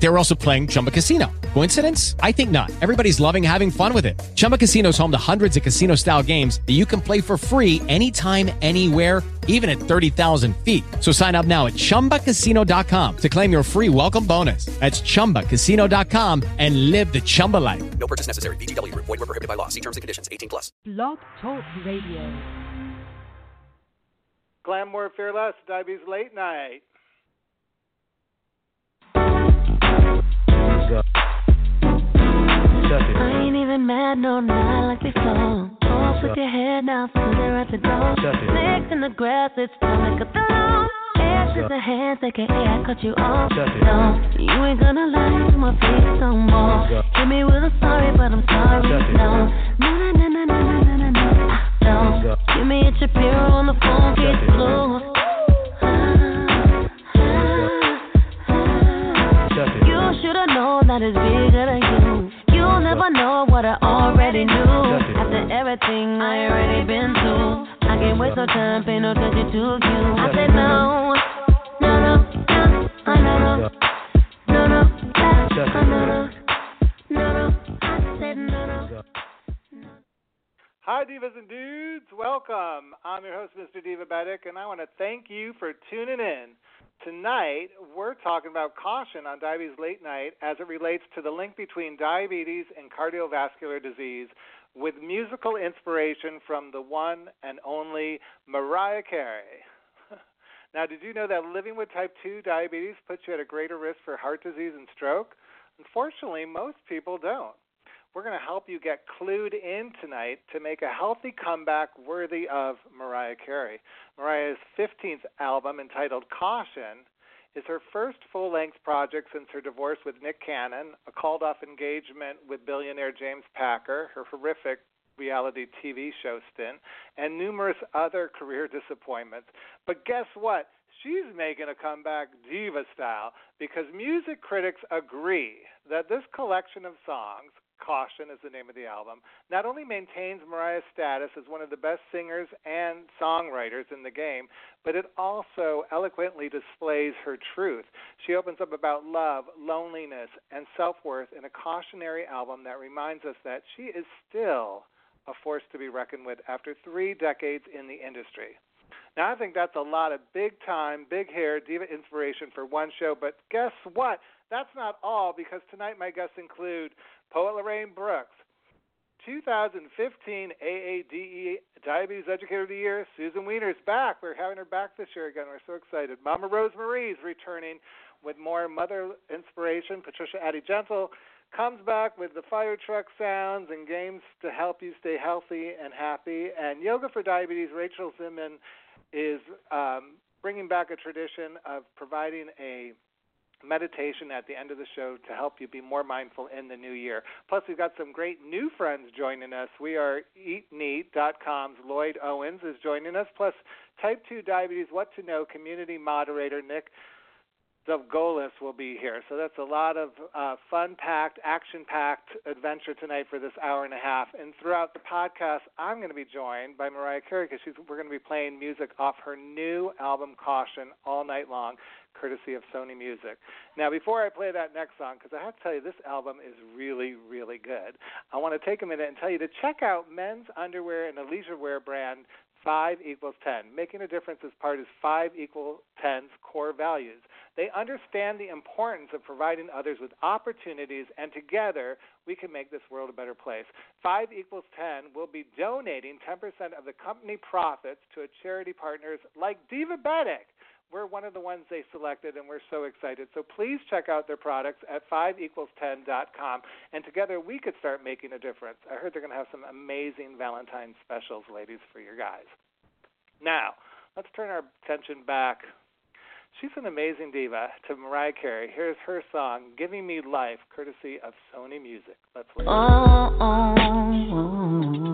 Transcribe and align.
They 0.00 0.08
were 0.08 0.18
also 0.18 0.34
playing 0.34 0.68
Chumba 0.68 0.90
Casino. 0.90 1.30
Coincidence? 1.54 2.14
I 2.20 2.32
think 2.32 2.50
not. 2.50 2.70
Everybody's 2.80 3.18
loving 3.20 3.42
having 3.42 3.70
fun 3.70 3.92
with 3.92 4.06
it. 4.06 4.18
Chumba 4.36 4.56
Casino 4.56 4.90
is 4.90 4.98
home 4.98 5.10
to 5.10 5.18
hundreds 5.18 5.56
of 5.56 5.62
casino 5.62 5.94
style 5.96 6.22
games 6.22 6.60
that 6.66 6.74
you 6.74 6.86
can 6.86 7.00
play 7.00 7.20
for 7.20 7.36
free 7.36 7.82
anytime, 7.88 8.50
anywhere, 8.62 9.22
even 9.48 9.68
at 9.68 9.78
30,000 9.78 10.56
feet. 10.58 10.84
So 11.00 11.10
sign 11.10 11.34
up 11.34 11.46
now 11.46 11.66
at 11.66 11.72
chumbacasino.com 11.72 13.16
to 13.16 13.28
claim 13.28 13.50
your 13.50 13.62
free 13.64 13.88
welcome 13.88 14.24
bonus. 14.24 14.66
That's 14.78 15.00
chumbacasino.com 15.00 16.44
and 16.58 16.90
live 16.92 17.12
the 17.12 17.20
Chumba 17.20 17.56
life. 17.56 17.98
No 17.98 18.06
purchase 18.06 18.28
necessary. 18.28 18.56
VGW 18.56 18.92
Group. 18.92 19.06
Void 19.06 19.18
were 19.18 19.26
prohibited 19.26 19.48
by 19.48 19.54
law. 19.54 19.68
See 19.68 19.80
terms 19.80 19.96
and 19.96 20.02
conditions. 20.02 20.28
18 20.30 20.48
plus. 20.48 20.70
Blog 20.84 21.18
Talk 21.42 21.64
Radio. 21.84 22.38
Glamour 24.64 25.10
Fearless, 25.16 25.54
Diabetes 25.66 26.06
Late 26.06 26.34
Night. 26.34 26.82
I 30.90 30.96
ain't 33.44 33.56
even 33.56 33.84
mad, 33.84 34.16
no, 34.16 34.40
not 34.40 34.88
like 34.88 35.00
before. 35.02 35.70
Off 35.82 36.22
with 36.22 36.34
your 36.34 36.48
head 36.48 36.86
now, 36.86 37.10
are 37.14 37.58
at 37.60 37.70
the 37.70 37.76
door. 37.76 38.16
Snakes 38.16 38.90
in 38.90 39.02
the 39.02 39.10
grass, 39.10 39.50
it's 39.58 39.70
time 39.82 40.18
to 40.18 40.24
the 40.24 40.30
lawn. 40.48 40.88
Ashes 41.16 41.68
the 41.68 41.78
hands, 41.78 42.20
aka 42.22 42.46
I 42.48 42.82
cut 42.86 43.04
you 43.04 43.12
off. 43.18 43.52
No, 43.52 44.16
you 44.38 44.64
ain't 44.64 44.80
gonna 44.80 45.06
lie 45.12 45.50
to 45.50 45.58
my 45.58 45.72
face 45.76 46.20
no 46.20 46.34
more. 46.34 46.88
Hit 46.88 47.26
me 47.26 47.44
with 47.44 47.68
a 47.68 47.70
sorry, 47.80 48.16
but 48.16 48.32
I'm 48.32 48.42
sorry. 48.48 48.88
No, 49.12 49.44
no, 49.78 49.90
no, 50.12 50.28
no, 50.28 50.44
no, 50.44 50.56
no, 50.56 50.96
no, 50.96 51.10
no, 51.10 51.20
no, 51.82 52.36
give 52.56 52.66
me 52.66 52.80
a 52.88 52.92
Shapiro 52.98 53.52
on 53.52 53.66
the 53.66 53.74
phone, 53.74 54.14
get 54.16 54.40
blues. 54.56 55.07
Should've 60.38 60.54
known 60.54 60.86
that 60.86 61.02
it's 61.02 61.18
bigger 61.18 61.66
than 61.66 61.82
you. 61.82 62.30
You'll 62.54 62.80
never 62.80 63.10
know 63.10 63.44
what 63.48 63.64
I 63.64 63.74
already 63.82 64.44
knew. 64.44 64.54
After 64.54 65.50
everything 65.50 66.22
I 66.22 66.46
already 66.46 66.86
been 66.86 67.12
through, 67.14 67.66
I 67.90 67.98
can't 67.98 68.20
waste 68.20 68.36
no 68.36 68.46
time, 68.46 68.86
no 68.86 69.10
attention 69.10 69.50
to 69.50 69.58
you. 69.58 69.74
I 70.14 70.30
said 70.34 70.54
no, 70.54 71.14
no, 71.80 71.90
no, 71.90 72.06
no, 72.06 72.86
uh, 73.04 73.14
no, 73.18 73.38
no, 73.38 73.68
no, 74.46 74.66
no, 74.68 74.78
uh, 74.78 75.26
uh, 75.26 75.82
no, 75.82 76.06
no, 76.06 76.30
no, 77.10 77.32
no. 77.34 77.58
Hi, 80.82 81.04
divas 81.04 81.36
and 81.36 81.48
dudes. 81.48 82.06
Welcome. 82.16 82.94
I'm 83.04 83.24
your 83.24 83.34
host, 83.34 83.54
Mr. 83.58 83.84
Divabetic, 83.84 84.46
and 84.48 84.56
I 84.56 84.66
want 84.66 84.78
to 84.78 84.86
thank 84.98 85.24
you 85.28 85.52
for 85.58 85.72
tuning 85.90 86.20
in. 86.20 86.54
Tonight, 87.04 87.68
we're 87.96 88.14
talking 88.14 88.50
about 88.50 88.74
caution 88.74 89.24
on 89.24 89.38
Diabetes 89.38 89.78
Late 89.78 90.02
Night 90.02 90.32
as 90.42 90.56
it 90.58 90.66
relates 90.66 91.04
to 91.14 91.22
the 91.22 91.30
link 91.30 91.56
between 91.56 91.96
diabetes 91.96 92.66
and 92.76 92.90
cardiovascular 92.90 93.80
disease 93.80 94.26
with 94.74 94.96
musical 95.00 95.54
inspiration 95.54 96.40
from 96.44 96.70
the 96.72 96.80
one 96.80 97.26
and 97.44 97.60
only 97.64 98.18
Mariah 98.48 99.02
Carey. 99.08 99.62
now, 100.74 100.86
did 100.86 100.98
you 101.00 101.14
know 101.14 101.28
that 101.28 101.44
living 101.54 101.76
with 101.76 101.88
type 101.92 102.14
2 102.24 102.42
diabetes 102.42 102.96
puts 103.06 103.22
you 103.28 103.34
at 103.34 103.38
a 103.38 103.44
greater 103.44 103.78
risk 103.78 103.98
for 104.04 104.16
heart 104.16 104.42
disease 104.42 104.72
and 104.76 104.88
stroke? 104.96 105.36
Unfortunately, 105.78 106.44
most 106.44 106.78
people 106.88 107.16
don't. 107.16 107.54
We're 108.14 108.22
going 108.22 108.38
to 108.38 108.44
help 108.44 108.68
you 108.68 108.80
get 108.80 109.00
clued 109.20 109.52
in 109.54 109.92
tonight 110.00 110.38
to 110.52 110.60
make 110.60 110.82
a 110.82 110.88
healthy 110.88 111.32
comeback 111.32 111.90
worthy 111.98 112.48
of 112.48 112.76
Mariah 112.96 113.36
Carey. 113.36 113.80
Mariah's 114.18 114.56
15th 114.78 115.22
album, 115.38 115.78
entitled 115.78 116.24
Caution, 116.36 117.04
is 117.54 117.64
her 117.66 117.80
first 117.92 118.18
full 118.32 118.52
length 118.52 118.76
project 118.82 119.28
since 119.32 119.46
her 119.52 119.60
divorce 119.60 119.98
with 120.06 120.16
Nick 120.22 120.44
Cannon, 120.44 120.94
a 121.06 121.12
called 121.12 121.42
off 121.42 121.56
engagement 121.62 122.38
with 122.48 122.64
billionaire 122.64 123.12
James 123.12 123.44
Packer, 123.54 124.10
her 124.14 124.24
horrific 124.30 124.80
reality 125.18 125.66
TV 125.84 126.10
show 126.22 126.38
stint, 126.54 126.78
and 127.16 127.36
numerous 127.36 127.76
other 127.94 128.30
career 128.36 128.68
disappointments. 128.88 129.48
But 129.86 130.04
guess 130.06 130.26
what? 130.34 130.68
She's 131.02 131.36
making 131.36 131.66
a 131.68 131.74
comeback 131.74 132.28
diva 132.50 132.82
style 132.94 133.32
because 133.58 133.84
music 133.94 134.40
critics 134.40 134.80
agree 134.90 135.58
that 135.90 136.08
this 136.08 136.22
collection 136.34 136.84
of 136.84 136.94
songs, 137.06 137.52
Caution 137.84 138.30
is 138.32 138.38
the 138.42 138.50
name 138.50 138.68
of 138.68 138.74
the 138.74 138.86
album, 138.86 139.20
not 139.50 139.64
only 139.64 139.84
maintains 139.84 140.40
Mariah's 140.48 140.82
status 140.92 141.30
as 141.36 141.44
one 141.48 141.62
of 141.62 141.70
the 141.70 141.76
best 141.76 142.00
singers 142.12 142.48
and 142.66 143.04
songwriters 143.20 143.90
in 143.92 144.02
the 144.02 144.10
game, 144.10 144.48
but 144.84 144.94
it 144.96 145.06
also 145.16 145.84
eloquently 145.92 146.48
displays 146.48 147.14
her 147.24 147.38
truth. 147.54 147.84
She 148.26 148.34
opens 148.34 148.58
up 148.60 148.72
about 148.72 149.04
love, 149.04 149.44
loneliness, 149.58 150.28
and 150.50 150.66
self 150.76 150.96
worth 151.04 151.28
in 151.36 151.44
a 151.44 151.50
cautionary 151.50 152.26
album 152.26 152.64
that 152.64 152.78
reminds 152.78 153.24
us 153.24 153.36
that 153.44 153.62
she 153.76 153.84
is 153.84 154.04
still 154.28 154.84
a 155.26 155.32
force 155.44 155.62
to 155.72 155.78
be 155.78 155.88
reckoned 155.88 156.24
with 156.24 156.38
after 156.48 156.74
three 156.84 157.14
decades 157.14 157.64
in 157.78 157.86
the 157.86 157.94
industry. 157.94 158.56
Now, 159.16 159.32
I 159.32 159.34
think 159.34 159.54
that's 159.54 159.74
a 159.76 159.80
lot 159.80 160.12
of 160.12 160.20
big 160.32 160.52
time, 160.64 161.04
big 161.10 161.32
hair 161.32 161.60
diva 161.60 161.84
inspiration 161.92 162.48
for 162.54 162.64
one 162.64 162.90
show, 162.98 163.16
but 163.20 163.36
guess 163.50 163.72
what? 163.94 164.20
That's 164.50 164.68
not 164.74 164.96
all 165.02 165.34
because 165.36 165.60
tonight 165.70 165.98
my 165.98 166.10
guests 166.10 166.36
include 166.38 166.92
Poet 167.30 167.54
Lorraine 167.54 167.92
Brooks, 167.94 168.34
2015 169.26 170.50
AADE 170.64 171.56
Diabetes 171.84 172.24
Educator 172.32 172.62
of 172.62 172.68
the 172.68 172.76
Year, 172.76 173.06
Susan 173.16 173.44
Weiner's 173.44 173.76
back. 173.84 174.22
We're 174.22 174.34
having 174.34 174.56
her 174.56 174.64
back 174.64 174.96
this 174.96 175.08
year 175.14 175.28
again. 175.28 175.44
We're 175.48 175.60
so 175.66 175.74
excited. 175.74 176.18
Mama 176.24 176.46
Rose 176.46 176.70
Marie's 176.76 177.18
returning 177.22 177.78
with 178.24 178.38
more 178.38 178.68
mother 178.68 179.12
inspiration. 179.32 180.00
Patricia 180.02 180.38
Addy 180.42 180.62
Gentle 180.66 181.10
comes 181.54 181.80
back 181.84 182.16
with 182.18 182.32
the 182.34 182.42
fire 182.48 182.76
truck 182.76 183.06
sounds 183.18 183.68
and 183.70 183.86
games 183.86 184.22
to 184.42 184.50
help 184.50 184.82
you 184.82 184.92
stay 185.00 185.16
healthy 185.22 185.72
and 185.82 185.92
happy. 185.92 186.48
And 186.58 186.82
Yoga 186.82 187.08
for 187.12 187.22
Diabetes, 187.22 187.68
Rachel 187.74 188.12
Zinman 188.20 188.56
is 189.12 189.40
um, 189.70 190.16
bringing 190.40 190.68
back 190.68 190.90
a 190.90 190.96
tradition 190.96 191.56
of 191.66 191.82
providing 191.96 192.46
a 192.60 192.92
meditation 193.66 194.30
at 194.30 194.46
the 194.46 194.56
end 194.58 194.70
of 194.70 194.78
the 194.78 194.86
show 194.94 195.16
to 195.28 195.34
help 195.34 195.54
you 195.60 195.68
be 195.68 195.80
more 195.80 196.04
mindful 196.04 196.48
in 196.56 196.68
the 196.68 196.76
new 196.76 196.92
year. 196.92 197.22
Plus, 197.48 197.62
we've 197.68 197.78
got 197.78 197.92
some 197.98 198.12
great 198.12 198.38
new 198.48 198.70
friends 198.76 199.08
joining 199.16 199.52
us. 199.52 199.68
We 199.80 199.96
are 199.96 200.22
EatNeat.com's 200.36 201.76
Lloyd 201.86 202.18
Owens 202.22 202.60
is 202.62 202.76
joining 202.82 203.16
us, 203.16 203.26
plus 203.36 203.54
Type 204.00 204.22
2 204.28 204.42
Diabetes 204.42 204.86
What 204.90 205.14
to 205.16 205.22
Know 205.22 205.44
community 205.50 205.98
moderator 205.98 206.62
Nick 206.62 206.88
Zevgolis 207.88 208.50
will 208.60 208.74
be 208.74 208.96
here. 209.00 209.22
So 209.28 209.36
that's 209.36 209.56
a 209.58 209.62
lot 209.62 209.96
of 209.96 210.10
uh, 210.34 210.56
fun 210.70 210.94
packed, 210.98 211.38
action 211.42 211.84
packed 211.88 212.28
adventure 212.44 212.94
tonight 212.94 213.26
for 213.30 213.38
this 213.38 213.52
hour 213.62 213.84
and 213.84 213.94
a 213.94 213.98
half. 213.98 214.28
And 214.38 214.52
throughout 214.60 214.92
the 214.92 215.00
podcast, 215.00 215.60
I'm 215.78 215.96
going 215.96 216.10
to 216.10 216.14
be 216.14 216.26
joined 216.30 216.76
by 216.76 216.90
Mariah 216.90 217.22
Carey 217.26 217.48
because 217.50 217.60
we're 217.88 217.96
going 217.96 218.08
to 218.08 218.12
be 218.12 218.18
playing 218.18 218.58
music 218.58 218.90
off 218.98 219.16
her 219.24 219.36
new 219.36 219.92
album, 219.98 220.34
Caution, 220.36 220.88
all 221.06 221.24
night 221.24 221.48
long, 221.48 221.76
courtesy 222.14 222.54
of 222.54 222.62
Sony 222.74 222.96
Music. 222.96 223.38
Now, 223.76 223.90
before 223.90 224.24
I 224.24 224.28
play 224.28 224.50
that 224.52 224.74
next 224.74 224.98
song, 224.98 225.16
because 225.18 225.36
I 225.38 225.44
have 225.44 225.56
to 225.56 225.62
tell 225.62 225.74
you, 225.74 225.80
this 225.80 225.98
album 226.06 226.36
is 226.46 226.54
really, 226.76 227.14
really 227.28 227.58
good, 227.58 227.96
I 228.32 228.36
want 228.36 228.60
to 228.60 228.64
take 228.68 228.82
a 228.82 228.86
minute 228.86 229.08
and 229.08 229.16
tell 229.16 229.30
you 229.30 229.38
to 229.38 229.48
check 229.62 229.82
out 229.82 230.06
men's 230.12 230.46
underwear 230.56 231.08
and 231.08 231.18
a 231.18 231.24
leisure 231.24 231.56
wear 231.56 231.80
brand 231.80 232.26
5 232.64 232.98
equals 233.04 233.34
10. 233.44 233.74
Making 233.74 234.02
a 234.02 234.08
difference 234.08 234.40
is 234.44 234.52
part 234.60 234.78
of 234.78 234.86
5 235.00 235.30
equals 235.38 235.80
10's 236.04 236.30
core 236.42 236.72
values. 236.72 237.22
They 237.56 237.70
understand 237.76 238.38
the 238.38 238.48
importance 238.48 239.10
of 239.14 239.22
providing 239.22 239.68
others 239.74 239.98
with 240.00 240.10
opportunities, 240.22 241.06
and 241.16 241.32
together 241.32 241.98
we 242.26 242.36
can 242.36 242.52
make 242.52 242.70
this 242.70 242.82
world 242.90 243.10
a 243.10 243.12
better 243.12 243.34
place. 243.34 243.64
5 244.02 244.32
equals 244.32 244.64
10 244.76 245.12
will 245.14 245.26
be 245.26 245.46
donating 245.56 246.18
10% 246.28 246.76
of 246.76 246.84
the 246.84 246.92
company 246.92 247.36
profits 247.36 248.00
to 248.14 248.22
a 248.22 248.26
charity 248.42 248.72
partners 248.72 249.20
like 249.38 249.58
Divabetic. 249.70 250.50
We're 250.92 251.06
one 251.06 251.24
of 251.24 251.34
the 251.34 251.40
ones 251.40 251.62
they 251.68 251.82
selected, 251.92 252.36
and 252.36 252.48
we're 252.48 252.64
so 252.70 252.84
excited. 252.84 253.28
So 253.34 253.42
please 253.42 253.78
check 253.90 254.08
out 254.08 254.26
their 254.26 254.38
products 254.38 254.80
at 254.92 255.08
5equals10.com, 255.10 256.62
and 256.92 257.04
together 257.04 257.40
we 257.40 257.58
could 257.58 257.74
start 257.78 258.02
making 258.02 258.32
a 258.32 258.38
difference. 258.38 258.78
I 258.90 258.94
heard 258.94 259.12
they're 259.12 259.20
going 259.20 259.32
to 259.32 259.36
have 259.36 259.52
some 259.52 259.64
amazing 259.68 260.36
Valentine's 260.38 260.96
specials, 261.04 261.44
ladies, 261.54 261.80
for 261.92 262.00
your 262.00 262.16
guys. 262.16 262.48
Now, 263.42 263.74
let's 264.16 264.28
turn 264.34 264.48
our 264.48 264.62
attention 264.84 265.24
back. 265.26 265.58
She's 266.60 266.70
an 266.76 266.86
amazing 266.86 267.30
diva 267.32 267.68
to 267.86 267.96
Mariah 267.96 268.32
Carey. 268.40 268.70
Here's 268.74 268.96
her 269.06 269.22
song, 269.30 269.72
Giving 269.76 270.06
Me 270.06 270.20
Life, 270.20 270.58
courtesy 270.74 271.20
of 271.22 271.34
Sony 271.54 271.80
Music. 271.80 272.16
Let's 272.34 272.48
listen. 272.56 272.72
Oh, 272.72 273.36
oh, 273.40 273.74
oh, 274.32 275.07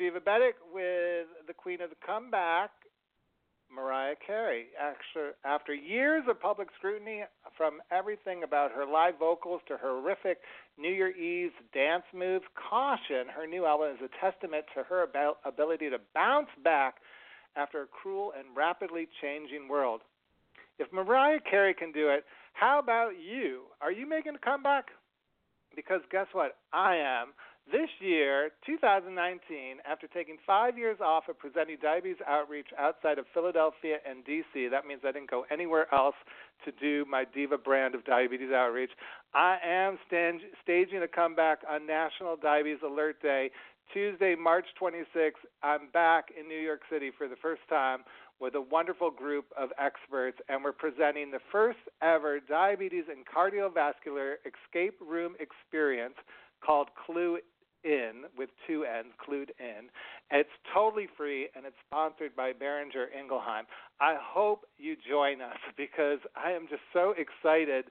Mr. 0.00 0.10
Divabetic 0.10 0.54
with 0.72 1.26
the 1.46 1.54
queen 1.54 1.80
of 1.80 1.90
the 1.90 1.96
comeback, 2.04 2.70
Mariah 3.72 4.14
Carey. 4.24 4.66
After, 4.80 5.34
after 5.44 5.74
years 5.74 6.24
of 6.28 6.40
public 6.40 6.68
scrutiny 6.76 7.22
from 7.56 7.80
everything 7.90 8.42
about 8.42 8.72
her 8.72 8.84
live 8.84 9.14
vocals 9.18 9.60
to 9.68 9.76
horrific 9.76 10.38
New 10.78 10.90
Year 10.90 11.10
Eve 11.10 11.52
dance 11.72 12.04
moves, 12.14 12.44
caution, 12.54 13.28
her 13.34 13.46
new 13.46 13.66
album 13.66 13.90
is 13.94 14.00
a 14.04 14.30
testament 14.30 14.64
to 14.74 14.82
her 14.84 15.06
ability 15.44 15.90
to 15.90 15.98
bounce 16.14 16.48
back 16.64 16.96
after 17.56 17.82
a 17.82 17.86
cruel 17.86 18.32
and 18.38 18.56
rapidly 18.56 19.08
changing 19.20 19.68
world. 19.68 20.00
If 20.78 20.92
Mariah 20.92 21.40
Carey 21.48 21.74
can 21.74 21.92
do 21.92 22.08
it, 22.08 22.24
how 22.54 22.78
about 22.78 23.12
you? 23.20 23.64
Are 23.80 23.92
you 23.92 24.08
making 24.08 24.34
a 24.34 24.38
comeback? 24.38 24.86
Because 25.76 26.00
guess 26.10 26.26
what? 26.32 26.56
I 26.72 26.96
am. 26.96 27.28
This 27.70 27.90
year, 28.00 28.50
2019, 28.66 29.76
after 29.88 30.08
taking 30.08 30.38
five 30.44 30.76
years 30.76 30.98
off 31.00 31.28
of 31.28 31.38
presenting 31.38 31.76
diabetes 31.80 32.16
outreach 32.26 32.66
outside 32.76 33.16
of 33.18 33.26
Philadelphia 33.32 33.98
and 34.08 34.24
D.C., 34.24 34.66
that 34.68 34.86
means 34.86 35.02
I 35.06 35.12
didn't 35.12 35.30
go 35.30 35.44
anywhere 35.52 35.86
else 35.94 36.16
to 36.64 36.72
do 36.72 37.04
my 37.08 37.24
Diva 37.32 37.58
brand 37.58 37.94
of 37.94 38.04
diabetes 38.04 38.50
outreach. 38.50 38.90
I 39.34 39.58
am 39.64 39.98
staging 40.08 41.02
a 41.02 41.06
comeback 41.06 41.60
on 41.70 41.86
National 41.86 42.36
Diabetes 42.36 42.80
Alert 42.84 43.22
Day, 43.22 43.52
Tuesday, 43.92 44.34
March 44.34 44.66
26th. 44.80 45.32
I'm 45.62 45.90
back 45.92 46.30
in 46.38 46.48
New 46.48 46.58
York 46.58 46.80
City 46.90 47.12
for 47.16 47.28
the 47.28 47.36
first 47.36 47.62
time 47.68 48.00
with 48.40 48.56
a 48.56 48.60
wonderful 48.60 49.12
group 49.12 49.44
of 49.56 49.68
experts, 49.78 50.38
and 50.48 50.64
we're 50.64 50.72
presenting 50.72 51.30
the 51.30 51.40
first 51.52 51.78
ever 52.02 52.40
diabetes 52.40 53.04
and 53.08 53.24
cardiovascular 53.26 54.36
escape 54.44 54.94
room 55.00 55.34
experience 55.38 56.16
called 56.64 56.88
Clue 57.06 57.38
In 57.84 58.24
with 58.36 58.50
two 58.66 58.84
N's, 58.84 59.12
Clued 59.18 59.50
In. 59.58 59.88
It's 60.30 60.50
totally 60.74 61.08
free 61.16 61.48
and 61.54 61.66
it's 61.66 61.76
sponsored 61.86 62.36
by 62.36 62.52
Boehringer 62.52 63.06
Ingelheim. 63.16 63.64
I 64.00 64.16
hope 64.20 64.66
you 64.78 64.96
join 65.08 65.40
us 65.40 65.58
because 65.76 66.18
I 66.36 66.52
am 66.52 66.66
just 66.68 66.82
so 66.92 67.14
excited 67.16 67.86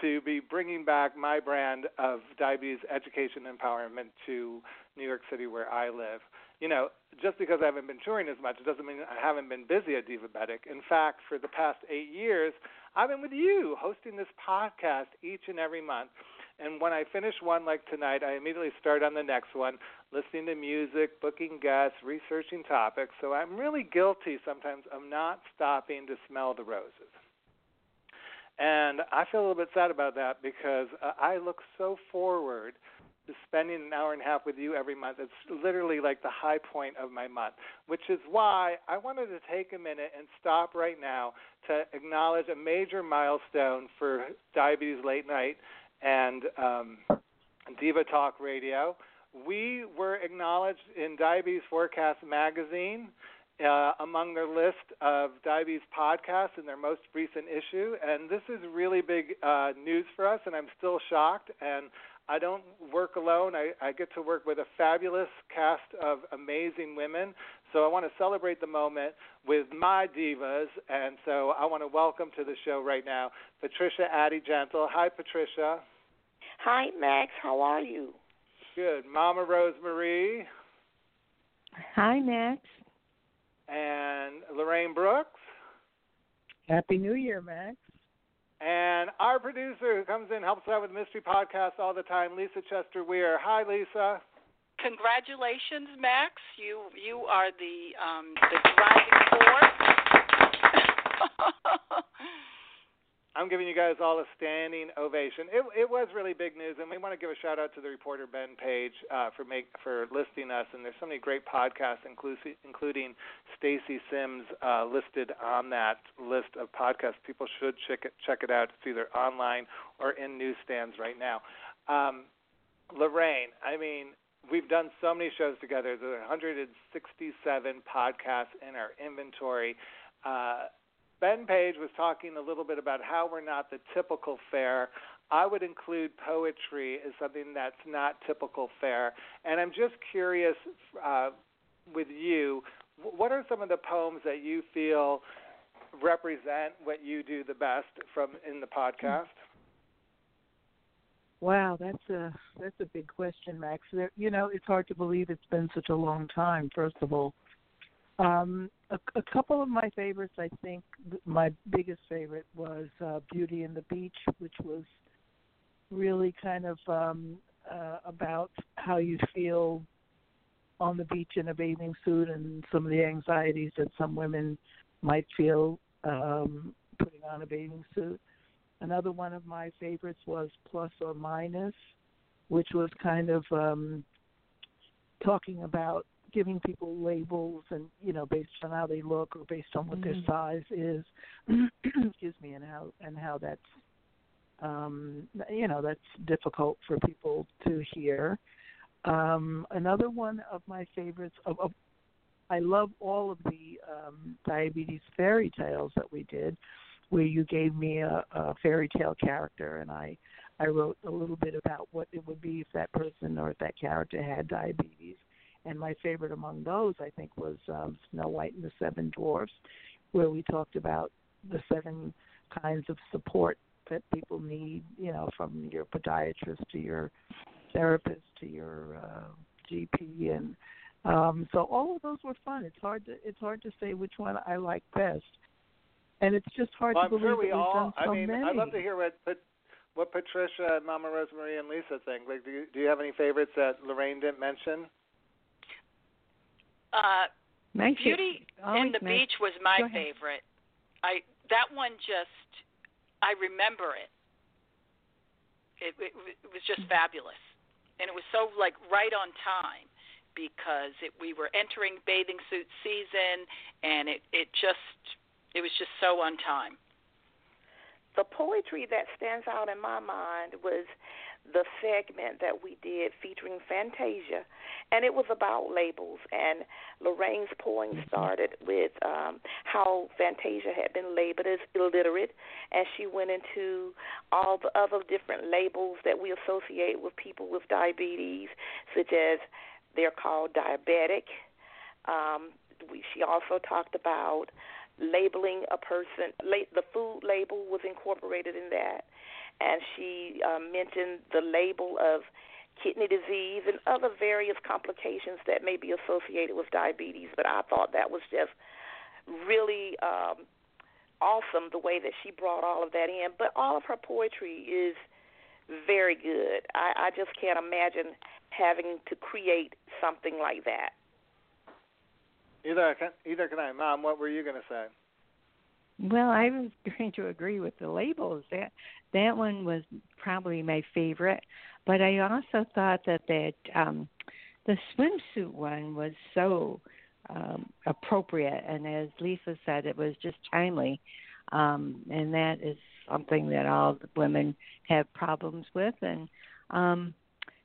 to 0.00 0.20
be 0.22 0.40
bringing 0.40 0.84
back 0.84 1.16
my 1.16 1.40
brand 1.40 1.86
of 1.98 2.20
diabetes 2.38 2.80
education 2.94 3.44
empowerment 3.44 4.08
to 4.26 4.60
New 4.96 5.04
York 5.04 5.22
City 5.30 5.46
where 5.46 5.72
I 5.72 5.88
live 5.88 6.20
you 6.60 6.68
know, 6.68 6.88
just 7.22 7.38
because 7.38 7.60
I 7.62 7.66
haven't 7.66 7.86
been 7.86 8.00
touring 8.04 8.28
as 8.28 8.36
much 8.42 8.56
it 8.60 8.66
doesn't 8.66 8.86
mean 8.86 8.98
I 9.04 9.20
haven't 9.20 9.48
been 9.48 9.64
busy 9.66 9.96
at 9.96 10.08
Divabetic. 10.08 10.70
In 10.70 10.80
fact, 10.88 11.20
for 11.28 11.38
the 11.38 11.48
past 11.48 11.78
eight 11.90 12.12
years, 12.12 12.52
I've 12.94 13.08
been 13.08 13.20
with 13.20 13.32
you 13.32 13.76
hosting 13.78 14.16
this 14.16 14.28
podcast 14.36 15.12
each 15.22 15.48
and 15.48 15.58
every 15.58 15.82
month. 15.82 16.10
And 16.58 16.80
when 16.80 16.92
I 16.92 17.04
finish 17.12 17.34
one 17.42 17.66
like 17.66 17.84
tonight, 17.86 18.22
I 18.22 18.36
immediately 18.36 18.70
start 18.80 19.02
on 19.02 19.14
the 19.14 19.22
next 19.22 19.54
one, 19.54 19.78
listening 20.12 20.46
to 20.46 20.54
music, 20.54 21.20
booking 21.20 21.58
guests, 21.60 21.98
researching 22.04 22.62
topics. 22.64 23.14
So 23.20 23.34
I'm 23.34 23.56
really 23.56 23.82
guilty 23.82 24.38
sometimes 24.44 24.84
of 24.92 25.02
not 25.08 25.40
stopping 25.54 26.06
to 26.06 26.16
smell 26.28 26.54
the 26.54 26.64
roses. 26.64 27.12
And 28.58 29.02
I 29.12 29.24
feel 29.30 29.40
a 29.40 29.42
little 29.48 29.54
bit 29.54 29.68
sad 29.74 29.90
about 29.90 30.14
that 30.14 30.40
because 30.42 30.88
uh, 31.04 31.12
I 31.20 31.36
look 31.36 31.60
so 31.76 31.96
forward 32.10 32.72
to– 32.72 32.78
spending 33.48 33.86
an 33.86 33.92
hour 33.92 34.12
and 34.12 34.22
a 34.22 34.24
half 34.24 34.46
with 34.46 34.56
you 34.58 34.74
every 34.74 34.94
month. 34.94 35.18
It's 35.20 35.62
literally 35.62 36.00
like 36.00 36.22
the 36.22 36.30
high 36.30 36.58
point 36.58 36.96
of 36.96 37.10
my 37.10 37.28
month, 37.28 37.54
which 37.86 38.02
is 38.08 38.18
why 38.30 38.76
I 38.88 38.98
wanted 38.98 39.26
to 39.26 39.38
take 39.50 39.72
a 39.72 39.78
minute 39.78 40.12
and 40.16 40.26
stop 40.40 40.74
right 40.74 40.96
now 41.00 41.34
to 41.68 41.82
acknowledge 41.92 42.46
a 42.48 42.56
major 42.56 43.02
milestone 43.02 43.88
for 43.98 44.26
Diabetes 44.54 45.04
Late 45.04 45.26
Night 45.26 45.56
and 46.02 46.42
um, 46.58 46.98
Diva 47.80 48.04
Talk 48.04 48.40
Radio. 48.40 48.96
We 49.46 49.84
were 49.98 50.16
acknowledged 50.16 50.88
in 50.96 51.16
Diabetes 51.16 51.62
Forecast 51.68 52.18
magazine 52.26 53.08
uh, 53.64 53.92
among 54.00 54.34
their 54.34 54.46
list 54.46 54.76
of 55.00 55.30
diabetes 55.44 55.80
podcasts 55.96 56.58
in 56.58 56.66
their 56.66 56.76
most 56.76 57.00
recent 57.14 57.46
issue. 57.48 57.94
And 58.06 58.28
this 58.28 58.42
is 58.48 58.60
really 58.72 59.00
big 59.00 59.34
uh, 59.42 59.72
news 59.82 60.04
for 60.14 60.26
us, 60.26 60.40
and 60.46 60.54
I'm 60.54 60.68
still 60.78 60.98
shocked. 61.10 61.50
And 61.60 61.86
I 62.28 62.38
don't 62.38 62.62
work 62.92 63.16
alone. 63.16 63.54
I, 63.54 63.70
I 63.80 63.92
get 63.92 64.12
to 64.14 64.22
work 64.22 64.46
with 64.46 64.58
a 64.58 64.66
fabulous 64.76 65.28
cast 65.54 65.94
of 66.02 66.20
amazing 66.32 66.96
women. 66.96 67.34
So 67.72 67.84
I 67.84 67.88
want 67.88 68.04
to 68.06 68.12
celebrate 68.18 68.60
the 68.60 68.66
moment 68.66 69.12
with 69.46 69.66
my 69.78 70.06
divas. 70.16 70.66
And 70.88 71.16
so 71.24 71.52
I 71.58 71.64
want 71.66 71.82
to 71.82 71.86
welcome 71.86 72.30
to 72.36 72.44
the 72.44 72.54
show 72.64 72.82
right 72.84 73.04
now 73.04 73.30
Patricia 73.60 74.06
Addy 74.12 74.40
Gentle. 74.46 74.88
Hi, 74.90 75.08
Patricia. 75.08 75.80
Hi, 76.64 76.86
Max. 76.98 77.30
How 77.42 77.60
are 77.60 77.80
you? 77.80 78.14
Good. 78.74 79.04
Mama 79.12 79.44
Rosemarie. 79.44 80.44
Hi, 81.94 82.20
Max. 82.20 82.60
And 83.68 84.36
Lorraine 84.56 84.94
Brooks. 84.94 85.30
Happy 86.68 86.98
New 86.98 87.14
Year, 87.14 87.40
Max. 87.40 87.76
And 88.60 89.10
our 89.20 89.38
producer 89.38 89.98
who 89.98 90.04
comes 90.04 90.30
in 90.34 90.42
helps 90.42 90.66
out 90.68 90.82
with 90.82 90.90
mystery 90.90 91.20
Podcast 91.20 91.78
all 91.78 91.92
the 91.92 92.02
time, 92.02 92.36
Lisa 92.36 92.62
Chester 92.68 93.04
Weir. 93.04 93.38
Hi, 93.40 93.68
Lisa. 93.68 94.20
Congratulations, 94.82 95.88
Max. 95.98 96.34
You 96.56 96.90
you 96.94 97.24
are 97.26 97.50
the 97.50 97.96
um, 97.96 98.34
the 98.36 98.58
driving 98.76 99.20
force. 99.32 99.72
I'm 103.36 103.50
giving 103.50 103.68
you 103.68 103.76
guys 103.76 103.96
all 104.00 104.18
a 104.18 104.24
standing 104.36 104.88
ovation. 104.96 105.52
It, 105.52 105.60
it 105.76 105.88
was 105.90 106.08
really 106.16 106.32
big 106.32 106.56
news, 106.56 106.76
and 106.80 106.88
we 106.90 106.96
want 106.96 107.12
to 107.12 107.20
give 107.20 107.28
a 107.28 107.36
shout 107.40 107.58
out 107.58 107.74
to 107.74 107.82
the 107.82 107.88
reporter 107.88 108.26
Ben 108.26 108.56
Page 108.56 108.96
uh, 109.12 109.28
for 109.36 109.44
make 109.44 109.68
for 109.84 110.06
listing 110.10 110.50
us. 110.50 110.64
And 110.72 110.82
there's 110.82 110.96
so 110.98 111.06
many 111.06 111.20
great 111.20 111.42
podcasts, 111.44 112.08
including 112.08 112.56
including 112.64 113.14
Stacy 113.58 114.00
Sims 114.10 114.44
uh, 114.64 114.86
listed 114.86 115.32
on 115.44 115.68
that 115.70 116.00
list 116.20 116.56
of 116.58 116.72
podcasts. 116.72 117.20
People 117.26 117.46
should 117.60 117.74
check 117.86 118.04
it 118.04 118.14
check 118.26 118.40
it 118.42 118.50
out. 118.50 118.70
It's 118.72 118.86
either 118.88 119.08
online 119.14 119.66
or 120.00 120.12
in 120.12 120.38
newsstands 120.38 120.96
right 120.98 121.16
now. 121.18 121.40
Um, 121.88 122.24
Lorraine, 122.96 123.50
I 123.64 123.76
mean, 123.76 124.16
we've 124.50 124.68
done 124.68 124.90
so 125.00 125.14
many 125.14 125.30
shows 125.36 125.56
together. 125.60 125.96
There 125.96 126.16
are 126.16 126.28
167 126.28 127.82
podcasts 127.82 128.54
in 128.66 128.74
our 128.76 128.90
inventory. 129.04 129.76
Uh, 130.24 130.64
Ben 131.20 131.46
Page 131.46 131.76
was 131.78 131.90
talking 131.96 132.36
a 132.36 132.40
little 132.40 132.64
bit 132.64 132.78
about 132.78 133.00
how 133.02 133.28
we're 133.30 133.44
not 133.44 133.70
the 133.70 133.78
typical 133.94 134.38
fare. 134.50 134.90
I 135.30 135.46
would 135.46 135.62
include 135.62 136.10
poetry 136.18 136.98
as 137.06 137.12
something 137.20 137.54
that's 137.54 137.74
not 137.86 138.16
typical 138.26 138.68
fare. 138.80 139.14
And 139.44 139.60
I'm 139.60 139.70
just 139.70 139.94
curious 140.12 140.56
uh, 141.04 141.30
with 141.92 142.08
you, 142.08 142.62
what 143.02 143.32
are 143.32 143.44
some 143.48 143.62
of 143.62 143.68
the 143.68 143.76
poems 143.76 144.20
that 144.24 144.42
you 144.42 144.62
feel 144.72 145.22
represent 146.02 146.74
what 146.84 147.04
you 147.04 147.22
do 147.22 147.42
the 147.44 147.54
best 147.54 147.86
from 148.12 148.30
in 148.48 148.60
the 148.60 148.66
podcast? 148.66 149.26
Wow, 151.40 151.76
that's 151.78 152.10
a 152.10 152.32
that's 152.60 152.80
a 152.80 152.86
big 152.86 153.08
question, 153.14 153.60
Max. 153.60 153.82
There, 153.92 154.10
you 154.16 154.30
know, 154.30 154.50
it's 154.52 154.64
hard 154.64 154.88
to 154.88 154.94
believe 154.94 155.28
it's 155.28 155.44
been 155.50 155.68
such 155.74 155.90
a 155.90 155.94
long 155.94 156.28
time. 156.34 156.70
First 156.74 156.96
of 157.02 157.12
all, 157.12 157.34
um, 158.18 158.70
a, 158.90 158.98
a 159.14 159.22
couple 159.32 159.62
of 159.62 159.68
my 159.68 159.90
favorites, 159.94 160.34
I 160.38 160.48
think 160.62 160.82
my 161.26 161.50
biggest 161.70 162.00
favorite 162.08 162.46
was 162.54 162.86
uh, 163.04 163.20
Beauty 163.30 163.64
and 163.64 163.76
the 163.76 163.82
Beach, 163.82 164.16
which 164.38 164.54
was 164.64 164.82
really 165.90 166.34
kind 166.42 166.64
of 166.64 166.78
um, 166.88 167.36
uh, 167.70 167.98
about 168.04 168.50
how 168.76 168.96
you 168.96 169.18
feel 169.34 169.82
on 170.80 170.96
the 170.96 171.04
beach 171.04 171.32
in 171.36 171.48
a 171.48 171.54
bathing 171.54 171.94
suit 172.04 172.28
and 172.28 172.64
some 172.72 172.84
of 172.84 172.90
the 172.90 173.02
anxieties 173.04 173.72
that 173.76 173.88
some 173.96 174.14
women 174.14 174.58
might 175.02 175.26
feel 175.36 175.78
um, 176.04 176.74
putting 176.98 177.20
on 177.30 177.42
a 177.42 177.46
bathing 177.46 177.84
suit. 177.94 178.20
Another 178.80 179.10
one 179.12 179.32
of 179.32 179.46
my 179.46 179.70
favorites 179.80 180.20
was 180.26 180.50
Plus 180.70 180.90
or 181.00 181.14
Minus, 181.14 181.74
which 182.48 182.68
was 182.74 182.90
kind 183.02 183.30
of 183.30 183.44
um, 183.50 184.04
talking 185.24 185.62
about 185.62 186.06
giving 186.32 186.60
people 186.60 186.96
labels 186.98 187.64
and 187.70 187.86
you 188.04 188.12
know 188.12 188.26
based 188.26 188.50
on 188.62 188.70
how 188.70 188.86
they 188.86 189.00
look 189.00 189.34
or 189.36 189.44
based 189.48 189.74
on 189.74 189.86
what 189.86 190.00
mm-hmm. 190.00 190.12
their 190.12 190.22
size 190.26 190.62
is 190.70 191.04
excuse 192.04 192.34
me 192.42 192.52
and 192.52 192.64
how 192.64 192.92
and 193.00 193.16
how 193.16 193.38
that's 193.38 193.60
um 194.60 195.26
you 195.50 195.66
know 195.66 195.80
that's 195.80 195.98
difficult 196.26 196.76
for 196.86 196.98
people 197.06 197.46
to 197.66 197.82
hear 197.94 198.38
um 199.06 199.66
another 199.70 200.10
one 200.10 200.42
of 200.52 200.60
my 200.66 200.86
favorites 200.94 201.36
of, 201.46 201.58
of 201.60 201.72
I 202.50 202.58
love 202.58 202.90
all 203.00 203.30
of 203.30 203.38
the 203.44 203.80
um 203.90 204.36
diabetes 204.46 205.00
fairy 205.16 205.50
tales 205.58 205.92
that 205.96 206.10
we 206.12 206.24
did 206.24 206.56
where 207.10 207.24
you 207.24 207.44
gave 207.44 207.74
me 207.74 207.98
a, 207.98 208.24
a 208.32 208.54
fairy 208.62 208.88
tale 208.96 209.14
character 209.22 209.78
and 209.78 209.90
I 209.90 210.16
I 210.58 210.66
wrote 210.68 210.96
a 211.06 211.10
little 211.10 211.36
bit 211.36 211.54
about 211.54 211.86
what 211.92 212.08
it 212.12 212.26
would 212.26 212.40
be 212.40 212.60
if 212.60 212.66
that 212.72 212.90
person 212.92 213.38
or 213.38 213.50
if 213.50 213.58
that 213.58 213.78
character 213.78 214.22
had 214.22 214.48
diabetes. 214.48 215.16
And 215.66 215.78
my 215.78 215.94
favorite 216.02 216.32
among 216.32 216.64
those, 216.64 216.94
I 216.98 217.10
think, 217.10 217.36
was 217.36 217.56
um, 217.68 217.98
Snow 218.10 218.28
White 218.28 218.54
and 218.54 218.64
the 218.64 218.70
Seven 218.78 219.12
Dwarfs, 219.14 219.52
where 220.12 220.30
we 220.30 220.42
talked 220.50 220.76
about 220.76 221.12
the 221.50 221.60
seven 221.70 222.14
kinds 222.62 222.86
of 222.88 222.96
support 223.12 223.58
that 223.90 224.02
people 224.14 224.40
need, 224.40 224.82
you 224.98 225.12
know, 225.12 225.28
from 225.36 225.68
your 225.70 225.84
podiatrist 225.84 226.66
to 226.72 226.78
your 226.78 227.10
therapist 227.72 228.22
to 228.40 228.46
your 228.46 228.96
uh, 229.02 229.28
GP 229.70 230.34
and 230.34 230.56
Um, 231.04 231.48
so 231.52 231.68
all 231.70 231.94
of 231.94 232.02
those 232.02 232.18
were 232.24 232.34
fun. 232.44 232.64
It's 232.64 232.80
hard 232.80 233.04
to 233.06 233.12
it's 233.24 233.38
hard 233.38 233.62
to 233.62 233.70
say 233.78 233.94
which 233.94 234.14
one 234.16 234.36
I 234.46 234.56
like 234.56 234.82
best, 234.94 235.24
and 236.20 236.34
it's 236.34 236.46
just 236.56 236.70
hard 236.78 236.94
well, 236.94 237.04
to 237.04 237.10
believe 237.10 237.22
sure 237.22 237.36
we 237.36 237.48
that 237.50 237.56
we've 237.56 237.66
all. 237.66 237.92
done 237.96 238.04
so 238.04 238.10
I 238.10 238.14
mean, 238.14 238.26
many. 238.28 238.44
I'd 238.44 238.56
love 238.56 238.72
to 238.72 238.78
hear 238.80 238.96
what 238.96 239.18
what, 239.24 239.38
what 239.94 240.12
Patricia, 240.12 240.80
Mama 240.84 241.08
Rosemarie, 241.08 241.58
and 241.58 241.68
Lisa 241.68 242.00
think. 242.04 242.28
Like, 242.28 242.44
do 242.44 242.50
you, 242.50 242.64
do 242.72 242.80
you 242.80 242.86
have 242.86 243.00
any 243.00 243.12
favorites 243.16 243.52
that 243.56 243.76
Lorraine 243.86 244.20
didn't 244.20 244.40
mention? 244.40 244.86
Uh, 246.92 247.28
My 247.74 247.92
Beauty 248.02 248.46
fa- 248.56 248.62
in 248.62 248.88
always 248.88 248.92
the 248.92 249.04
my- 249.04 249.10
Beach 249.10 249.32
was 249.40 249.52
my 249.62 249.78
favorite. 249.92 250.44
I 251.04 251.20
that 251.50 251.68
one 251.74 251.92
just 252.00 252.50
I 253.22 253.36
remember 253.40 253.92
it. 253.96 254.10
It, 255.76 255.92
it, 256.00 256.12
it 256.16 256.48
was 256.48 256.64
just 256.64 256.88
fabulous, 256.88 257.36
and 258.00 258.08
it 258.08 258.14
was 258.16 258.24
so 258.32 258.48
like 258.56 258.72
right 258.88 259.12
on 259.12 259.28
time 259.44 259.84
because 260.32 260.96
it, 261.04 261.12
we 261.20 261.36
were 261.36 261.52
entering 261.52 262.00
bathing 262.08 262.40
suit 262.48 262.64
season, 262.80 263.44
and 263.84 264.08
it 264.08 264.24
it 264.32 264.48
just 264.56 265.00
it 265.56 265.62
was 265.62 265.72
just 265.78 265.90
so 266.00 266.20
on 266.20 266.36
time. 266.36 266.76
The 268.16 268.24
poetry 268.24 268.86
that 268.88 269.08
stands 269.16 269.46
out 269.48 269.68
in 269.68 269.80
my 269.80 270.00
mind 270.00 270.60
was 270.64 270.84
the 271.52 271.64
segment 271.80 272.40
that 272.40 272.64
we 272.64 272.76
did 272.82 273.12
featuring 273.22 273.58
Fantasia, 273.68 274.44
and 274.90 275.04
it 275.04 275.14
was 275.14 275.26
about 275.30 275.68
labels. 275.74 276.18
And 276.32 276.64
Lorraine's 277.00 277.52
poem 277.58 278.02
started 278.08 278.56
with 278.66 278.92
um, 279.04 279.40
how 279.64 280.08
Fantasia 280.18 280.72
had 280.74 280.92
been 280.92 281.14
labeled 281.14 281.46
as 281.46 281.60
illiterate, 281.74 282.32
and 282.72 282.86
she 282.96 283.06
went 283.06 283.30
into 283.30 283.92
all 284.32 284.58
the 284.58 284.72
other 284.78 285.04
different 285.08 285.50
labels 285.50 285.98
that 286.04 286.20
we 286.20 286.32
associate 286.32 287.00
with 287.02 287.14
people 287.16 287.48
with 287.50 287.62
diabetes, 287.68 288.48
such 288.96 289.12
as 289.12 289.38
they're 289.94 290.10
called 290.10 290.50
diabetic. 290.52 291.28
Um, 292.08 292.52
we, 292.90 293.02
she 293.14 293.22
also 293.22 293.58
talked 293.66 293.94
about 293.94 294.46
labeling 295.00 295.64
a 295.70 295.76
person. 295.76 296.32
The 296.40 296.82
food 296.92 297.20
label 297.22 297.64
was 297.68 297.80
incorporated 297.84 298.56
in 298.56 298.70
that, 298.70 299.04
and 299.60 299.80
she 299.94 300.40
um, 300.44 300.72
mentioned 300.72 301.20
the 301.32 301.40
label 301.40 301.96
of 302.00 302.22
kidney 302.82 303.08
disease 303.08 303.64
and 303.66 303.78
other 303.86 304.10
various 304.18 304.56
complications 304.66 305.40
that 305.46 305.64
may 305.64 305.76
be 305.76 305.92
associated 305.92 306.56
with 306.56 306.70
diabetes. 306.70 307.28
But 307.36 307.46
I 307.46 307.62
thought 307.68 307.92
that 307.92 308.10
was 308.10 308.20
just 308.30 308.52
really 309.48 309.96
um, 310.02 310.44
awesome 311.20 311.72
the 311.72 311.78
way 311.78 311.98
that 312.00 312.12
she 312.22 312.30
brought 312.30 312.64
all 312.64 312.82
of 312.82 312.92
that 312.92 313.08
in. 313.08 313.32
But 313.38 313.52
all 313.56 313.76
of 313.76 313.84
her 313.84 313.96
poetry 313.96 314.68
is 314.68 314.96
very 315.86 316.14
good. 316.14 316.68
I, 316.74 317.08
I 317.08 317.10
just 317.16 317.30
can't 317.40 317.58
imagine 317.58 318.14
having 318.50 318.98
to 319.08 319.16
create 319.16 319.74
something 320.00 320.38
like 320.38 320.64
that. 320.64 320.90
Either 322.68 322.96
can, 322.98 323.10
either 323.24 323.48
can 323.48 323.58
I, 323.58 323.72
Mom. 323.72 324.02
What 324.02 324.18
were 324.18 324.28
you 324.28 324.42
going 324.42 324.56
to 324.56 324.62
say? 324.68 324.86
Well, 326.00 326.30
I 326.30 326.50
was 326.50 326.70
going 326.98 327.12
to 327.12 327.28
agree 327.28 327.60
with 327.60 327.78
the 327.78 327.88
labels. 327.88 328.44
That 328.50 328.72
that 329.12 329.36
one 329.36 329.64
was 329.64 329.82
probably 330.18 330.62
my 330.62 330.82
favorite, 330.94 331.42
but 331.86 332.00
I 332.00 332.18
also 332.18 332.68
thought 332.74 333.00
that 333.06 333.22
that 333.28 333.54
um, 333.74 334.08
the 334.66 334.76
swimsuit 334.96 335.52
one 335.52 335.94
was 335.94 336.12
so 336.34 336.80
um, 337.30 337.70
appropriate, 337.86 338.64
and 338.68 338.86
as 338.86 339.08
Lisa 339.20 339.56
said, 339.64 339.86
it 339.86 339.96
was 339.96 340.14
just 340.22 340.36
timely, 340.50 341.00
um, 341.52 342.02
and 342.10 342.34
that 342.34 342.56
is 342.62 342.76
something 343.08 343.48
that 343.50 343.66
all 343.66 343.98
women 344.16 344.56
have 344.88 345.12
problems 345.14 345.66
with, 345.74 345.94
and 346.02 346.28
um, 346.70 347.14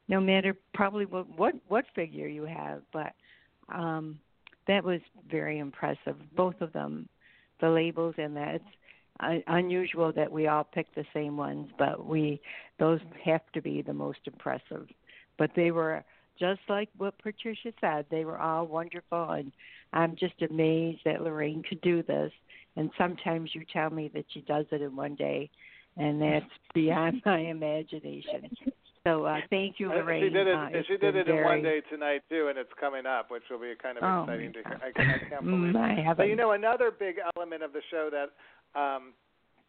no 0.08 0.20
matter 0.20 0.55
probably 0.74 1.05
what 1.05 1.27
what 1.38 1.55
what 1.67 1.86
figure 1.96 2.27
you 2.27 2.43
have, 2.43 2.81
but 2.93 3.13
um, 3.74 4.20
that 4.67 4.83
was 4.83 5.01
very 5.29 5.59
impressive. 5.59 6.15
Both 6.35 6.61
of 6.61 6.73
them 6.73 7.07
the 7.61 7.69
labels 7.69 8.15
and 8.17 8.35
that 8.35 8.55
it's 8.55 8.65
un- 9.21 9.43
unusual 9.47 10.11
that 10.11 10.29
we 10.29 10.47
all 10.47 10.63
pick 10.63 10.93
the 10.95 11.05
same 11.13 11.37
ones, 11.37 11.69
but 11.77 12.05
we 12.05 12.41
those 12.79 12.99
have 13.23 13.41
to 13.53 13.61
be 13.61 13.81
the 13.81 13.93
most 13.93 14.19
impressive. 14.25 14.87
But 15.37 15.51
they 15.55 15.71
were 15.71 16.03
just 16.39 16.61
like 16.67 16.89
what 16.97 17.17
Patricia 17.19 17.71
said, 17.79 18.05
they 18.09 18.25
were 18.25 18.39
all 18.39 18.65
wonderful, 18.65 19.29
and 19.29 19.51
I'm 19.93 20.15
just 20.15 20.41
amazed 20.41 21.01
that 21.05 21.21
Lorraine 21.21 21.63
could 21.63 21.81
do 21.81 22.03
this. 22.03 22.31
And 22.75 22.89
sometimes 22.97 23.51
you 23.53 23.63
tell 23.71 23.89
me 23.89 24.09
that 24.13 24.25
she 24.33 24.41
does 24.41 24.65
it 24.71 24.81
in 24.81 24.95
one 24.95 25.15
day, 25.15 25.49
and 25.97 26.21
that's 26.21 26.45
beyond 26.73 27.21
my 27.25 27.39
imagination. 27.39 28.49
So 29.08 29.25
uh, 29.25 29.41
thank 29.50 29.79
you, 29.79 29.89
Uh, 29.91 29.96
Lorraine. 29.96 30.29
She 30.29 30.29
did 30.29 30.48
it. 30.48 30.55
Uh, 30.55 30.67
it's 30.72 30.88
she 30.88 30.98
did 30.98 31.15
it 31.15 31.27
in 31.27 31.41
one 31.43 31.63
day 31.63 31.81
tonight 31.89 32.22
too, 32.29 32.48
and 32.50 32.58
it's 32.58 32.72
coming 32.79 33.05
up, 33.05 33.31
which 33.31 33.43
will 33.50 33.60
be 33.60 33.74
kind 33.81 33.98
of 33.98 34.03
Oh, 34.03 34.24
exciting 34.24 34.53
to 34.53 34.62
hear. 34.62 34.77
I, 34.77 34.89
I 34.89 35.17
can't 35.29 35.46
believe. 35.46 35.75
It. 35.75 36.17
But 36.17 36.27
you 36.29 36.36
know, 36.36 36.51
another 36.51 36.91
big 36.91 37.15
element 37.36 37.63
of 37.63 37.74
the 37.74 37.81
show 37.89 38.10
that 38.13 38.29
um, 38.79 39.13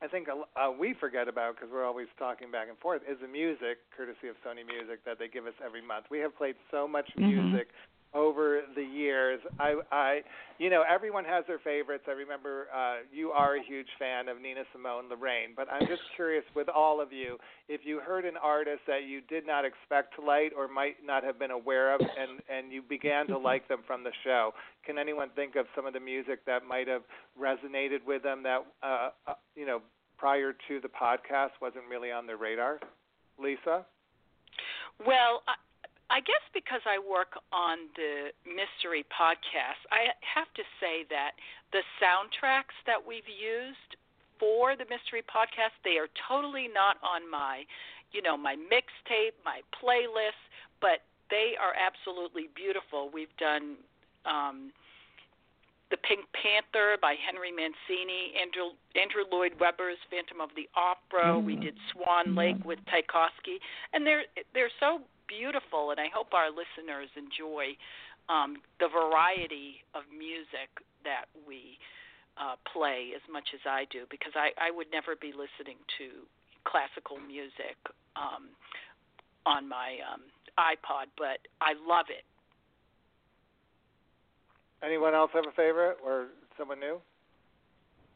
I 0.02 0.08
think 0.08 0.28
uh, 0.28 0.70
we 0.72 0.92
forget 1.00 1.28
about 1.28 1.56
because 1.56 1.70
we're 1.72 1.86
always 1.86 2.08
talking 2.18 2.50
back 2.50 2.68
and 2.68 2.76
forth 2.78 3.00
is 3.08 3.16
the 3.22 3.28
music, 3.28 3.80
courtesy 3.96 4.28
of 4.28 4.36
Sony 4.44 4.66
Music, 4.66 5.00
that 5.06 5.18
they 5.18 5.28
give 5.28 5.46
us 5.46 5.56
every 5.64 5.80
month. 5.80 6.06
We 6.10 6.18
have 6.20 6.36
played 6.36 6.56
so 6.70 6.86
much 6.86 7.08
Mhm. 7.16 7.32
music 7.32 7.68
over 8.14 8.60
the 8.74 8.82
years. 8.82 9.40
I, 9.58 9.74
I, 9.90 10.20
you 10.58 10.70
know, 10.70 10.84
everyone 10.88 11.24
has 11.24 11.44
their 11.46 11.58
favorites. 11.58 12.04
I 12.08 12.12
remember 12.12 12.66
uh, 12.74 12.96
you 13.12 13.30
are 13.30 13.56
a 13.56 13.62
huge 13.62 13.86
fan 13.98 14.28
of 14.28 14.40
Nina 14.40 14.62
Simone, 14.72 15.04
Lorraine, 15.08 15.50
but 15.56 15.66
I'm 15.72 15.86
just 15.86 16.02
curious 16.14 16.44
with 16.54 16.68
all 16.68 17.00
of 17.00 17.12
you, 17.12 17.38
if 17.68 17.82
you 17.84 18.00
heard 18.00 18.24
an 18.24 18.36
artist 18.42 18.80
that 18.86 19.04
you 19.08 19.20
did 19.22 19.46
not 19.46 19.64
expect 19.64 20.14
to 20.16 20.24
like 20.24 20.52
or 20.56 20.68
might 20.68 20.96
not 21.04 21.24
have 21.24 21.38
been 21.38 21.50
aware 21.50 21.94
of, 21.94 22.00
and 22.00 22.40
and 22.50 22.72
you 22.72 22.82
began 22.82 23.26
to 23.28 23.38
like 23.38 23.66
them 23.68 23.80
from 23.86 24.04
the 24.04 24.12
show, 24.24 24.52
can 24.84 24.98
anyone 24.98 25.30
think 25.34 25.56
of 25.56 25.66
some 25.74 25.86
of 25.86 25.92
the 25.94 26.00
music 26.00 26.44
that 26.46 26.62
might 26.68 26.88
have 26.88 27.02
resonated 27.40 28.04
with 28.06 28.22
them 28.22 28.42
that, 28.42 28.66
uh, 28.82 29.10
uh, 29.26 29.34
you 29.56 29.66
know, 29.66 29.80
prior 30.18 30.52
to 30.68 30.80
the 30.80 30.88
podcast 30.88 31.50
wasn't 31.60 31.84
really 31.90 32.12
on 32.12 32.26
their 32.26 32.36
radar? 32.36 32.78
Lisa. 33.38 33.84
Well, 35.06 35.42
I 36.12 36.20
guess 36.20 36.44
because 36.52 36.84
I 36.84 37.00
work 37.00 37.40
on 37.56 37.88
the 37.96 38.36
mystery 38.44 39.00
podcast, 39.08 39.80
I 39.88 40.12
have 40.20 40.52
to 40.60 40.64
say 40.76 41.08
that 41.08 41.40
the 41.72 41.80
soundtracks 41.96 42.76
that 42.84 43.00
we've 43.00 43.24
used 43.24 43.96
for 44.36 44.76
the 44.76 44.84
mystery 44.92 45.24
podcast, 45.24 45.72
they 45.88 45.96
are 45.96 46.12
totally 46.28 46.68
not 46.68 47.00
on 47.00 47.24
my, 47.24 47.64
you 48.12 48.20
know, 48.20 48.36
my 48.36 48.60
mixtape, 48.68 49.40
my 49.40 49.64
playlist, 49.72 50.36
but 50.84 51.00
they 51.32 51.56
are 51.56 51.72
absolutely 51.72 52.52
beautiful. 52.52 53.08
We've 53.08 53.32
done 53.40 53.80
um 54.28 54.70
the 55.92 55.96
Pink 56.08 56.24
Panther 56.32 56.96
by 57.00 57.16
Henry 57.20 57.52
Mancini, 57.52 58.32
Andrew, 58.32 58.72
Andrew 58.96 59.28
Lloyd 59.28 59.52
Webber's 59.60 60.00
Phantom 60.08 60.40
of 60.40 60.48
the 60.56 60.64
Opera. 60.72 61.38
We 61.38 61.54
did 61.54 61.76
Swan 61.92 62.34
Lake 62.34 62.64
with 62.64 62.80
Tchaikovsky, 62.88 63.60
and 63.92 64.06
they're 64.06 64.24
they're 64.56 64.72
so 64.80 65.04
beautiful. 65.32 65.90
And 65.90 65.98
I 65.98 66.12
hope 66.12 66.36
our 66.36 66.52
listeners 66.52 67.08
enjoy 67.16 67.72
um, 68.28 68.60
the 68.80 68.88
variety 68.92 69.80
of 69.96 70.04
music 70.12 70.68
that 71.08 71.32
we 71.48 71.80
uh, 72.36 72.56
play 72.72 73.12
as 73.16 73.24
much 73.32 73.48
as 73.56 73.60
I 73.64 73.84
do, 73.90 74.04
because 74.10 74.32
I 74.36 74.52
I 74.60 74.70
would 74.70 74.88
never 74.92 75.16
be 75.16 75.32
listening 75.32 75.80
to 75.98 76.24
classical 76.64 77.18
music 77.18 77.76
um, 78.16 78.52
on 79.44 79.68
my 79.68 79.98
um, 80.06 80.22
iPod, 80.58 81.10
but 81.18 81.40
I 81.60 81.72
love 81.86 82.06
it. 82.08 82.24
Anyone 84.84 85.14
else 85.14 85.30
have 85.34 85.44
a 85.46 85.54
favorite 85.54 85.98
or 86.04 86.28
someone 86.56 86.80
new? 86.80 87.00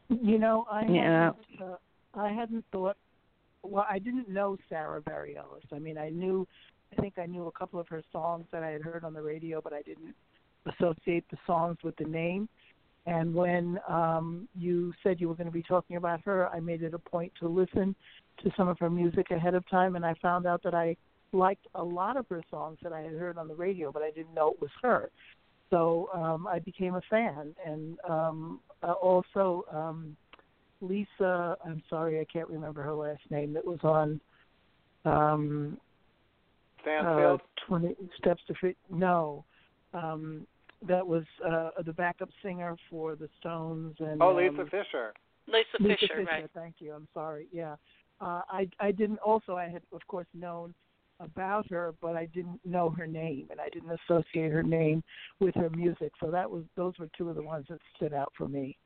You 0.09 0.39
know, 0.39 0.67
I 0.71 0.85
Yeah. 0.85 1.33
hadn't, 1.33 1.63
uh, 1.63 1.77
I 2.15 2.29
hadn't 2.33 2.65
thought. 2.73 2.97
Well, 3.63 3.87
I 3.89 3.99
didn't 3.99 4.29
know 4.29 4.57
Sara 4.69 5.01
Bareilles. 5.03 5.67
I 5.73 5.79
mean, 5.79 5.99
I 5.99 6.11
knew. 6.11 6.47
I 6.97 7.01
think 7.01 7.19
I 7.19 7.27
knew 7.27 7.47
a 7.47 7.53
couple 7.53 7.79
of 7.79 7.89
her 7.89 8.03
songs 8.13 8.47
that 8.53 8.63
I 8.63 8.71
had 8.71 8.83
heard 8.83 9.05
on 9.05 9.13
the 9.13 9.23
radio, 9.23 9.61
but 9.61 9.73
I 9.73 9.83
didn't 9.83 10.15
associate 10.67 11.25
the 11.31 11.39
songs 11.47 11.77
with 11.83 11.97
the 11.97 12.05
name. 12.05 12.49
And 13.07 13.35
when 13.35 13.79
um, 13.89 14.49
you 14.59 14.93
said 15.03 15.21
you 15.21 15.29
were 15.29 15.35
going 15.35 15.47
to 15.47 15.53
be 15.53 15.63
talking 15.63 15.97
about 15.97 16.21
her, 16.23 16.49
I 16.49 16.59
made 16.59 16.83
it 16.83 16.93
a 16.93 16.99
point 16.99 17.33
to 17.41 17.49
listen 17.49 17.95
to 18.43 18.51
some 18.57 18.67
of 18.69 18.79
her 18.81 18.91
music 18.91 19.31
ahead 19.31 19.55
of 19.55 19.69
time, 19.69 19.95
and 19.95 20.05
I 20.05 20.15
found 20.21 20.45
out 20.47 20.63
that 20.65 20.75
I 20.75 20.97
liked 21.33 21.67
a 21.75 21.83
lot 21.83 22.17
of 22.17 22.27
her 22.29 22.43
songs 22.51 22.79
that 22.83 22.93
I 22.93 23.01
had 23.01 23.13
heard 23.13 23.39
on 23.39 23.47
the 23.47 23.55
radio, 23.55 23.93
but 23.93 24.03
I 24.03 24.11
didn't 24.11 24.35
know 24.35 24.51
it 24.51 24.61
was 24.61 24.71
her. 24.83 25.11
So 25.71 26.09
um, 26.15 26.47
I 26.47 26.59
became 26.59 26.95
a 26.95 27.03
fan, 27.09 27.55
and 27.65 27.99
um, 28.09 28.61
uh, 28.83 28.93
also 28.93 29.65
um, 29.73 30.17
Lisa. 30.81 31.57
I'm 31.65 31.83
sorry, 31.89 32.21
I 32.21 32.25
can't 32.25 32.49
remember 32.49 32.83
her 32.83 32.95
last 32.95 33.23
name. 33.31 33.53
That 33.53 33.65
was 33.65 33.81
on 33.83 34.21
um, 35.05 35.79
uh, 36.87 37.37
Twenty 37.67 37.97
Steps 38.19 38.43
to 38.49 38.55
Fit. 38.61 38.77
No, 38.91 39.45
um, 39.95 40.47
that 40.87 41.07
was 41.07 41.25
uh, 41.45 41.71
the 41.85 41.93
backup 41.93 42.29
singer 42.43 42.77
for 42.91 43.17
the 43.17 43.29
Stones 43.41 43.97
and 44.01 44.23
oh, 44.23 44.35
Lisa 44.35 44.63
um, 44.63 44.69
Fischer. 44.69 45.13
Lisa, 45.47 45.65
Lisa 45.81 45.97
Fischer, 46.01 46.25
right? 46.25 46.51
Thank 46.55 46.77
you. 46.79 46.93
I'm 46.93 47.09
sorry. 47.15 47.47
Yeah, 47.53 47.77
uh, 48.21 48.43
I 48.49 48.69
I 48.81 48.93
didn't. 48.93 49.19
Also, 49.19 49.57
I 49.57 49.69
had 49.69 49.83
of 49.93 50.07
course 50.07 50.27
known 50.35 50.75
about 51.21 51.71
her, 51.71 51.95
but 52.01 52.17
I 52.17 52.27
didn't 52.27 52.61
know 52.65 52.91
her 52.91 53.07
name 53.07 53.49
and 53.51 53.61
I 53.61 53.71
didn't 53.71 53.99
associate 54.05 54.53
her 54.53 54.63
name 54.63 55.03
with 55.41 55.55
her 55.55 55.71
music. 55.71 56.13
So 56.21 56.31
that 56.31 56.51
was 56.51 56.65
those 56.77 56.93
were 56.99 57.09
two 57.17 57.31
of 57.31 57.37
the 57.37 57.43
ones 57.43 57.67
that 57.71 57.79
stood 57.97 58.13
out 58.13 58.33
for 58.37 58.49
me. 58.49 58.77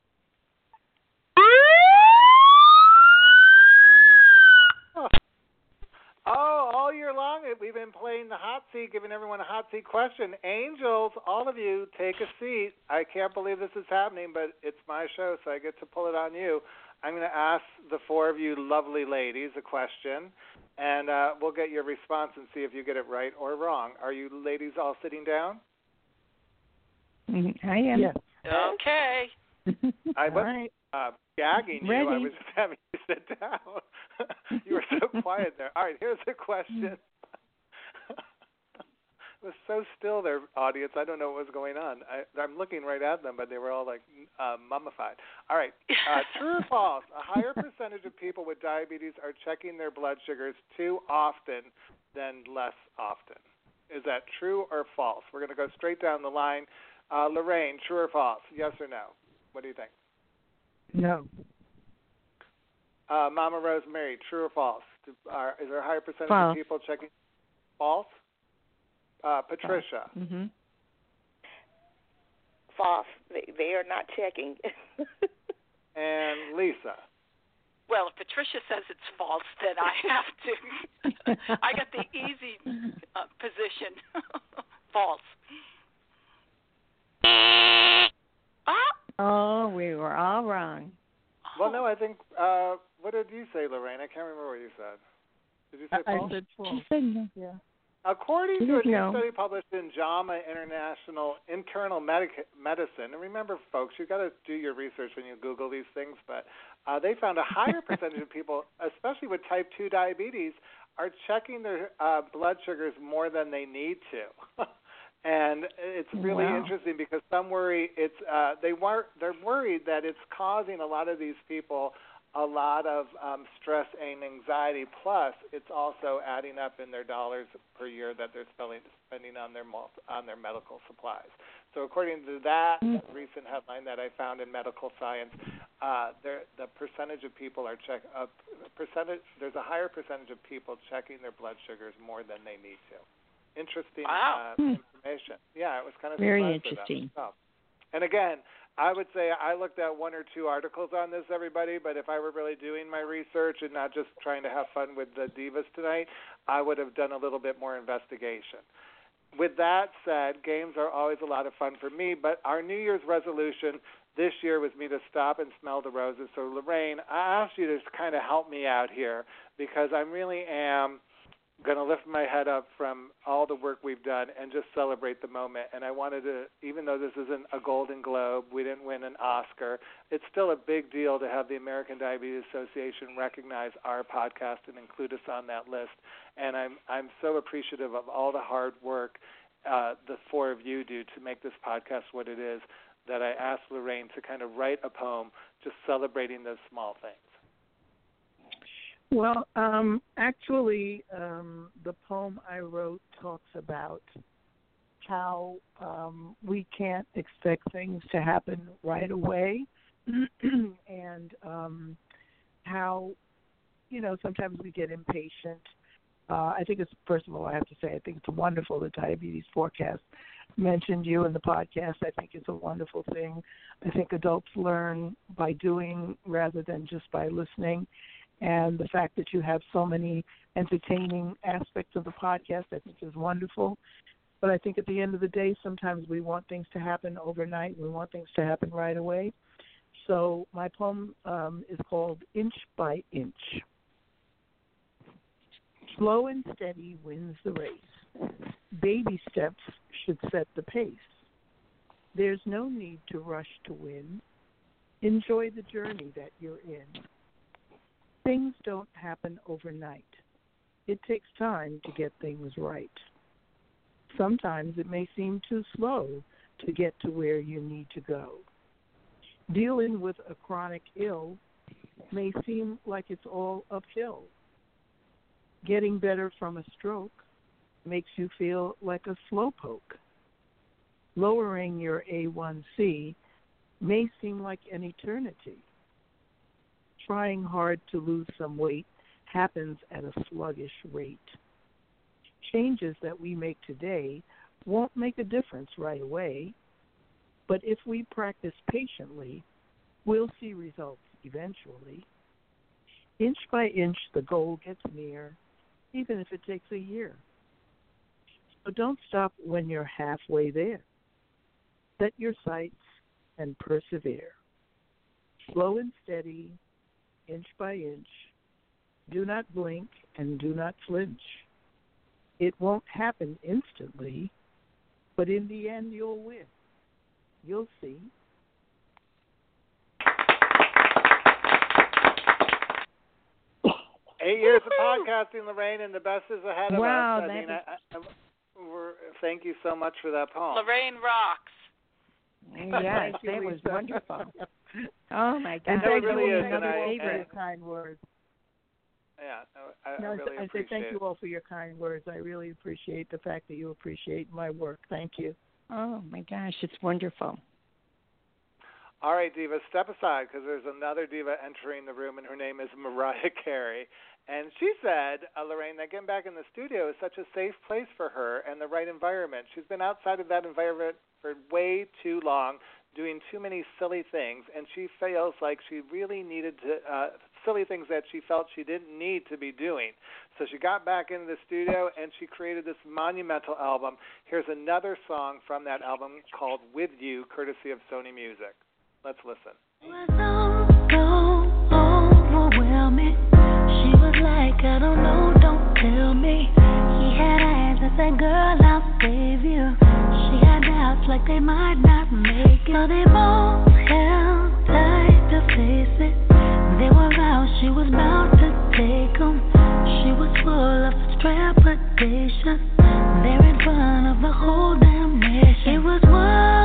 Oh, 6.33 6.71
all 6.73 6.95
year 6.95 7.13
long 7.13 7.43
we've 7.61 7.75
been 7.75 7.91
playing 7.91 8.29
the 8.29 8.37
hot 8.37 8.63
seat, 8.73 8.93
giving 8.93 9.11
everyone 9.11 9.41
a 9.41 9.45
hot 9.45 9.67
seat 9.73 9.85
question. 9.85 10.35
Angels, 10.45 11.11
all 11.27 11.49
of 11.49 11.57
you, 11.57 11.89
take 11.99 12.15
a 12.17 12.29
seat. 12.39 12.73
I 12.89 13.03
can't 13.03 13.35
believe 13.35 13.59
this 13.59 13.71
is 13.75 13.85
happening, 13.91 14.29
but 14.33 14.53
it's 14.63 14.79
my 14.87 15.07
show, 15.17 15.37
so 15.45 15.51
I 15.51 15.59
get 15.59 15.79
to 15.81 15.87
pull 15.87 16.07
it 16.07 16.15
on 16.15 16.33
you. 16.33 16.61
I'm 17.03 17.15
going 17.15 17.29
to 17.29 17.37
ask 17.37 17.65
the 17.91 17.99
four 18.07 18.29
of 18.29 18.39
you 18.39 18.55
lovely 18.57 19.05
ladies 19.05 19.51
a 19.57 19.61
question, 19.61 20.31
and 20.79 21.11
uh, 21.11 21.31
we'll 21.41 21.53
get 21.53 21.71
your 21.71 21.83
response 21.83 22.31
and 22.37 22.47
see 22.55 22.61
if 22.61 22.73
you 22.73 22.85
get 22.85 22.97
it 22.97 23.07
right 23.09 23.33
or 23.41 23.57
wrong. 23.57 23.93
Are 24.01 24.13
you 24.13 24.29
ladies 24.45 24.73
all 24.81 24.95
sitting 25.03 25.25
down? 25.25 25.59
Mm-hmm. 27.29 27.69
I 27.69 27.77
am. 27.79 28.01
Yes. 28.01 28.17
Okay. 28.47 29.27
I 30.17 30.29
All 30.29 30.35
was 30.35 30.45
right. 30.45 30.73
Uh, 30.93 31.11
gagging 31.37 31.87
you. 31.87 31.93
I 31.93 32.19
was 32.19 32.33
just 32.33 32.51
having 32.55 32.77
you 32.93 33.01
sit 33.07 33.41
down. 33.41 33.59
you 34.65 34.75
were 34.75 34.85
so 34.99 35.21
quiet 35.23 35.55
there. 35.59 35.71
All 35.77 35.85
right, 35.85 35.97
here's 36.01 36.19
the 36.27 36.35
question. 36.35 36.97
it 38.11 39.43
was 39.43 39.55
so 39.67 39.85
still 39.99 40.23
there, 40.23 40.41
audience. 40.57 40.93
I 40.97 41.05
don't 41.05 41.19
know 41.19 41.31
what 41.31 41.47
was 41.47 41.53
going 41.53 41.77
on. 41.77 41.99
I, 42.11 42.23
I'm 42.41 42.59
looking 42.59 42.83
right 42.83 43.03
at 43.03 43.23
them, 43.23 43.35
but 43.37 43.51
they 43.51 43.59
were 43.59 43.71
all 43.71 43.87
like 43.87 44.03
uh, 44.39 44.57
mummified. 44.69 45.17
All 45.49 45.57
right, 45.57 45.73
uh, 45.91 46.21
true 46.39 46.59
or 46.59 46.67
false? 46.69 47.05
A 47.17 47.23
higher 47.23 47.55
percentage 47.55 48.05
of 48.05 48.17
people 48.17 48.45
with 48.45 48.61
diabetes 48.61 49.15
are 49.23 49.33
checking 49.45 49.79
their 49.79 49.91
blood 49.91 50.19
sugars 50.27 50.55
too 50.77 50.99
often 51.09 51.63
than 52.15 52.43
less 52.53 52.75
often. 52.99 53.37
Is 53.95 54.03
that 54.05 54.23
true 54.39 54.67
or 54.71 54.85
false? 54.95 55.25
We're 55.33 55.41
going 55.41 55.51
to 55.51 55.57
go 55.57 55.67
straight 55.77 56.01
down 56.01 56.23
the 56.23 56.29
line. 56.29 56.67
Uh, 57.11 57.27
Lorraine, 57.27 57.77
true 57.89 57.99
or 57.99 58.09
false? 58.09 58.43
Yes 58.55 58.73
or 58.79 58.87
no? 58.87 59.15
What 59.53 59.63
do 59.63 59.69
you 59.69 59.75
think? 59.75 59.91
No. 60.95 61.27
Uh, 63.09 63.29
Mama 63.33 63.57
Rosemarie, 63.57 64.17
true 64.29 64.45
or 64.45 64.51
false? 64.51 64.83
Do, 65.05 65.13
are, 65.31 65.55
is 65.63 65.69
there 65.69 65.79
a 65.81 65.83
higher 65.83 66.01
percentage 66.01 66.29
False. 66.29 66.51
of 66.53 66.57
people 66.57 66.79
checking? 66.87 67.09
False. 67.79 68.07
Uh, 69.23 69.43
Patricia, 69.43 70.09
hmm 70.15 70.45
False. 72.77 73.07
They, 73.31 73.45
they 73.59 73.75
are 73.75 73.85
not 73.87 74.07
checking. 74.17 74.55
and 75.97 76.57
Lisa. 76.57 76.97
Well, 77.91 78.09
if 78.09 78.17
Patricia 78.17 78.65
says 78.69 78.85
it's 78.89 79.09
false, 79.19 79.43
then 79.61 79.75
I 79.77 79.93
have 80.15 81.37
to. 81.37 81.59
I 81.63 81.73
got 81.77 81.89
the 81.93 82.05
easy 82.17 82.57
uh, 82.65 83.27
position. 83.41 83.93
false. 84.93 85.21
Oh, 89.21 89.69
we 89.69 89.95
were 89.95 90.17
all 90.17 90.45
wrong. 90.45 90.93
Well, 91.59 91.71
no, 91.71 91.85
I 91.85 91.95
think. 91.95 92.17
Uh, 92.39 92.77
what 93.03 93.13
did 93.13 93.27
you 93.31 93.45
say, 93.53 93.67
Lorraine? 93.71 94.01
I 94.01 94.07
can't 94.07 94.25
remember 94.25 94.49
what 94.49 94.61
you 94.61 94.71
said. 94.77 94.97
Did 95.71 95.81
you 95.81 95.89
say 95.93 96.03
I, 96.07 96.13
I 96.13 96.29
said 96.31 96.47
false. 96.57 96.69
She 96.79 96.85
said 96.89 97.03
no. 97.03 97.29
Yeah. 97.35 97.53
According 98.07 98.67
to 98.67 98.81
a 98.81 98.83
new 98.83 98.93
No. 98.93 99.11
study 99.13 99.31
published 99.31 99.67
in 99.73 99.91
JAMA 99.95 100.41
International 100.51 101.35
Internal 101.53 102.01
Medic- 102.01 102.49
Medicine, 102.59 103.13
and 103.13 103.21
remember, 103.21 103.59
folks, 103.71 103.95
you've 103.99 104.09
got 104.09 104.19
to 104.19 104.33
do 104.47 104.55
your 104.55 104.73
research 104.73 105.11
when 105.17 105.27
you 105.27 105.37
Google 105.37 105.69
these 105.69 105.85
things, 105.93 106.17
but 106.27 106.47
uh, 106.87 106.99
they 106.99 107.13
found 107.21 107.37
a 107.37 107.45
higher 107.45 107.83
percentage 107.87 108.23
of 108.23 108.31
people, 108.31 108.65
especially 108.81 109.29
with 109.29 109.43
type 109.51 109.69
2 109.77 109.91
diabetes, 109.91 110.53
are 110.99 111.11
checking 111.27 111.63
their 111.63 111.91
uh, 112.01 112.23
blood 112.33 112.57
sugars 112.65 112.95
more 113.03 113.29
than 113.29 113.51
they 113.51 113.67
need 113.67 113.99
to. 114.11 114.65
and 115.25 115.67
it's 115.79 116.09
really 116.15 116.45
Wow. 116.45 116.57
interesting 116.57 116.97
because 116.97 117.21
some 117.31 117.51
worry 117.51 117.91
it's 117.97 118.15
uh, 118.31 118.55
they 118.63 118.73
were 118.73 119.07
they're 119.21 119.35
worried 119.45 119.83
that 119.87 120.05
it's 120.05 120.19
causing 120.37 120.81
a 120.81 120.87
lot 120.87 121.09
of 121.09 121.19
these 121.19 121.35
people 121.49 121.93
a 122.35 122.47
lot 122.47 122.87
of 122.87 123.07
um, 123.19 123.43
stress 123.61 123.87
and 123.99 124.23
anxiety. 124.23 124.87
Plus, 125.03 125.35
it's 125.53 125.67
also 125.67 126.21
adding 126.23 126.59
up 126.63 126.79
in 126.79 126.91
their 126.91 127.03
dollars 127.03 127.47
per 127.75 127.87
year 127.91 128.15
that 128.15 128.31
they're 128.33 128.47
spending 128.55 128.81
spending 129.11 129.37
on 129.37 129.53
their 129.53 129.67
on 130.09 130.27
their 130.27 130.39
medical 130.39 130.79
supplies. 130.87 131.31
So, 131.75 131.83
according 131.83 132.23
to 132.27 132.39
that 132.45 132.79
recent 133.11 133.47
headline 133.51 133.85
that 133.85 133.99
I 133.99 134.15
found 134.17 134.41
in 134.41 134.51
Medical 134.51 134.91
Science, 134.99 135.31
uh, 135.83 136.15
there, 136.23 136.47
the 136.57 136.67
percentage 136.79 137.25
of 137.25 137.35
people 137.35 137.67
are 137.67 137.75
check 137.75 138.03
uh, 138.15 138.27
percentage. 138.79 139.23
There's 139.39 139.59
a 139.59 139.63
higher 139.63 139.89
percentage 139.89 140.31
of 140.31 140.39
people 140.47 140.79
checking 140.89 141.19
their 141.23 141.35
blood 141.35 141.57
sugars 141.67 141.95
more 141.99 142.23
than 142.23 142.39
they 142.47 142.59
need 142.63 142.79
to. 142.95 142.99
Interesting 143.57 144.05
Wow. 144.05 144.53
uh, 144.53 144.55
Hmm. 144.57 144.75
information. 145.03 145.37
Yeah, 145.55 145.79
it 145.79 145.85
was 145.85 145.95
kind 146.01 146.15
of 146.15 146.21
Very 146.21 146.41
surprised 146.41 146.65
by 146.65 146.71
that 146.71 146.91
interesting. 146.91 147.11
And 147.93 148.05
again, 148.05 148.39
I 148.79 148.93
would 148.93 149.09
say 149.13 149.31
I 149.31 149.55
looked 149.55 149.79
at 149.79 149.97
one 149.97 150.15
or 150.15 150.25
two 150.35 150.47
articles 150.47 150.91
on 150.97 151.11
this, 151.11 151.25
everybody, 151.33 151.79
but 151.79 151.97
if 151.97 152.09
I 152.09 152.19
were 152.19 152.31
really 152.31 152.55
doing 152.55 152.89
my 152.89 153.01
research 153.01 153.59
and 153.63 153.73
not 153.73 153.93
just 153.93 154.09
trying 154.23 154.43
to 154.45 154.49
have 154.49 154.67
fun 154.73 154.95
with 154.97 155.09
the 155.17 155.27
divas 155.37 155.65
tonight, 155.75 156.07
I 156.49 156.63
would 156.63 156.79
have 156.79 156.95
done 156.95 157.13
a 157.13 157.17
little 157.17 157.41
bit 157.41 157.59
more 157.59 157.77
investigation. 157.77 158.61
With 159.37 159.57
that 159.59 159.91
said, 160.05 160.43
games 160.45 160.75
are 160.77 160.89
always 160.89 161.19
a 161.23 161.27
lot 161.27 161.47
of 161.47 161.53
fun 161.59 161.75
for 161.81 161.91
me, 161.91 162.15
but 162.15 162.41
our 162.45 162.63
New 162.63 162.77
Year's 162.77 163.03
resolution 163.07 163.81
this 164.17 164.33
year 164.43 164.61
was 164.61 164.71
me 164.79 164.89
to 164.89 164.99
stop 165.09 165.39
and 165.39 165.51
smell 165.61 165.83
the 165.83 165.91
roses. 165.91 166.29
So, 166.35 166.43
Lorraine, 166.43 166.99
I 167.11 167.43
asked 167.43 167.57
you 167.57 167.67
to 167.67 167.79
kind 167.97 168.15
of 168.15 168.23
help 168.23 168.51
me 168.51 168.67
out 168.67 168.89
here 168.93 169.25
because 169.59 169.91
I 169.95 170.01
really 170.01 170.45
am 170.51 171.01
going 171.65 171.77
to 171.77 171.85
lift 171.85 172.07
my 172.07 172.23
head 172.23 172.49
up 172.49 172.69
from 172.77 173.11
all 173.27 173.47
the 173.47 173.55
work 173.55 173.81
we've 173.83 174.03
done 174.03 174.29
and 174.41 174.51
just 174.51 174.67
celebrate 174.75 175.21
the 175.21 175.29
moment. 175.29 175.67
And 175.75 175.85
I 175.85 175.91
wanted 175.91 176.23
to, 176.23 176.45
even 176.63 176.85
though 176.85 176.99
this 176.99 177.13
isn't 177.13 177.47
a 177.53 177.61
Golden 177.61 178.03
Globe, 178.03 178.47
we 178.53 178.63
didn't 178.63 178.85
win 178.85 179.05
an 179.05 179.15
Oscar, 179.21 179.79
it's 180.11 180.25
still 180.31 180.53
a 180.53 180.57
big 180.57 180.91
deal 180.91 181.19
to 181.19 181.29
have 181.29 181.49
the 181.49 181.57
American 181.57 181.99
Diabetes 181.99 182.43
Association 182.51 183.17
recognize 183.19 183.73
our 183.85 184.03
podcast 184.03 184.69
and 184.69 184.79
include 184.79 185.13
us 185.13 185.21
on 185.31 185.47
that 185.49 185.69
list. 185.69 185.93
And 186.37 186.57
I'm 186.57 186.79
I'm 186.89 187.11
so 187.21 187.37
appreciative 187.37 187.95
of 187.95 188.09
all 188.09 188.33
the 188.33 188.41
hard 188.41 188.75
work 188.83 189.19
uh, 189.69 189.95
the 190.09 190.17
four 190.31 190.51
of 190.51 190.65
you 190.65 190.85
do 190.85 191.05
to 191.05 191.21
make 191.23 191.43
this 191.43 191.53
podcast 191.67 192.05
what 192.13 192.29
it 192.29 192.39
is. 192.39 192.61
That 193.09 193.23
I 193.23 193.33
asked 193.33 193.63
Lorraine 193.71 194.09
to 194.15 194.21
kind 194.21 194.43
of 194.43 194.57
write 194.57 194.79
a 194.85 194.91
poem 194.91 195.31
just 195.65 195.75
celebrating 195.87 196.45
those 196.45 196.59
small 196.71 196.97
things. 197.01 197.30
Well, 199.13 199.47
um, 199.57 200.01
actually, 200.17 201.05
um, 201.15 201.71
the 201.85 201.95
poem 202.07 202.41
I 202.49 202.61
wrote 202.61 203.01
talks 203.21 203.51
about 203.57 204.03
how 205.09 205.57
um, 205.81 206.37
we 206.47 206.65
can't 206.77 207.07
expect 207.17 207.63
things 207.73 208.03
to 208.13 208.23
happen 208.23 208.69
right 208.85 209.11
away, 209.11 209.65
and 210.43 211.33
um, 211.43 211.97
how 212.63 213.11
you 213.89 214.01
know 214.01 214.17
sometimes 214.23 214.59
we 214.63 214.71
get 214.71 214.93
impatient. 214.93 215.61
Uh, 216.29 216.55
I 216.57 216.63
think 216.65 216.79
it's 216.79 216.93
first 217.05 217.27
of 217.27 217.35
all, 217.35 217.47
I 217.47 217.55
have 217.55 217.67
to 217.67 217.75
say, 217.81 217.89
I 217.89 217.99
think 218.05 218.19
it's 218.19 218.29
wonderful 218.29 218.79
that 218.81 218.93
Diabetes 218.93 219.45
Forecast 219.53 220.03
mentioned 220.57 221.05
you 221.05 221.25
in 221.25 221.33
the 221.33 221.41
podcast. 221.41 221.97
I 222.05 222.11
think 222.17 222.31
it's 222.35 222.49
a 222.49 222.55
wonderful 222.55 223.05
thing. 223.13 223.43
I 223.85 223.91
think 223.91 224.13
adults 224.13 224.49
learn 224.55 225.17
by 225.37 225.55
doing 225.55 226.17
rather 226.25 226.63
than 226.63 226.87
just 226.87 227.11
by 227.11 227.27
listening 227.27 227.89
and 228.41 228.79
the 228.79 228.89
fact 228.89 229.17
that 229.17 229.33
you 229.33 229.41
have 229.41 229.61
so 229.73 229.85
many 229.85 230.25
entertaining 230.57 231.35
aspects 231.45 231.95
of 231.97 232.05
the 232.05 232.13
podcast 232.13 232.65
I 232.73 232.79
think 232.79 232.97
is 233.03 233.15
wonderful. 233.15 233.79
But 234.41 234.51
I 234.51 234.59
think 234.59 234.79
at 234.79 234.87
the 234.87 235.01
end 235.01 235.15
of 235.15 235.21
the 235.21 235.29
day 235.29 235.55
sometimes 235.63 236.09
we 236.09 236.21
want 236.21 236.49
things 236.49 236.67
to 236.73 236.79
happen 236.79 237.19
overnight, 237.23 237.79
we 237.79 237.89
want 237.89 238.11
things 238.11 238.29
to 238.37 238.45
happen 238.45 238.71
right 238.71 238.97
away. 238.97 239.33
So 240.07 240.47
my 240.53 240.69
poem 240.69 241.15
um, 241.25 241.65
is 241.69 241.79
called 241.89 242.23
Inch 242.35 242.55
by 242.77 243.03
Inch. 243.13 243.35
Slow 245.99 246.29
and 246.29 246.45
steady 246.55 246.97
wins 247.05 247.37
the 247.45 247.53
race. 247.53 248.31
Baby 248.81 249.21
steps 249.31 249.63
should 250.05 250.19
set 250.31 250.47
the 250.57 250.63
pace. 250.63 250.95
There's 252.15 252.41
no 252.47 252.69
need 252.69 253.01
to 253.13 253.19
rush 253.19 253.47
to 253.67 253.73
win. 253.73 254.21
Enjoy 255.03 255.51
the 255.51 255.63
journey 255.63 256.13
that 256.17 256.31
you're 256.41 256.61
in. 256.61 256.87
Things 258.31 258.55
don't 258.63 258.89
happen 258.93 259.41
overnight. 259.49 260.05
It 260.87 261.01
takes 261.03 261.27
time 261.37 261.81
to 261.85 261.91
get 261.91 262.13
things 262.21 262.53
right. 262.57 262.89
Sometimes 264.17 264.79
it 264.79 264.89
may 264.89 265.09
seem 265.17 265.43
too 265.49 265.65
slow 265.75 266.23
to 266.65 266.71
get 266.71 266.95
to 267.01 267.11
where 267.11 267.41
you 267.41 267.61
need 267.61 267.89
to 267.93 268.01
go. 268.03 268.35
Dealing 269.53 270.01
with 270.01 270.15
a 270.29 270.37
chronic 270.37 270.83
ill 270.95 271.39
may 272.13 272.31
seem 272.47 272.79
like 272.87 273.07
it's 273.09 273.27
all 273.27 273.65
uphill. 273.69 274.23
Getting 275.67 275.99
better 275.99 276.31
from 276.39 276.57
a 276.57 276.65
stroke 276.79 277.25
makes 277.85 278.11
you 278.15 278.29
feel 278.39 278.77
like 278.81 279.09
a 279.09 279.17
slowpoke. 279.29 279.81
Lowering 281.17 281.81
your 281.81 282.05
A1C 282.09 283.17
may 283.81 284.09
seem 284.23 284.41
like 284.41 284.61
an 284.73 284.85
eternity. 284.85 285.59
Trying 287.11 287.43
hard 287.43 287.81
to 287.91 287.99
lose 287.99 288.29
some 288.39 288.57
weight 288.57 288.87
happens 289.25 289.77
at 289.91 290.05
a 290.05 290.13
sluggish 290.29 290.71
rate. 290.93 291.19
changes 292.53 292.95
that 293.03 293.19
we 293.19 293.35
make 293.35 293.59
today 293.67 294.23
won't 294.65 294.97
make 294.97 295.19
a 295.19 295.25
difference 295.25 295.71
right 295.77 296.01
away, 296.01 296.55
but 297.49 297.61
if 297.65 297.81
we 297.85 298.05
practice 298.13 298.55
patiently, 298.71 299.43
we'll 300.05 300.31
see 300.39 300.53
results 300.53 301.03
eventually. 301.25 302.05
Inch 303.19 303.39
by 303.51 303.67
inch, 303.67 303.99
the 304.15 304.23
goal 304.23 304.61
gets 304.65 304.81
near, 304.95 305.37
even 305.93 306.21
if 306.21 306.29
it 306.31 306.45
takes 306.47 306.71
a 306.71 306.79
year. 306.79 307.17
So 308.65 308.71
don't 308.71 309.01
stop 309.09 309.33
when 309.45 309.69
you're 309.69 309.83
halfway 309.83 310.53
there. 310.53 310.85
Set 312.01 312.13
your 312.19 312.35
sights 312.45 312.77
and 313.37 313.59
persevere. 313.59 314.31
Slow 315.53 315.79
and 315.79 315.91
steady, 316.05 316.53
inch 317.33 317.47
by 317.59 317.75
inch. 317.75 318.07
Do 319.11 319.25
not 319.25 319.45
blink 319.55 319.89
and 320.17 320.39
do 320.39 320.55
not 320.55 320.75
flinch. 320.87 321.21
It 322.39 322.55
won't 322.59 322.85
happen 322.93 323.39
instantly, 323.43 324.31
but 325.17 325.29
in 325.29 325.47
the 325.49 325.69
end, 325.69 325.93
you'll 325.93 326.23
win. 326.23 326.45
You'll 327.47 327.69
see. 327.81 327.99
Eight 334.23 334.41
years 334.41 334.61
of 334.67 334.73
podcasting, 334.79 335.47
Lorraine, 335.47 335.81
and 335.81 335.95
the 335.95 336.01
best 336.01 336.25
is 336.31 336.45
ahead 336.45 336.73
of 336.73 336.79
Wow, 336.79 337.19
us. 337.19 337.25
I 337.25 337.27
that 337.27 337.35
mean, 337.35 337.51
I, 337.51 337.97
I, 337.97 338.01
we're, 338.71 338.93
thank 339.21 339.45
you 339.45 339.55
so 339.63 339.75
much 339.75 339.95
for 340.03 340.11
that 340.11 340.31
poem. 340.33 340.57
Lorraine 340.57 340.95
rocks. 340.97 341.53
Yes, 342.57 342.73
Thank 342.83 343.17
you, 343.23 343.31
that 343.33 343.43
was 343.45 343.61
wonderful. 343.65 344.25
Oh 345.13 345.39
my 345.41 345.59
God, 345.59 345.73
And 345.73 345.81
That 345.83 345.87
thank 345.89 346.05
really 346.05 346.27
you 346.31 346.39
is, 346.39 346.45
all 346.47 346.55
and 346.55 346.65
I- 346.65 346.73
for 346.73 346.85
and- 346.85 347.01
your 347.19 347.25
kind 347.35 347.61
words. 347.63 347.99
Yeah, 349.19 349.41
I, 349.85 349.91
I 349.91 350.01
No, 350.01 350.09
I 350.09 350.11
really 350.15 350.37
I 350.37 350.41
say 350.41 350.45
appreciate 350.47 350.69
thank 350.71 350.93
you 350.93 350.99
all 351.01 351.15
for 351.17 351.27
your 351.27 351.43
kind 351.43 351.77
words. 351.79 352.07
I 352.09 352.17
really 352.17 352.51
appreciate 352.51 353.11
the 353.11 353.19
fact 353.19 353.49
that 353.49 353.57
you 353.57 353.71
appreciate 353.71 354.33
my 354.33 354.49
work. 354.51 354.81
Thank 354.89 355.13
you. 355.19 355.35
Oh 355.71 356.03
my 356.11 356.21
gosh, 356.23 356.55
it's 356.63 356.73
wonderful. 356.81 357.39
All 359.03 359.15
right, 359.15 359.35
Diva, 359.35 359.59
step 359.69 359.89
aside 359.89 360.29
because 360.29 360.45
there's 360.47 360.65
another 360.65 361.07
Diva 361.07 361.37
entering 361.45 361.85
the 361.87 361.93
room, 361.93 362.19
and 362.19 362.27
her 362.27 362.37
name 362.37 362.61
is 362.61 362.69
Mariah 362.79 363.31
Carey. 363.45 363.87
And 364.29 364.51
she 364.61 364.73
said, 364.83 365.21
uh, 365.37 365.43
Lorraine, 365.45 365.77
that 365.79 365.91
getting 365.91 366.07
back 366.07 366.27
in 366.27 366.35
the 366.35 366.45
studio 366.53 366.89
is 366.91 366.95
such 367.01 367.17
a 367.19 367.25
safe 367.35 367.55
place 367.67 367.89
for 367.97 368.11
her 368.11 368.41
and 368.49 368.61
the 368.61 368.67
right 368.69 368.87
environment. 368.89 369.47
She's 369.55 369.65
been 369.69 369.81
outside 369.83 370.21
of 370.21 370.29
that 370.29 370.45
environment 370.45 370.97
for 371.21 371.35
way 371.51 371.87
too 372.03 372.21
long, 372.25 372.59
doing 372.95 373.21
too 373.31 373.39
many 373.41 373.65
silly 373.79 374.05
things, 374.11 374.45
and 374.57 374.67
she 374.75 374.89
feels 374.99 375.35
like 375.41 375.59
she 375.69 375.81
really 375.93 376.23
needed 376.23 376.55
to, 376.63 376.93
uh, 376.93 377.09
silly 377.45 377.65
things 377.65 377.87
that 377.89 378.03
she 378.11 378.21
felt 378.27 378.47
she 378.55 378.65
didn't 378.65 378.97
need 378.97 379.23
to 379.31 379.37
be 379.37 379.53
doing. 379.53 379.93
So 380.39 380.47
she 380.51 380.59
got 380.59 380.85
back 380.85 381.11
into 381.11 381.27
the 381.27 381.37
studio 381.47 381.91
and 382.01 382.11
she 382.19 382.27
created 382.27 382.65
this 382.65 382.77
monumental 382.87 383.57
album. 383.57 383.97
Here's 384.25 384.45
another 384.49 384.99
song 385.07 385.39
from 385.47 385.65
that 385.65 385.83
album 385.83 386.23
called 386.39 386.61
With 386.75 386.91
You, 386.99 387.25
courtesy 387.35 387.71
of 387.71 387.79
Sony 387.91 388.15
Music. 388.15 388.55
Let's 389.05 389.19
listen. 389.25 389.57
She 393.81 393.97
was 393.97 394.15
like, 394.23 394.65
I 394.65 394.79
don't 394.79 395.03
know, 395.03 395.33
don't 395.41 395.75
tell 395.77 396.15
me. 396.15 396.51
He 396.55 397.17
had 397.17 397.41
eyes 397.43 397.61
girl, 398.19 398.59
I'll 398.63 398.99
save 399.01 399.45
you. 399.45 400.10
Doubts 400.91 401.07
like 401.07 401.25
they 401.25 401.39
might 401.39 401.75
not 401.75 402.11
make 402.13 402.67
it. 402.67 402.75
So 402.75 402.89
they 402.89 403.05
both 403.05 403.71
held 403.87 404.67
tight 404.67 405.23
to 405.31 405.41
face 405.55 405.97
it. 406.03 406.15
They 406.83 406.91
were 406.91 407.15
out, 407.15 407.47
she 407.61 407.71
was 407.71 407.89
bound 407.93 408.33
to 408.41 408.51
take 408.75 409.21
'em. 409.21 409.39
She 409.87 410.11
was 410.11 410.35
full 410.43 410.85
of 410.91 410.95
trepidation. 411.21 412.59
There 413.23 413.47
in 413.51 413.61
front 413.63 414.09
of 414.09 414.21
the 414.21 414.33
whole 414.33 414.75
damn 414.75 415.21
nation. 415.21 415.75
It 415.75 415.79
was 415.79 416.03
whoa. 416.03 416.60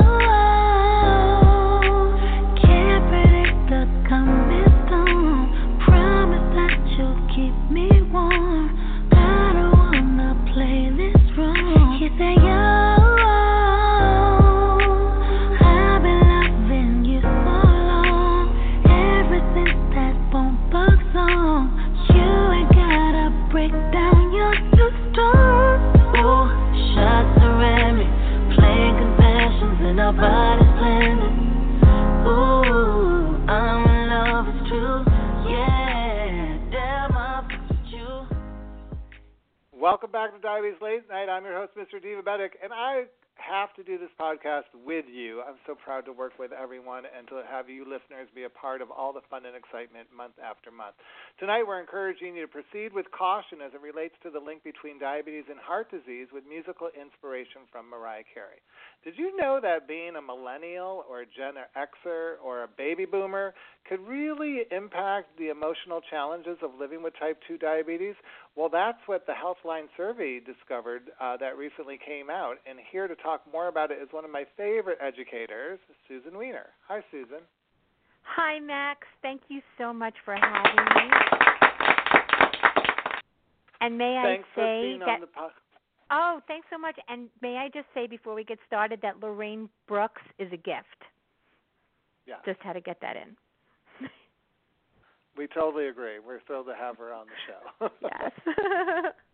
Mr. 41.96 42.04
Divabetic, 42.04 42.50
and 42.62 42.72
I 42.72 43.04
have 43.36 43.72
to 43.74 43.82
do 43.84 43.98
this 43.98 44.10
podcast 44.20 44.64
with 44.84 45.04
you. 45.12 45.42
I'm 45.46 45.56
so 45.66 45.74
proud 45.74 46.04
to 46.06 46.12
work 46.12 46.32
with 46.38 46.52
everyone 46.52 47.04
and 47.16 47.28
to 47.28 47.42
have 47.48 47.68
you 47.68 47.84
listeners 47.84 48.28
be 48.34 48.44
a 48.44 48.50
part 48.50 48.80
of 48.80 48.90
all 48.90 49.12
the 49.12 49.20
fun 49.28 49.44
and 49.44 49.54
excitement 49.54 50.08
month 50.14 50.34
after 50.42 50.70
month. 50.70 50.96
Tonight, 51.38 51.64
we're 51.66 51.80
encouraging 51.80 52.34
you 52.36 52.42
to 52.42 52.48
proceed 52.48 52.92
with 52.92 53.06
caution 53.12 53.60
as 53.60 53.72
it 53.74 53.80
relates 53.80 54.14
to 54.22 54.30
the 54.30 54.40
link 54.40 54.64
between 54.64 54.98
diabetes 54.98 55.44
and 55.50 55.58
heart 55.60 55.90
disease 55.90 56.28
with 56.32 56.44
musical 56.48 56.88
inspiration 56.98 57.68
from 57.70 57.88
Mariah 57.88 58.24
Carey. 58.32 58.60
Did 59.04 59.14
you 59.16 59.36
know 59.36 59.60
that 59.62 59.86
being 59.86 60.16
a 60.16 60.22
millennial 60.22 61.04
or 61.08 61.20
a 61.20 61.26
Gen 61.26 61.54
Xer 61.76 62.34
or 62.42 62.64
a 62.64 62.68
baby 62.68 63.04
boomer 63.04 63.54
could 63.88 64.00
really 64.00 64.64
impact 64.72 65.36
the 65.38 65.48
emotional 65.48 66.00
challenges 66.00 66.58
of 66.62 66.72
living 66.78 67.02
with 67.02 67.12
type 67.20 67.38
2 67.46 67.58
diabetes? 67.58 68.16
Well, 68.56 68.70
that's 68.70 68.98
what 69.04 69.26
the 69.26 69.34
Healthline 69.34 69.86
survey 69.98 70.40
discovered 70.40 71.10
uh, 71.20 71.36
that 71.36 71.58
recently 71.58 71.98
came 72.04 72.30
out. 72.30 72.54
And 72.68 72.78
here 72.90 73.06
to 73.06 73.14
talk 73.16 73.42
more 73.52 73.68
about 73.68 73.90
it 73.90 73.98
is 74.02 74.08
one 74.12 74.24
of 74.24 74.30
my 74.30 74.44
favorite 74.56 74.98
educators, 75.00 75.78
Susan 76.08 76.36
Weiner. 76.38 76.68
Hi, 76.88 77.00
Susan. 77.10 77.40
Hi, 78.22 78.58
Max. 78.58 79.00
Thank 79.20 79.42
you 79.48 79.60
so 79.76 79.92
much 79.92 80.14
for 80.24 80.34
having 80.34 80.84
me. 80.84 81.16
And 83.82 83.98
may 83.98 84.18
Thanks 84.24 84.48
I 84.52 84.54
for 84.54 84.60
say 84.60 84.82
being 84.82 84.98
that 85.00 85.08
on 85.08 85.20
the 85.20 85.26
podcast. 85.26 85.50
Oh, 86.10 86.40
thanks 86.48 86.66
so 86.72 86.78
much. 86.78 86.96
And 87.08 87.28
may 87.42 87.56
I 87.56 87.68
just 87.68 87.86
say 87.92 88.06
before 88.06 88.34
we 88.34 88.42
get 88.42 88.58
started 88.66 89.00
that 89.02 89.20
Lorraine 89.20 89.68
Brooks 89.86 90.22
is 90.38 90.48
a 90.52 90.56
gift. 90.56 91.02
Yeah, 92.26 92.36
Just 92.44 92.60
had 92.60 92.72
to 92.72 92.80
get 92.80 93.00
that 93.02 93.16
in. 93.16 93.36
We 95.36 95.46
totally 95.46 95.88
agree. 95.88 96.18
We're 96.24 96.40
thrilled 96.46 96.66
to 96.66 96.74
have 96.74 96.98
her 96.98 97.12
on 97.12 97.26
the 97.26 97.38
show. 97.46 97.90
Yes. 98.02 98.32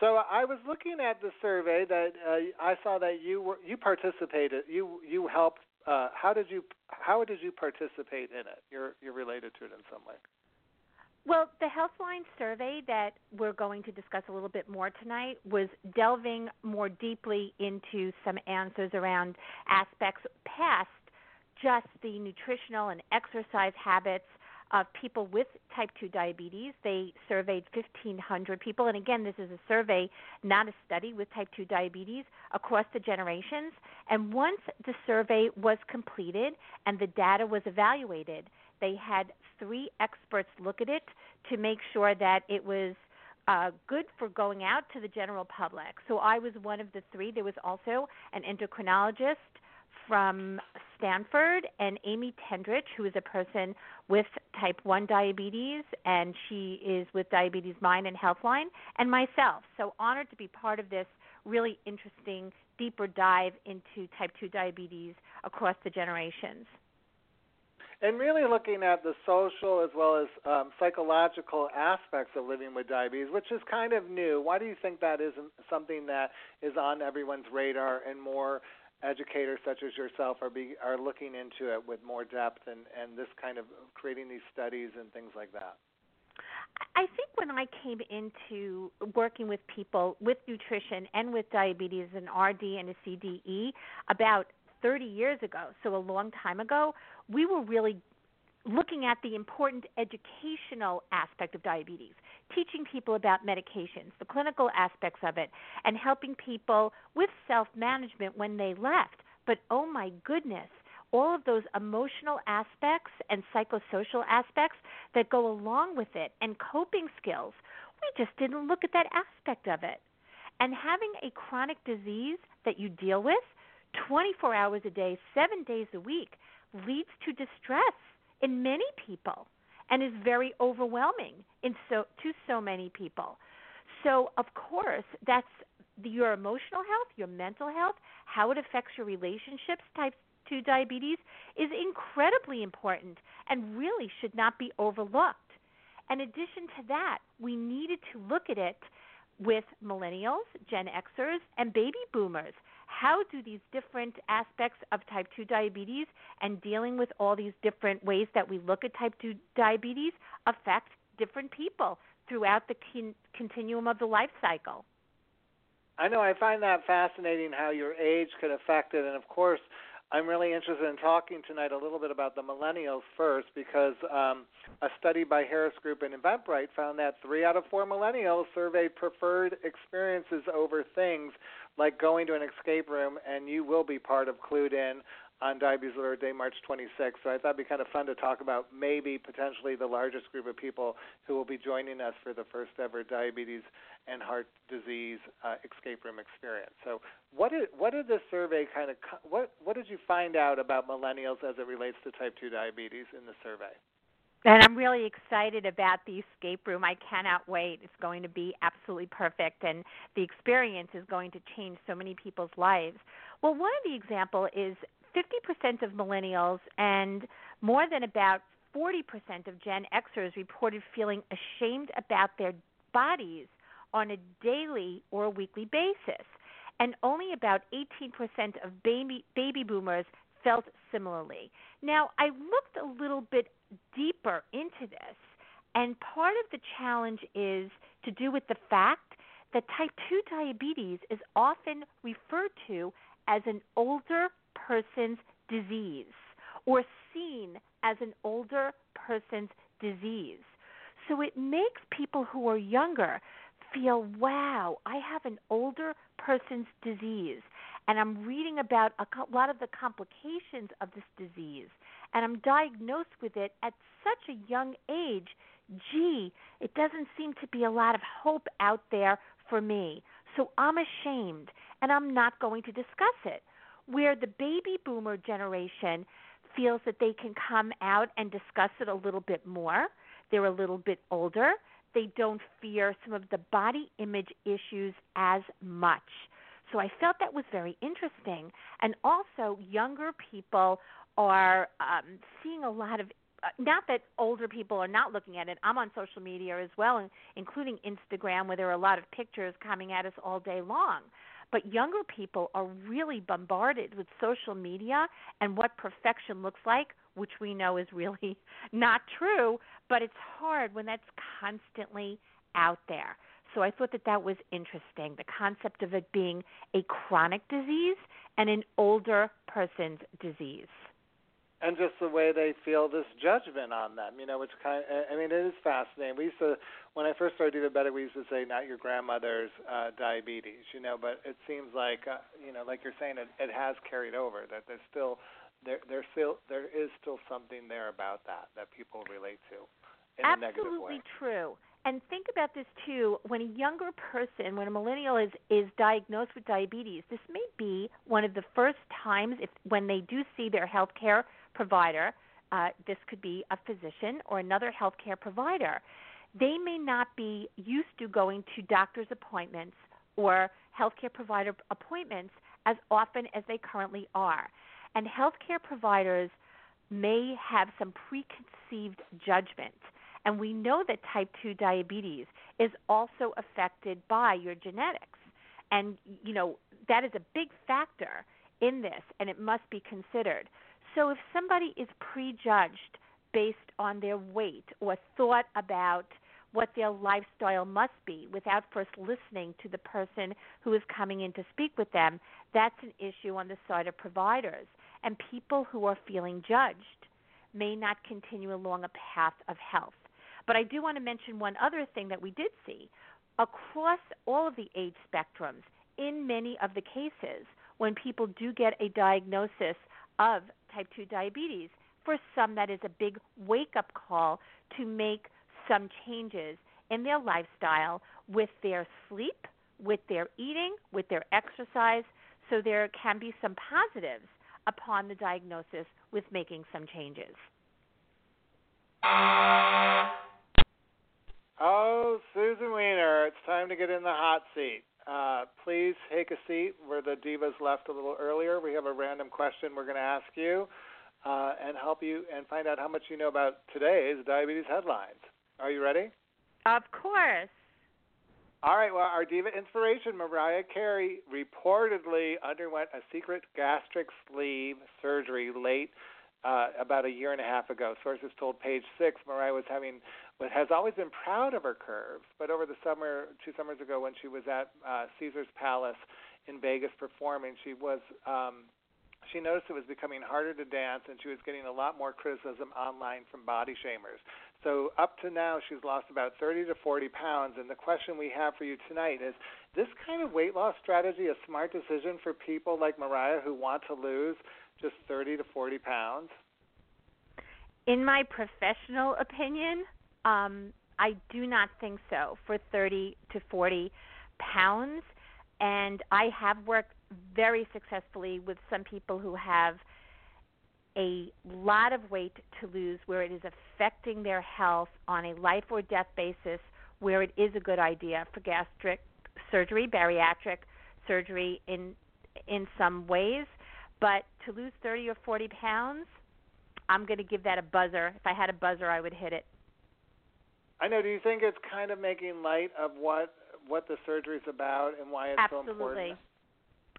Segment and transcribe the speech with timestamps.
[0.00, 3.76] So I was looking at the survey that uh, I saw that you were you
[3.76, 4.64] participated.
[4.66, 5.60] You you helped.
[5.86, 8.64] Uh, how did you how did you participate in it?
[8.68, 10.16] You're you're related to it in some way.
[11.24, 15.68] Well, the Healthline survey that we're going to discuss a little bit more tonight was
[15.94, 19.36] delving more deeply into some answers around
[19.68, 20.88] aspects past
[21.62, 24.24] just the nutritional and exercise habits
[24.72, 25.46] of people with
[25.76, 26.72] type 2 diabetes.
[26.82, 28.86] They surveyed 1,500 people.
[28.86, 30.08] And again, this is a survey,
[30.42, 33.72] not a study with type 2 diabetes across the generations.
[34.10, 36.54] And once the survey was completed
[36.86, 38.46] and the data was evaluated,
[38.80, 39.26] they had
[39.58, 41.04] three experts look at it
[41.50, 42.94] to make sure that it was
[43.48, 45.96] uh, good for going out to the general public.
[46.08, 47.30] So I was one of the three.
[47.30, 49.36] There was also an endocrinologist
[50.06, 50.60] from
[50.96, 53.74] Stanford and Amy Tenderich, who is a person
[54.08, 54.26] with
[54.60, 58.66] type 1 diabetes, and she is with DiabetesMine and Healthline,
[58.98, 59.62] and myself.
[59.76, 61.06] So honored to be part of this
[61.44, 66.66] really interesting, deeper dive into type 2 diabetes across the generations.
[68.04, 72.88] and really looking at the social as well as um, psychological aspects of living with
[72.88, 74.42] diabetes, which is kind of new.
[74.44, 78.60] Why do you think that isn't something that is on everyone's radar and more
[79.02, 83.16] educators such as yourself are be, are looking into it with more depth and, and
[83.16, 85.76] this kind of creating these studies and things like that?
[86.96, 92.24] I think when I came into working with people with nutrition and with diabetes, an
[92.24, 93.72] RD and a CDE,
[94.08, 94.46] about
[94.80, 96.94] 30 years ago, so a long time ago,
[97.30, 98.00] we were really
[98.64, 102.14] looking at the important educational aspect of diabetes,
[102.54, 105.50] teaching people about medications, the clinical aspects of it,
[105.84, 109.22] and helping people with self management when they left.
[109.46, 110.68] But oh my goodness,
[111.12, 114.78] all of those emotional aspects and psychosocial aspects
[115.14, 117.52] that go along with it and coping skills,
[118.00, 120.00] we just didn't look at that aspect of it.
[120.60, 123.44] And having a chronic disease that you deal with
[124.08, 126.34] 24 hours a day, seven days a week,
[126.86, 127.96] leads to distress
[128.40, 129.46] in many people
[129.90, 133.38] and is very overwhelming in so to so many people.
[134.04, 135.46] So of course that's
[136.02, 140.14] your emotional health, your mental health, how it affects your relationships, type
[140.48, 141.18] 2 diabetes
[141.56, 143.18] is incredibly important
[143.48, 145.38] and really should not be overlooked.
[146.10, 148.78] In addition to that, we needed to look at it
[149.38, 152.54] with millennials, Gen Xers, and baby boomers
[152.92, 156.06] how do these different aspects of type 2 diabetes
[156.40, 160.12] and dealing with all these different ways that we look at type 2 diabetes
[160.46, 164.84] affect different people throughout the con- continuum of the life cycle?
[165.98, 169.60] I know I find that fascinating how your age could affect it and of course
[170.12, 174.44] I'm really interested in talking tonight a little bit about the millennials first because um,
[174.82, 178.94] a study by Harris Group and Eventbrite found that three out of four millennials surveyed
[178.94, 181.32] preferred experiences over things
[181.78, 185.00] like going to an escape room, and you will be part of Clued In
[185.42, 187.18] on Diabetes Alert Day, March 26th.
[187.24, 190.30] So I thought it'd be kind of fun to talk about maybe potentially the largest
[190.30, 190.94] group of people
[191.26, 193.62] who will be joining us for the first ever diabetes
[194.06, 196.72] and heart disease uh, escape room experience.
[196.84, 197.00] So
[197.34, 198.96] what did what did this survey kind of
[199.28, 203.06] what what did you find out about millennials as it relates to type 2 diabetes
[203.16, 203.74] in the survey?
[204.44, 206.82] And I'm really excited about the escape room.
[206.82, 207.78] I cannot wait.
[207.82, 209.84] It's going to be absolutely perfect, and
[210.16, 212.98] the experience is going to change so many people's lives.
[213.40, 214.76] Well, one of the example is
[215.14, 217.26] 50% of millennials and
[217.60, 218.40] more than about
[218.74, 222.52] 40% of Gen Xers reported feeling ashamed about their
[222.92, 223.46] bodies
[223.92, 226.26] on a daily or weekly basis.
[226.80, 230.06] And only about 18% of baby, baby boomers
[230.42, 231.50] felt similarly.
[231.82, 233.48] Now, I looked a little bit
[233.94, 235.16] deeper into this,
[235.74, 237.70] and part of the challenge is
[238.04, 239.14] to do with the fact
[239.54, 242.92] that type 2 diabetes is often referred to
[243.28, 246.06] as an older person's disease
[246.66, 250.38] or seen as an older person's disease.
[251.08, 253.20] So it makes people who are younger
[253.74, 257.40] feel, wow, I have an older person's disease.
[257.88, 261.68] And I'm reading about a lot of the complications of this disease
[262.14, 263.72] and I'm diagnosed with it at
[264.04, 265.28] such a young age,
[265.92, 270.02] gee, it doesn't seem to be a lot of hope out there for me.
[270.36, 271.48] So I'm ashamed
[271.80, 273.42] and I'm not going to discuss it.
[273.86, 276.06] Where the baby boomer generation
[276.56, 279.88] feels that they can come out and discuss it a little bit more,
[280.30, 281.52] they're a little bit older,
[281.94, 286.00] they don't fear some of the body image issues as much.
[286.72, 288.50] So I felt that was very interesting.
[288.80, 290.80] And also, younger people
[291.18, 293.08] are um, seeing a lot of
[293.42, 295.58] uh, not that older people are not looking at it.
[295.64, 299.52] I'm on social media as well, including Instagram, where there are a lot of pictures
[299.60, 301.00] coming at us all day long.
[301.52, 305.06] But younger people are really bombarded with social media
[305.40, 308.36] and what perfection looks like, which we know is really
[308.72, 309.58] not true.
[309.88, 311.02] But it's hard when that's
[311.40, 312.18] constantly
[312.54, 313.16] out there.
[313.54, 316.42] So I thought that that was interesting the concept of it being
[316.74, 317.96] a chronic disease
[318.38, 320.66] and an older person's disease
[321.62, 324.18] and just the way they feel this judgment on them.
[324.18, 324.82] You know, it's kind.
[324.90, 326.18] Of, I mean, it is fascinating.
[326.18, 326.58] We used to,
[326.94, 330.66] when I first started doing better, we used to say, "Not your grandmother's uh, diabetes,"
[330.74, 330.98] you know.
[331.00, 334.44] But it seems like, uh, you know, like you're saying, it, it has carried over.
[334.50, 335.18] That there's still,
[335.64, 339.62] there, there's still, there is still something there about that that people relate to
[340.18, 341.00] in Absolutely a negative way.
[341.18, 341.54] true.
[341.84, 343.18] And think about this too.
[343.26, 347.90] When a younger person, when a millennial is is diagnosed with diabetes, this may be
[348.06, 352.12] one of the first times if when they do see their health care provider,
[352.52, 355.80] uh, this could be a physician or another healthcare provider,
[356.38, 359.76] they may not be used to going to doctor's appointments
[360.16, 362.32] or healthcare provider appointments
[362.66, 364.48] as often as they currently are.
[364.94, 366.30] And healthcare providers
[366.90, 369.74] may have some preconceived judgment.
[370.24, 372.26] And we know that type 2 diabetes
[372.60, 375.18] is also affected by your genetics.
[375.70, 378.24] And, you know, that is a big factor
[378.60, 380.48] in this, and it must be considered.
[380.94, 382.98] So if somebody is prejudged
[383.32, 386.06] based on their weight or thought about
[386.52, 391.32] what their lifestyle must be without first listening to the person who is coming in
[391.32, 392.20] to speak with them,
[392.52, 394.66] that's an issue on the side of providers.
[395.02, 396.76] And people who are feeling judged
[397.54, 399.94] may not continue along a path of health.
[400.46, 402.88] But I do want to mention one other thing that we did see.
[403.38, 405.62] Across all of the age spectrums,
[405.96, 407.46] in many of the cases,
[407.78, 409.76] when people do get a diagnosis
[410.18, 410.42] of
[410.74, 411.70] type 2 diabetes,
[412.04, 414.40] for some that is a big wake up call
[414.76, 415.26] to make
[415.68, 416.58] some changes
[416.90, 419.46] in their lifestyle with their sleep,
[419.82, 422.04] with their eating, with their exercise,
[422.50, 424.26] so there can be some positives
[424.66, 427.34] upon the diagnosis with making some changes.
[431.60, 434.82] Oh, Susan Weiner, it's time to get in the hot seat.
[435.06, 438.60] Uh, please take a seat where the divas left a little earlier.
[438.60, 440.68] We have a random question we're going to ask you
[441.24, 445.20] uh, and help you and find out how much you know about today's diabetes headlines.
[445.58, 446.10] Are you ready?
[446.66, 447.50] Of course.
[448.62, 448.94] All right.
[448.94, 455.90] Well, our diva inspiration, Mariah Carey, reportedly underwent a secret gastric sleeve surgery late
[456.44, 457.94] uh, about a year and a half ago.
[458.02, 459.94] Sources told Page Six Mariah was having
[460.38, 464.00] what has always been proud of her curves, but over the summer, two summers ago,
[464.00, 465.98] when she was at uh, Caesar's Palace
[466.48, 468.66] in Vegas performing, she was um,
[469.30, 472.12] she noticed it was becoming harder to dance, and she was getting a lot more
[472.12, 474.18] criticism online from body shamers.
[474.64, 477.54] So up to now, she's lost about 30 to 40 pounds.
[477.58, 479.34] And the question we have for you tonight is:
[479.74, 483.82] This kind of weight loss strategy a smart decision for people like Mariah who want
[483.88, 484.36] to lose
[484.80, 486.28] just 30 to 40 pounds?
[487.86, 489.84] In my professional opinion,
[490.24, 493.90] um, I do not think so for 30 to 40
[494.38, 495.02] pounds.
[495.60, 496.92] And I have worked
[497.34, 499.76] very successfully with some people who have
[500.96, 505.64] a lot of weight to lose where it is affecting their health on a life
[505.70, 506.60] or death basis
[507.00, 509.00] where it is a good idea for gastric
[509.50, 510.58] surgery, bariatric
[511.06, 511.94] surgery in
[512.48, 513.46] in some ways,
[514.00, 516.06] but to lose 30 or 40 pounds,
[516.88, 518.12] I'm going to give that a buzzer.
[518.16, 519.44] If I had a buzzer, I would hit it.
[520.82, 521.00] I know.
[521.00, 523.32] Do you think it's kind of making light of what
[523.68, 525.68] what the surgery is about and why it's Absolutely.
[525.68, 526.18] so important?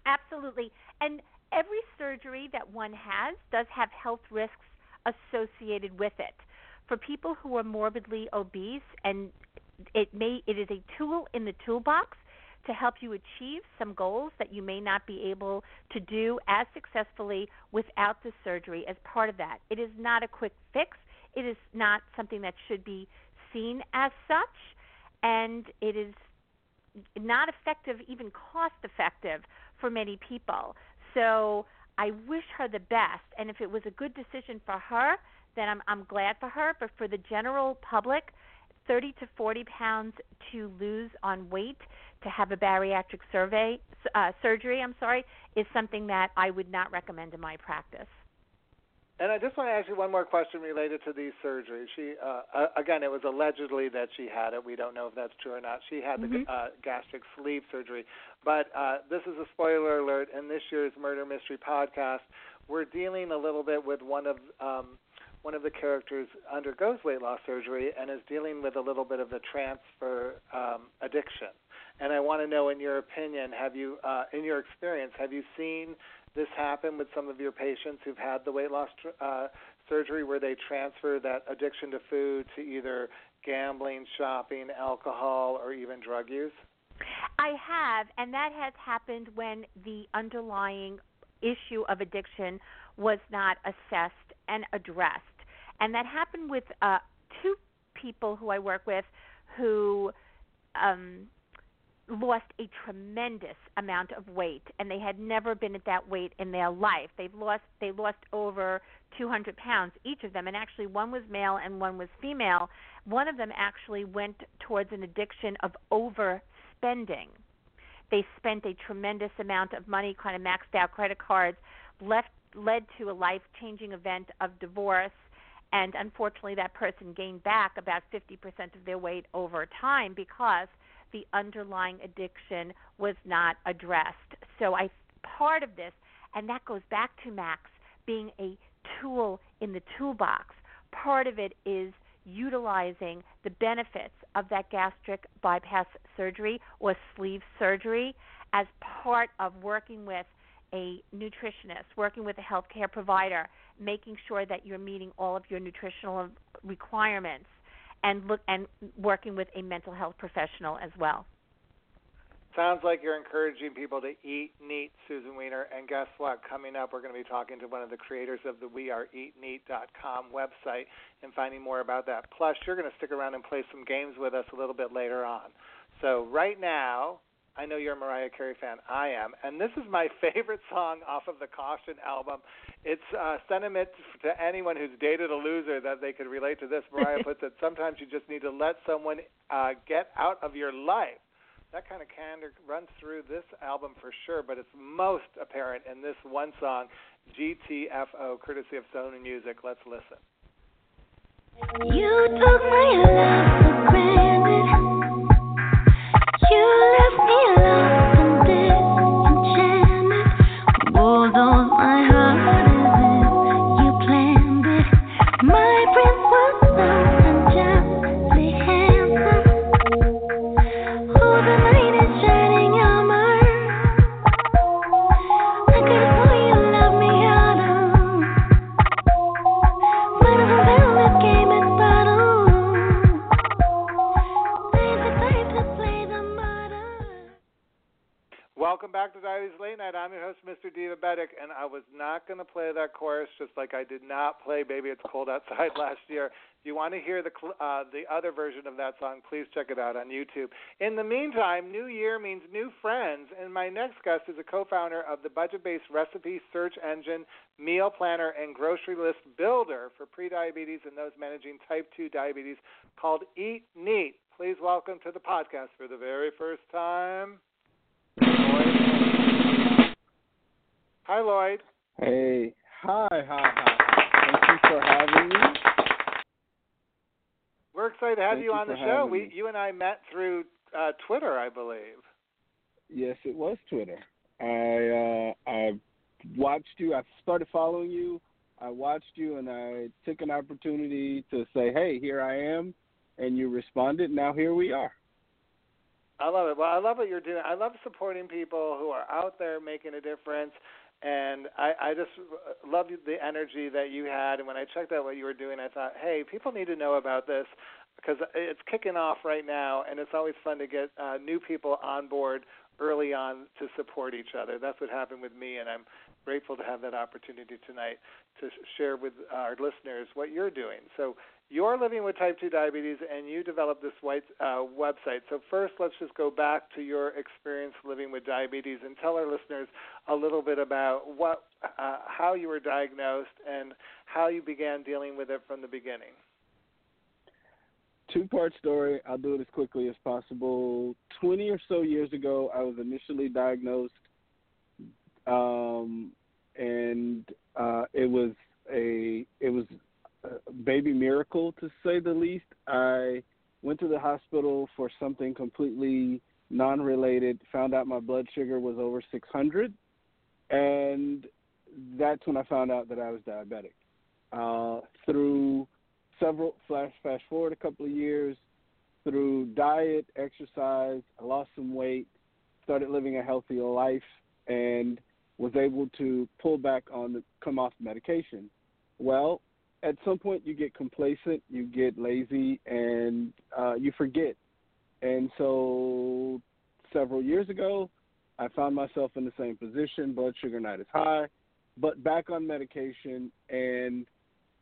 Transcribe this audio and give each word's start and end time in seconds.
Absolutely. 0.06 0.72
And 1.02 1.20
every 1.52 1.80
surgery 1.98 2.48
that 2.52 2.72
one 2.72 2.92
has 2.92 3.36
does 3.52 3.66
have 3.74 3.90
health 3.90 4.20
risks 4.30 4.54
associated 5.04 5.98
with 5.98 6.14
it. 6.18 6.34
For 6.88 6.96
people 6.96 7.34
who 7.34 7.56
are 7.56 7.62
morbidly 7.62 8.28
obese 8.32 8.82
and 9.04 9.28
it 9.94 10.08
may 10.14 10.42
it 10.46 10.58
is 10.58 10.68
a 10.70 10.82
tool 10.96 11.28
in 11.34 11.44
the 11.44 11.54
toolbox 11.66 12.16
to 12.66 12.72
help 12.72 12.94
you 13.00 13.12
achieve 13.12 13.60
some 13.78 13.92
goals 13.92 14.32
that 14.38 14.50
you 14.50 14.62
may 14.62 14.80
not 14.80 15.06
be 15.06 15.30
able 15.30 15.62
to 15.92 16.00
do 16.00 16.38
as 16.48 16.66
successfully 16.72 17.48
without 17.72 18.22
the 18.22 18.32
surgery 18.42 18.86
as 18.88 18.96
part 19.04 19.28
of 19.28 19.36
that. 19.36 19.58
It 19.68 19.78
is 19.78 19.90
not 19.98 20.22
a 20.22 20.28
quick 20.28 20.52
fix. 20.72 20.96
It 21.36 21.44
is 21.44 21.56
not 21.74 22.00
something 22.16 22.40
that 22.40 22.54
should 22.66 22.82
be 22.84 23.06
seen 23.54 23.82
as 23.94 24.12
such 24.28 24.58
and 25.22 25.64
it 25.80 25.96
is 25.96 26.12
not 27.18 27.48
effective 27.48 27.96
even 28.06 28.30
cost 28.30 28.74
effective 28.84 29.40
for 29.80 29.90
many 29.90 30.18
people. 30.28 30.76
So 31.14 31.64
I 31.98 32.10
wish 32.28 32.44
her 32.58 32.68
the 32.68 32.80
best, 32.80 33.24
and 33.38 33.50
if 33.50 33.60
it 33.60 33.70
was 33.70 33.82
a 33.86 33.90
good 33.90 34.14
decision 34.14 34.60
for 34.66 34.78
her, 34.78 35.16
then 35.56 35.68
I'm 35.68 35.82
I'm 35.88 36.04
glad 36.08 36.36
for 36.40 36.48
her. 36.48 36.74
But 36.78 36.90
for 36.98 37.08
the 37.08 37.18
general 37.18 37.78
public, 37.88 38.32
30 38.86 39.12
to 39.20 39.28
40 39.36 39.64
pounds 39.64 40.14
to 40.52 40.70
lose 40.80 41.10
on 41.22 41.48
weight 41.50 41.78
to 42.22 42.28
have 42.28 42.52
a 42.52 42.56
bariatric 42.56 43.20
survey 43.32 43.78
uh, 44.14 44.32
surgery, 44.42 44.80
I'm 44.80 44.94
sorry, 45.00 45.24
is 45.56 45.66
something 45.72 46.06
that 46.08 46.30
I 46.36 46.50
would 46.50 46.70
not 46.70 46.90
recommend 46.92 47.34
in 47.34 47.40
my 47.40 47.56
practice. 47.56 48.08
And 49.20 49.30
I 49.30 49.38
just 49.38 49.56
want 49.56 49.68
to 49.68 49.72
ask 49.72 49.88
you 49.88 49.94
one 49.94 50.10
more 50.10 50.24
question 50.24 50.60
related 50.60 51.00
to 51.04 51.12
these 51.12 51.32
surgeries. 51.44 51.86
She, 51.94 52.14
uh, 52.20 52.42
uh, 52.52 52.66
again, 52.76 53.04
it 53.04 53.10
was 53.10 53.20
allegedly 53.24 53.88
that 53.90 54.08
she 54.16 54.28
had 54.32 54.54
it. 54.54 54.64
We 54.64 54.74
don't 54.74 54.92
know 54.92 55.06
if 55.06 55.14
that's 55.14 55.32
true 55.40 55.54
or 55.54 55.60
not. 55.60 55.78
She 55.88 56.00
had 56.02 56.18
mm-hmm. 56.18 56.42
the 56.44 56.52
uh, 56.52 56.66
gastric 56.82 57.22
sleeve 57.38 57.62
surgery. 57.70 58.04
But 58.44 58.66
uh, 58.76 58.98
this 59.08 59.22
is 59.22 59.38
a 59.38 59.44
spoiler 59.54 60.00
alert. 60.00 60.28
In 60.36 60.48
this 60.48 60.62
year's 60.72 60.92
Murder 61.00 61.24
Mystery 61.24 61.58
podcast, 61.58 62.26
we're 62.66 62.86
dealing 62.86 63.30
a 63.30 63.36
little 63.36 63.62
bit 63.62 63.86
with 63.86 64.02
one 64.02 64.26
of 64.26 64.36
um, 64.60 64.98
one 65.42 65.54
of 65.54 65.62
the 65.62 65.70
characters 65.70 66.26
undergoes 66.52 66.98
weight 67.04 67.20
loss 67.20 67.38
surgery 67.44 67.90
and 68.00 68.10
is 68.10 68.20
dealing 68.28 68.62
with 68.62 68.76
a 68.76 68.80
little 68.80 69.04
bit 69.04 69.20
of 69.20 69.28
the 69.28 69.40
transfer 69.52 70.40
um, 70.54 70.88
addiction. 71.02 71.52
And 72.00 72.12
I 72.14 72.18
want 72.18 72.40
to 72.42 72.46
know, 72.46 72.70
in 72.70 72.80
your 72.80 72.96
opinion, 72.96 73.50
have 73.52 73.76
you, 73.76 73.98
uh, 74.02 74.24
in 74.32 74.42
your 74.42 74.58
experience, 74.58 75.12
have 75.18 75.34
you 75.34 75.42
seen 75.56 75.94
this 76.34 76.48
happen 76.56 76.98
with 76.98 77.06
some 77.14 77.28
of 77.28 77.38
your 77.38 77.52
patients 77.52 78.00
who've 78.04 78.18
had 78.18 78.38
the 78.44 78.50
weight 78.50 78.70
loss 78.70 78.88
uh, 79.20 79.46
surgery 79.88 80.24
where 80.24 80.40
they 80.40 80.56
transfer 80.68 81.20
that 81.22 81.44
addiction 81.48 81.90
to 81.92 81.98
food 82.10 82.46
to 82.56 82.62
either 82.62 83.08
gambling, 83.46 84.04
shopping, 84.18 84.66
alcohol, 84.76 85.58
or 85.62 85.72
even 85.72 86.00
drug 86.00 86.28
use? 86.28 86.52
I 87.38 87.54
have, 87.68 88.06
and 88.18 88.32
that 88.34 88.50
has 88.52 88.72
happened 88.84 89.28
when 89.34 89.64
the 89.84 90.04
underlying 90.14 90.98
issue 91.42 91.84
of 91.88 92.00
addiction 92.00 92.58
was 92.96 93.18
not 93.30 93.58
assessed 93.64 94.14
and 94.48 94.64
addressed. 94.72 95.20
And 95.80 95.94
that 95.94 96.06
happened 96.06 96.50
with 96.50 96.64
uh, 96.82 96.98
two 97.42 97.56
people 97.94 98.36
who 98.36 98.50
I 98.50 98.58
work 98.58 98.82
with 98.86 99.04
who 99.56 100.12
um, 100.74 101.26
lost 102.08 102.44
a 102.60 102.68
tremendous 102.84 103.56
amount 103.76 104.12
of 104.12 104.28
weight 104.28 104.62
and 104.78 104.90
they 104.90 104.98
had 104.98 105.18
never 105.18 105.54
been 105.54 105.74
at 105.74 105.84
that 105.86 106.08
weight 106.08 106.32
in 106.38 106.52
their 106.52 106.70
life. 106.70 107.10
They've 107.16 107.34
lost 107.34 107.62
they 107.80 107.92
lost 107.92 108.18
over 108.32 108.82
200 109.16 109.56
pounds 109.56 109.92
each 110.04 110.22
of 110.24 110.32
them 110.32 110.46
and 110.46 110.56
actually 110.56 110.86
one 110.86 111.10
was 111.10 111.22
male 111.30 111.58
and 111.62 111.80
one 111.80 111.96
was 111.96 112.08
female. 112.20 112.68
One 113.04 113.28
of 113.28 113.36
them 113.36 113.50
actually 113.56 114.04
went 114.04 114.36
towards 114.60 114.92
an 114.92 115.02
addiction 115.02 115.56
of 115.62 115.72
overspending. 115.90 117.28
They 118.10 118.26
spent 118.36 118.64
a 118.66 118.74
tremendous 118.86 119.32
amount 119.38 119.72
of 119.72 119.88
money 119.88 120.16
kind 120.22 120.36
of 120.36 120.42
maxed 120.42 120.78
out 120.78 120.92
credit 120.92 121.18
cards 121.18 121.56
left 122.00 122.28
led 122.54 122.84
to 122.98 123.10
a 123.10 123.12
life 123.12 123.42
changing 123.60 123.92
event 123.92 124.28
of 124.40 124.56
divorce 124.60 125.10
and 125.72 125.94
unfortunately 125.98 126.54
that 126.54 126.72
person 126.74 127.12
gained 127.12 127.42
back 127.42 127.72
about 127.76 128.02
50% 128.12 128.38
of 128.76 128.84
their 128.86 128.98
weight 128.98 129.26
over 129.34 129.66
time 129.80 130.14
because 130.14 130.68
the 131.14 131.24
underlying 131.32 131.96
addiction 132.04 132.74
was 132.98 133.14
not 133.24 133.56
addressed. 133.64 134.34
So 134.58 134.74
I 134.74 134.90
part 135.38 135.62
of 135.62 135.70
this, 135.76 135.92
and 136.34 136.46
that 136.50 136.62
goes 136.66 136.82
back 136.90 137.10
to 137.24 137.30
Max 137.30 137.62
being 138.04 138.30
a 138.38 138.58
tool 139.00 139.40
in 139.62 139.72
the 139.72 139.80
toolbox. 139.96 140.54
Part 140.92 141.26
of 141.26 141.38
it 141.38 141.54
is 141.64 141.94
utilizing 142.26 143.22
the 143.44 143.50
benefits 143.50 144.14
of 144.34 144.48
that 144.50 144.70
gastric 144.70 145.24
bypass 145.40 145.86
surgery 146.16 146.60
or 146.80 146.96
sleeve 147.16 147.42
surgery 147.58 148.14
as 148.52 148.66
part 149.02 149.30
of 149.38 149.52
working 149.62 150.04
with 150.04 150.26
a 150.72 151.00
nutritionist, 151.14 151.86
working 151.96 152.24
with 152.24 152.36
a 152.38 152.40
healthcare 152.40 152.90
provider, 152.90 153.48
making 153.80 154.16
sure 154.26 154.44
that 154.44 154.66
you're 154.66 154.78
meeting 154.78 155.12
all 155.16 155.36
of 155.36 155.44
your 155.48 155.60
nutritional 155.60 156.28
requirements 156.64 157.46
and 158.04 158.24
look 158.28 158.40
and 158.46 158.66
working 158.96 159.34
with 159.34 159.48
a 159.56 159.62
mental 159.62 159.92
health 159.92 160.14
professional 160.18 160.78
as 160.78 160.90
well. 160.98 161.26
Sounds 162.54 162.82
like 162.84 163.00
you're 163.02 163.16
encouraging 163.18 163.70
people 163.74 164.00
to 164.00 164.12
eat 164.22 164.52
neat, 164.64 164.92
Susan 165.08 165.34
Weiner. 165.34 165.66
And 165.76 165.88
guess 165.88 166.06
what? 166.18 166.40
Coming 166.48 166.76
up, 166.76 166.92
we're 166.92 167.02
going 167.02 167.12
to 167.12 167.18
be 167.18 167.28
talking 167.28 167.58
to 167.58 167.66
one 167.66 167.82
of 167.82 167.90
the 167.90 167.96
creators 167.96 168.38
of 168.46 168.60
the 168.60 168.66
WeAreEatNeat.com 168.66 170.26
website 170.32 170.84
and 171.24 171.34
finding 171.34 171.60
more 171.60 171.80
about 171.80 172.06
that. 172.06 172.26
Plus, 172.36 172.54
you're 172.64 172.76
going 172.76 172.88
to 172.88 172.96
stick 172.98 173.10
around 173.10 173.34
and 173.34 173.42
play 173.42 173.64
some 173.72 173.84
games 173.84 174.14
with 174.16 174.34
us 174.34 174.44
a 174.52 174.56
little 174.56 174.74
bit 174.74 174.92
later 174.92 175.24
on. 175.24 175.50
So, 176.00 176.28
right 176.30 176.60
now, 176.60 177.18
I 177.56 177.66
know 177.66 177.76
you're 177.76 177.94
a 177.94 177.96
Mariah 177.96 178.30
Carey 178.36 178.54
fan. 178.60 178.78
I 178.88 179.08
am. 179.08 179.32
And 179.44 179.60
this 179.60 179.70
is 179.76 179.84
my 179.88 180.08
favorite 180.20 180.60
song 180.70 181.00
off 181.08 181.24
of 181.28 181.36
the 181.38 181.46
Caution 181.46 181.94
album. 182.04 182.40
It's 182.84 183.02
a 183.16 183.36
sentiment 183.48 183.88
to 184.22 184.30
anyone 184.42 184.76
who's 184.76 184.90
dated 185.00 185.30
a 185.30 185.36
loser 185.36 185.80
that 185.80 186.00
they 186.00 186.12
could 186.12 186.26
relate 186.26 186.58
to 186.60 186.66
this. 186.66 186.82
Mariah 186.92 187.22
puts 187.24 187.40
it 187.42 187.52
sometimes 187.60 187.98
you 188.00 188.06
just 188.06 188.28
need 188.28 188.42
to 188.42 188.50
let 188.50 188.76
someone 188.86 189.18
uh, 189.50 189.70
get 189.86 190.08
out 190.16 190.38
of 190.42 190.56
your 190.56 190.72
life 190.72 191.20
that 191.74 191.88
kind 191.88 192.00
of 192.00 192.06
candor 192.06 192.52
runs 192.68 192.86
through 193.00 193.22
this 193.28 193.42
album 193.60 193.96
for 194.00 194.12
sure, 194.26 194.44
but 194.46 194.58
it's 194.58 194.68
most 194.78 195.26
apparent 195.42 195.82
in 195.90 196.00
this 196.00 196.14
one 196.22 196.52
song, 196.60 196.86
GTFO, 197.36 198.38
courtesy 198.40 198.76
of 198.76 198.84
Sony 198.94 199.20
Music. 199.20 199.58
Let's 199.64 199.80
listen. 199.84 200.22
You 201.92 202.28
took 202.30 202.62
my 202.70 202.94
love 203.02 203.58
for 203.66 203.90
granted. 203.90 204.66
You 206.48 206.93
Welcome 238.64 238.92
back 238.92 239.12
to 239.12 239.20
Diabetes 239.20 239.60
Late 239.60 239.76
Night. 239.76 239.94
I'm 239.94 240.10
your 240.10 240.22
host, 240.22 240.38
Mr. 240.40 240.72
Divabetic, 240.72 241.36
and 241.36 241.52
I 241.52 241.66
was 241.66 241.82
not 241.94 242.26
going 242.26 242.38
to 242.38 242.46
play 242.46 242.72
that 242.74 242.94
chorus 242.94 243.28
just 243.36 243.50
like 243.58 243.74
I 243.74 243.84
did 243.84 244.00
not 244.02 244.42
play 244.42 244.62
Baby 244.62 244.88
It's 244.88 245.02
Cold 245.04 245.28
Outside 245.28 245.72
last 245.78 246.00
year. 246.08 246.32
If 246.60 246.64
you 246.64 246.74
want 246.74 246.94
to 246.94 246.98
hear 246.98 247.22
the 247.22 247.28
uh, 247.60 247.84
the 247.92 248.04
other 248.10 248.32
version 248.32 248.66
of 248.66 248.78
that 248.78 248.94
song, 248.98 249.20
please 249.28 249.44
check 249.52 249.66
it 249.68 249.78
out 249.78 249.96
on 249.96 250.08
YouTube. 250.08 250.48
In 250.80 250.96
the 250.96 251.04
meantime, 251.04 251.70
New 251.70 251.88
Year 251.92 252.18
means 252.18 252.40
new 252.50 252.72
friends, 252.80 253.28
and 253.38 253.52
my 253.52 253.68
next 253.68 254.02
guest 254.02 254.22
is 254.28 254.36
a 254.40 254.42
co-founder 254.42 255.02
of 255.02 255.18
the 255.22 255.28
budget-based 255.28 255.92
recipe 255.92 256.40
search 256.50 256.72
engine, 256.80 257.26
meal 257.60 257.90
planner, 257.90 258.32
and 258.40 258.54
grocery 258.54 258.96
list 258.96 259.20
builder 259.36 259.92
for 259.94 260.06
prediabetes 260.06 260.88
and 260.88 260.96
those 260.96 261.12
managing 261.20 261.58
type 261.68 261.92
2 261.98 262.08
diabetes 262.08 262.56
called 262.98 263.24
Eat 263.36 263.64
Neat. 263.76 264.14
Please 264.34 264.56
welcome 264.58 264.98
to 265.04 265.12
the 265.12 265.20
podcast 265.20 265.68
for 265.76 265.86
the 265.86 265.98
very 265.98 266.30
first 266.38 266.62
time, 266.72 267.40
Hi, 271.06 271.20
Lloyd. 271.20 271.60
Hey, 271.98 272.54
hi, 272.80 273.08
hi, 273.10 273.24
hi. 273.28 273.76
Thank 274.24 274.62
you 274.62 274.70
for 274.70 274.80
having 274.80 275.28
me. 275.28 275.36
We're 277.74 277.88
excited 277.88 278.16
to 278.16 278.22
have 278.22 278.30
Thank 278.32 278.44
you 278.44 278.52
you 278.52 278.56
on 278.56 278.68
the 278.68 278.72
for 278.72 278.78
show. 278.78 279.06
We, 279.10 279.30
you 279.34 279.48
and 279.48 279.56
I 279.56 279.70
met 279.70 280.00
through 280.10 280.44
uh, 280.76 280.92
Twitter, 281.06 281.38
I 281.38 281.50
believe. 281.50 282.00
Yes, 282.88 283.16
it 283.26 283.36
was 283.36 283.58
Twitter. 283.68 283.98
I 284.40 285.34
uh, 285.34 285.50
I 285.50 285.72
watched 286.38 286.78
you. 286.78 286.94
I 286.94 287.02
started 287.22 287.48
following 287.52 287.90
you. 287.90 288.18
I 288.58 288.70
watched 288.70 289.12
you, 289.14 289.36
and 289.36 289.50
I 289.50 289.88
took 290.06 290.22
an 290.22 290.30
opportunity 290.30 291.22
to 291.30 291.44
say, 291.54 291.70
"Hey, 291.70 291.98
here 292.00 292.22
I 292.22 292.40
am," 292.40 292.72
and 293.18 293.36
you 293.36 293.50
responded. 293.50 294.10
Now 294.10 294.32
here 294.32 294.54
we 294.54 294.72
are. 294.72 294.92
I 296.20 296.28
love 296.28 296.48
it. 296.48 296.56
Well, 296.56 296.70
I 296.70 296.78
love 296.78 296.98
what 296.98 297.08
you're 297.08 297.20
doing. 297.20 297.42
I 297.44 297.54
love 297.54 297.72
supporting 297.82 298.28
people 298.28 298.76
who 298.78 298.90
are 298.90 299.04
out 299.10 299.38
there 299.38 299.60
making 299.60 299.94
a 299.94 300.00
difference. 300.00 300.52
And 301.04 301.48
I, 301.58 301.72
I 301.80 301.94
just 301.94 302.10
loved 302.66 302.90
the 303.04 303.16
energy 303.22 303.68
that 303.68 303.90
you 303.90 304.04
had. 304.06 304.38
And 304.38 304.46
when 304.48 304.56
I 304.56 304.64
checked 304.64 304.90
out 304.90 305.04
what 305.04 305.16
you 305.18 305.24
were 305.24 305.34
doing, 305.34 305.60
I 305.60 305.68
thought, 305.68 305.92
hey, 306.00 306.24
people 306.28 306.50
need 306.50 306.66
to 306.66 306.76
know 306.76 306.94
about 306.94 307.26
this 307.26 307.44
because 307.96 308.16
it's 308.34 308.60
kicking 308.70 308.96
off 308.96 309.18
right 309.22 309.44
now. 309.46 309.84
And 309.88 310.00
it's 310.00 310.12
always 310.14 310.34
fun 310.42 310.58
to 310.58 310.66
get 310.66 310.90
uh, 310.98 311.18
new 311.22 311.38
people 311.38 311.76
on 311.84 312.08
board 312.08 312.44
early 312.80 313.12
on 313.12 313.46
to 313.58 313.68
support 313.76 314.14
each 314.14 314.34
other. 314.40 314.58
That's 314.58 314.80
what 314.80 314.88
happened 314.88 315.20
with 315.20 315.36
me. 315.36 315.58
And 315.58 315.68
I'm 315.68 315.84
grateful 316.24 316.56
to 316.56 316.62
have 316.64 316.80
that 316.80 316.94
opportunity 316.94 317.56
tonight 317.66 317.98
to 318.40 318.48
share 318.78 318.96
with 318.96 319.12
our 319.30 319.52
listeners 319.52 320.08
what 320.14 320.32
you're 320.32 320.50
doing. 320.50 320.80
So 320.96 321.16
you're 321.50 321.78
living 321.78 322.04
with 322.04 322.18
type 322.18 322.38
2 322.40 322.50
diabetes 322.50 322.96
and 323.14 323.28
you 323.28 323.44
developed 323.44 323.82
this 323.82 323.92
white, 324.00 324.24
uh, 324.40 324.64
website. 324.78 325.20
So, 325.28 325.40
first, 325.50 325.74
let's 325.78 325.94
just 326.00 326.14
go 326.14 326.30
back 326.30 326.62
to 326.74 326.82
your 326.82 327.12
experience 327.18 327.74
living 327.84 328.10
with 328.10 328.24
diabetes 328.24 328.78
and 328.84 328.96
tell 329.00 329.16
our 329.16 329.30
listeners 329.30 329.68
a 330.08 330.14
little 330.14 330.42
bit 330.42 330.58
about 330.58 331.02
what, 331.16 331.44
uh, 331.78 331.98
how 332.06 332.34
you 332.34 332.48
were 332.48 332.60
diagnosed 332.60 333.28
and 333.48 333.72
how 334.06 334.28
you 334.28 334.42
began 334.42 334.82
dealing 334.82 335.16
with 335.16 335.30
it 335.30 335.42
from 335.46 335.60
the 335.60 335.68
beginning. 335.68 336.12
Two 338.12 338.26
part 338.26 338.52
story. 338.58 339.00
I'll 339.08 339.18
do 339.18 339.34
it 339.34 339.40
as 339.40 339.46
quickly 339.52 339.88
as 339.88 339.94
possible. 340.04 340.94
20 341.20 341.50
or 341.50 341.58
so 341.68 341.82
years 341.82 342.12
ago, 342.12 342.50
I 342.54 342.62
was 342.62 342.74
initially 342.80 343.28
diagnosed, 343.28 343.92
um, 345.26 346.12
and 346.56 347.24
uh, 347.56 347.84
it 347.92 348.08
was 348.08 348.32
a 348.72 349.26
it 349.40 349.50
was 349.50 349.64
baby 350.64 350.92
miracle 350.92 351.52
to 351.60 351.70
say 351.84 352.00
the 352.00 352.12
least. 352.12 352.46
I 352.66 353.22
went 353.62 353.80
to 353.80 353.88
the 353.88 353.98
hospital 353.98 354.68
for 354.76 354.90
something 355.00 355.34
completely 355.34 356.20
non-related. 356.50 357.40
Found 357.52 357.74
out 357.74 357.86
my 357.86 358.00
blood 358.00 358.26
sugar 358.34 358.60
was 358.60 358.76
over 358.78 359.02
600, 359.10 359.72
and 360.50 361.26
that's 361.98 362.26
when 362.26 362.36
I 362.36 362.42
found 362.44 362.70
out 362.70 362.88
that 362.88 362.98
I 362.98 363.10
was 363.10 363.20
diabetic. 363.26 363.72
Uh, 364.32 364.80
through 365.06 365.66
several 366.20 366.54
flash 366.66 366.92
fast 367.02 367.22
forward 367.28 367.52
a 367.52 367.56
couple 367.56 367.86
of 367.86 367.92
years 367.92 368.36
through 369.04 369.46
diet, 369.54 370.06
exercise, 370.16 371.02
I 371.20 371.24
lost 371.24 371.50
some 371.54 371.74
weight, 371.74 372.06
started 372.64 372.90
living 372.90 373.18
a 373.18 373.22
healthier 373.22 373.64
life, 373.64 374.02
and 374.48 374.98
was 375.36 375.54
able 375.56 375.88
to 375.98 376.28
pull 376.40 376.56
back 376.58 376.84
on 376.92 377.12
the 377.12 377.22
come 377.42 377.58
off 377.58 377.72
medication. 377.80 378.48
Well, 378.98 379.40
at 379.84 379.96
some 380.04 380.18
point 380.18 380.42
you 380.46 380.54
get 380.54 380.74
complacent, 380.74 381.42
you 381.50 381.66
get 381.66 381.98
lazy, 381.98 382.58
and 382.66 383.32
uh, 383.56 383.74
you 383.74 383.92
forget. 383.96 384.34
And 385.02 385.30
so, 385.36 386.40
several 386.92 387.22
years 387.22 387.48
ago, 387.50 387.90
I 388.38 388.48
found 388.48 388.74
myself 388.74 389.12
in 389.16 389.24
the 389.24 389.32
same 389.38 389.56
position, 389.56 390.14
blood 390.14 390.34
sugar 390.40 390.58
not 390.58 390.80
as 390.80 390.86
high, 390.92 391.26
but 391.76 392.02
back 392.02 392.30
on 392.30 392.46
medication, 392.46 393.30
and 393.50 394.06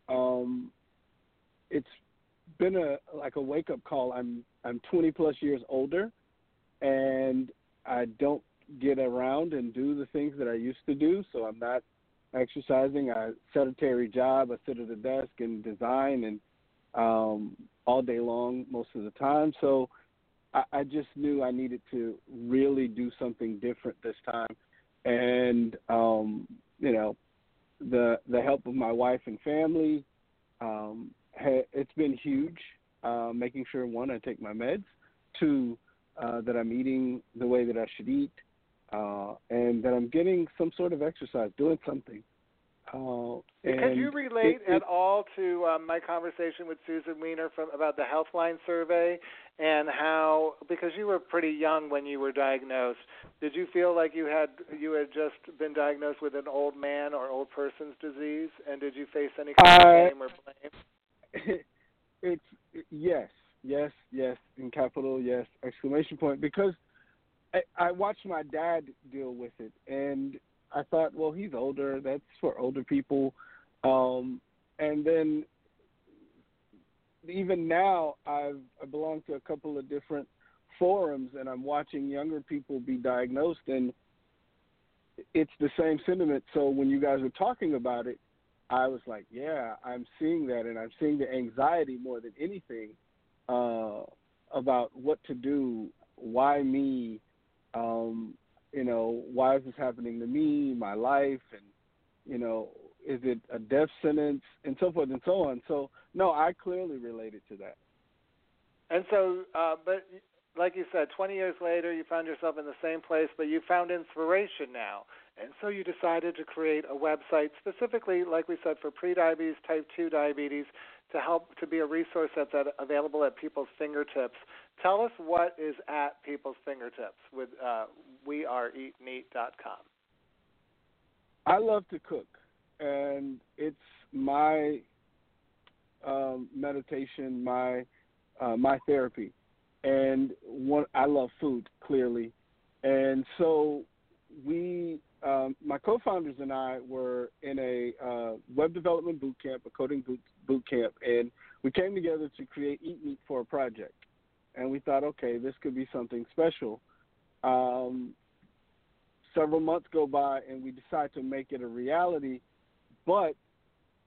um, 0.09 0.73
it's 1.70 1.87
been 2.59 2.77
a 2.77 2.97
like 3.16 3.37
a 3.37 3.41
wake 3.41 3.70
up 3.70 3.83
call. 3.85 4.12
I'm 4.12 4.45
I'm 4.64 4.81
20 4.91 5.12
plus 5.12 5.37
years 5.41 5.62
older, 5.68 6.11
and 6.81 7.51
I 7.87 8.07
don't 8.18 8.43
get 8.81 8.99
around 8.99 9.53
and 9.53 9.73
do 9.73 9.95
the 9.95 10.07
things 10.07 10.35
that 10.39 10.49
I 10.49 10.55
used 10.55 10.79
to 10.87 10.95
do. 10.95 11.25
So 11.33 11.45
I'm 11.45 11.59
not 11.59 11.83
exercising. 12.35 13.11
I 13.11 13.30
sedentary 13.53 14.09
job. 14.09 14.51
I 14.51 14.57
sit 14.66 14.78
at 14.78 14.91
a 14.91 14.97
desk 14.97 15.30
and 15.39 15.62
design 15.62 16.24
and 16.24 16.41
um, 16.95 17.57
all 17.87 18.03
day 18.03 18.20
long 18.20 18.66
most 18.70 18.91
of 18.95 19.05
the 19.05 19.11
time. 19.12 19.53
So 19.61 19.89
I, 20.55 20.64
I 20.72 20.85
just 20.85 21.09
knew 21.16 21.43
I 21.43 21.51
needed 21.51 21.80
to 21.91 22.14
really 22.30 22.89
do 22.89 23.11
something 23.18 23.59
different 23.59 23.97
this 24.03 24.16
time, 24.30 24.55
and 25.05 25.76
um, 25.89 26.47
you 26.78 26.93
know, 26.93 27.16
the 27.80 28.20
the 28.28 28.41
help 28.41 28.66
of 28.66 28.74
my 28.74 28.93
wife 28.93 29.20
and 29.26 29.41
family. 29.41 30.05
Um, 30.61 31.11
ha- 31.39 31.66
it's 31.72 31.93
been 31.97 32.16
huge. 32.22 32.59
Uh, 33.03 33.33
making 33.35 33.64
sure 33.72 33.85
one, 33.85 34.11
I 34.11 34.18
take 34.18 34.41
my 34.41 34.53
meds. 34.53 34.85
Two, 35.41 35.76
uh, 36.16 36.41
that 36.43 36.57
I'm 36.57 36.72
eating 36.72 37.22
the 37.37 37.47
way 37.47 37.64
that 37.64 37.76
I 37.76 37.87
should 37.97 38.09
eat, 38.09 38.33
uh, 38.93 39.34
and 39.51 39.82
that 39.82 39.93
I'm 39.95 40.09
getting 40.09 40.47
some 40.59 40.70
sort 40.76 40.93
of 40.93 41.03
exercise, 41.03 41.51
doing 41.57 41.78
something. 41.86 42.22
Uh, 42.93 43.40
Could 43.64 43.97
you 43.97 44.11
relate 44.11 44.57
it, 44.57 44.62
it, 44.68 44.74
at 44.74 44.82
all 44.82 45.24
to 45.36 45.64
um, 45.64 45.86
my 45.86 45.99
conversation 45.99 46.66
with 46.66 46.76
Susan 46.86 47.14
Weiner 47.20 47.49
from 47.55 47.70
about 47.74 47.97
the 47.97 48.03
Healthline 48.03 48.59
survey 48.66 49.18
and 49.59 49.88
how 49.88 50.55
because 50.68 50.90
you 50.97 51.07
were 51.07 51.18
pretty 51.18 51.51
young 51.51 51.88
when 51.88 52.05
you 52.05 52.20
were 52.20 52.32
diagnosed, 52.32 52.99
did 53.40 53.55
you 53.55 53.66
feel 53.72 53.97
like 53.97 54.12
you 54.14 54.26
had 54.26 54.49
you 54.78 54.93
had 54.93 55.09
just 55.09 55.59
been 55.59 55.72
diagnosed 55.72 56.20
with 56.20 56.34
an 56.34 56.47
old 56.47 56.76
man 56.76 57.14
or 57.14 57.30
old 57.30 57.49
person's 57.51 57.95
disease, 58.01 58.51
and 58.70 58.78
did 58.78 58.95
you 58.95 59.07
face 59.12 59.30
any 59.40 59.55
kind 59.55 59.82
of 59.82 60.11
shame 60.11 60.22
or 60.22 60.28
blame? 60.45 61.59
it's 62.22 62.86
yes, 62.90 63.28
yes, 63.62 63.90
yes, 64.11 64.36
in 64.59 64.70
capital 64.70 65.18
yes, 65.20 65.47
exclamation 65.64 66.18
point. 66.18 66.43
Because 66.43 66.74
I, 67.78 67.90
watched 67.90 68.24
my 68.24 68.42
dad 68.42 68.84
deal 69.12 69.34
with 69.34 69.53
it, 69.59 69.72
and 69.86 70.38
I 70.72 70.82
thought, 70.90 71.14
well, 71.14 71.32
he's 71.32 71.53
older. 71.55 72.00
That's 72.00 72.22
for 72.40 72.59
older 72.59 72.82
people. 72.82 73.34
Um, 73.84 74.40
and 74.78 75.05
then 75.05 75.44
even 77.28 77.68
now, 77.68 78.14
I've 78.26 78.61
I 78.82 78.86
belong 78.86 79.22
to 79.26 79.34
a 79.34 79.40
couple 79.40 79.78
of 79.78 79.88
different 79.88 80.26
forums, 80.78 81.30
and 81.38 81.48
I'm 81.48 81.62
watching 81.62 82.09
younger 82.09 82.40
people 82.40 82.80
be 82.80 82.96
diagnosed, 82.96 83.61
and 83.68 83.92
it's 85.34 85.50
the 85.61 85.70
same 85.78 86.00
sentiment. 86.07 86.42
So 86.55 86.68
when 86.68 86.88
you 86.88 87.00
guys 87.00 87.20
were 87.20 87.30
talking 87.30 87.74
about 87.74 88.07
it, 88.07 88.18
I 88.70 88.86
was 88.86 89.00
like, 89.07 89.26
yeah, 89.30 89.74
I'm 89.84 90.07
seeing 90.18 90.46
that, 90.46 90.61
and 90.61 90.78
I'm 90.78 90.90
seeing 90.98 91.18
the 91.18 91.30
anxiety 91.30 91.98
more 92.03 92.20
than 92.20 92.32
anything 92.40 92.90
uh, 93.48 94.05
about 94.55 94.90
what 94.94 95.22
to 95.24 95.34
do, 95.34 95.88
why 96.16 96.62
me, 96.62 97.20
um, 97.75 98.35
you 98.73 98.85
know, 98.85 99.23
why 99.33 99.57
is 99.57 99.64
this 99.64 99.75
happening 99.77 100.18
to 100.20 100.27
me, 100.27 100.75
my 100.75 100.95
life, 100.95 101.41
and 101.53 101.62
you 102.27 102.39
know, 102.39 102.68
is 103.07 103.20
it 103.25 103.41
a 103.53 103.59
death 103.59 103.89
sentence, 104.01 104.43
and 104.64 104.77
so 104.79 104.93
forth 104.93 105.11
and 105.11 105.20
so 105.25 105.49
on. 105.49 105.61
So 105.68 105.91
no, 106.14 106.31
I 106.31 106.53
clearly 106.53 106.99
related 106.99 107.43
to 107.49 107.57
that. 107.57 107.77
And 108.91 109.05
so, 109.11 109.45
uh, 109.55 109.77
but 109.85 110.07
like 110.57 110.77
you 110.77 110.85
said, 110.93 111.09
20 111.16 111.35
years 111.35 111.55
later, 111.62 111.93
you 111.93 112.05
found 112.09 112.27
yourself 112.27 112.57
in 112.59 112.66
the 112.66 112.75
same 112.83 113.01
place, 113.01 113.29
but 113.37 113.45
you 113.45 113.61
found 113.66 113.91
inspiration 113.91 114.73
now. 114.73 115.05
And 115.43 115.53
so 115.62 115.68
you 115.68 115.83
decided 115.83 116.37
to 116.37 116.45
create 116.45 116.85
a 116.85 116.95
website 116.95 117.49
specifically, 117.59 118.23
like 118.25 118.49
we 118.49 118.57
said, 118.62 118.77
for 118.83 118.91
prediabetes, 118.91 119.55
type 119.66 119.87
2 119.97 120.11
diabetes, 120.11 120.66
to 121.13 121.21
help 121.21 121.55
to 121.59 121.67
be 121.67 121.79
a 121.79 121.87
resource 121.87 122.31
that's 122.35 122.51
at, 122.55 122.67
available 122.79 123.25
at 123.25 123.37
people's 123.37 123.69
fingertips. 123.79 124.37
Tell 124.83 125.01
us 125.03 125.13
what 125.19 125.55
is 125.59 125.75
at 125.89 126.23
people's 126.25 126.57
fingertips 126.65 127.19
with 127.33 127.51
uh, 127.65 127.87
WeAreEatNeat.com. 128.27 129.79
I 131.47 131.59
love 131.59 131.85
to 131.89 131.99
cook, 131.99 132.27
and 132.81 133.41
it's 133.59 133.77
my 134.13 134.81
um, 136.07 136.49
meditation, 136.55 137.43
my 137.43 137.85
uh, 138.41 138.57
my 138.57 138.79
therapy, 138.87 139.33
and 139.85 140.33
one 140.45 140.85
I 140.95 141.07
love 141.07 141.31
food 141.41 141.69
clearly, 141.81 142.33
and 142.85 143.25
so 143.39 143.83
we, 144.45 144.99
um, 145.23 145.57
my 145.65 145.79
co-founders 145.79 146.37
and 146.41 146.53
I 146.53 146.79
were 146.89 147.31
in 147.43 147.59
a 147.59 147.93
uh, 148.05 148.33
web 148.55 148.75
development 148.75 149.21
boot 149.21 149.37
camp, 149.43 149.63
a 149.67 149.71
coding 149.71 150.01
boot, 150.01 150.21
boot 150.47 150.64
camp, 150.68 150.95
and 151.07 151.30
we 151.62 151.70
came 151.70 151.95
together 151.95 152.28
to 152.36 152.47
create 152.47 152.80
Eat 152.82 152.99
Neat 153.05 153.18
for 153.26 153.40
a 153.40 153.45
project, 153.45 153.95
and 154.55 154.70
we 154.70 154.80
thought, 154.80 155.05
okay, 155.05 155.38
this 155.38 155.55
could 155.62 155.74
be 155.74 155.88
something 155.93 156.24
special. 156.32 156.80
Um, 157.45 158.14
several 159.34 159.61
months 159.61 159.86
go 159.93 160.07
by, 160.07 160.40
and 160.49 160.62
we 160.62 160.72
decide 160.72 161.12
to 161.14 161.22
make 161.22 161.53
it 161.53 161.62
a 161.62 161.66
reality, 161.66 162.40
but 163.07 163.34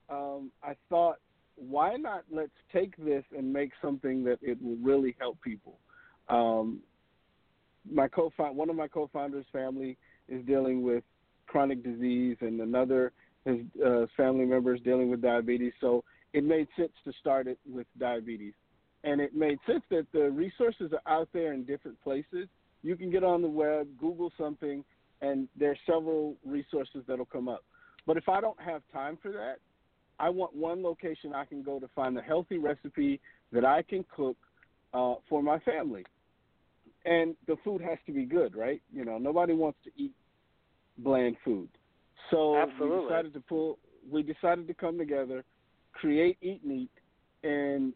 um, 0.08 0.50
I 0.62 0.74
thought 0.88 1.16
why 1.56 1.96
not 1.96 2.24
let's 2.30 2.50
take 2.72 2.96
this 3.02 3.24
and 3.36 3.50
make 3.50 3.72
something 3.80 4.22
that 4.24 4.38
it 4.42 4.62
will 4.62 4.76
really 4.76 5.16
help 5.18 5.40
people. 5.42 5.78
Um, 6.28 6.80
my 7.90 8.08
co 8.08 8.30
one 8.36 8.68
of 8.68 8.76
my 8.76 8.88
co-founders' 8.88 9.46
family 9.52 9.96
is 10.28 10.44
dealing 10.44 10.82
with 10.82 11.04
chronic 11.46 11.82
disease, 11.82 12.36
and 12.40 12.60
another 12.60 13.12
his 13.44 13.60
uh, 13.84 14.06
family 14.16 14.44
member 14.44 14.74
is 14.74 14.80
dealing 14.82 15.08
with 15.10 15.22
diabetes. 15.22 15.72
So 15.80 16.04
it 16.36 16.44
made 16.44 16.68
sense 16.76 16.92
to 17.04 17.12
start 17.18 17.46
it 17.46 17.58
with 17.66 17.86
diabetes, 17.98 18.52
and 19.04 19.22
it 19.22 19.34
made 19.34 19.58
sense 19.66 19.82
that 19.88 20.06
the 20.12 20.30
resources 20.30 20.92
are 20.92 21.10
out 21.10 21.28
there 21.32 21.54
in 21.54 21.64
different 21.64 21.98
places. 22.02 22.46
You 22.82 22.94
can 22.94 23.10
get 23.10 23.24
on 23.24 23.40
the 23.40 23.48
web, 23.48 23.88
Google 23.98 24.30
something, 24.36 24.84
and 25.22 25.48
there's 25.58 25.78
several 25.86 26.36
resources 26.44 27.04
that'll 27.08 27.24
come 27.24 27.48
up. 27.48 27.64
But 28.06 28.18
if 28.18 28.28
I 28.28 28.42
don't 28.42 28.60
have 28.60 28.82
time 28.92 29.16
for 29.22 29.32
that, 29.32 29.56
I 30.18 30.28
want 30.28 30.54
one 30.54 30.82
location 30.82 31.32
I 31.32 31.46
can 31.46 31.62
go 31.62 31.80
to 31.80 31.88
find 31.94 32.18
a 32.18 32.22
healthy 32.22 32.58
recipe 32.58 33.18
that 33.52 33.64
I 33.64 33.80
can 33.80 34.04
cook 34.14 34.36
uh, 34.92 35.14
for 35.30 35.42
my 35.42 35.58
family. 35.60 36.04
And 37.06 37.34
the 37.46 37.56
food 37.64 37.80
has 37.80 37.96
to 38.04 38.12
be 38.12 38.26
good, 38.26 38.54
right? 38.54 38.82
You 38.92 39.06
know, 39.06 39.16
nobody 39.16 39.54
wants 39.54 39.78
to 39.84 39.90
eat 39.96 40.12
bland 40.98 41.36
food. 41.42 41.70
So 42.30 42.56
Absolutely. 42.56 42.98
we 42.98 43.02
decided 43.04 43.34
to 43.34 43.40
pull. 43.40 43.78
We 44.10 44.22
decided 44.22 44.68
to 44.68 44.74
come 44.74 44.98
together, 44.98 45.44
create 46.00 46.38
Eat 46.42 46.64
Neat, 46.64 46.90
and 47.42 47.92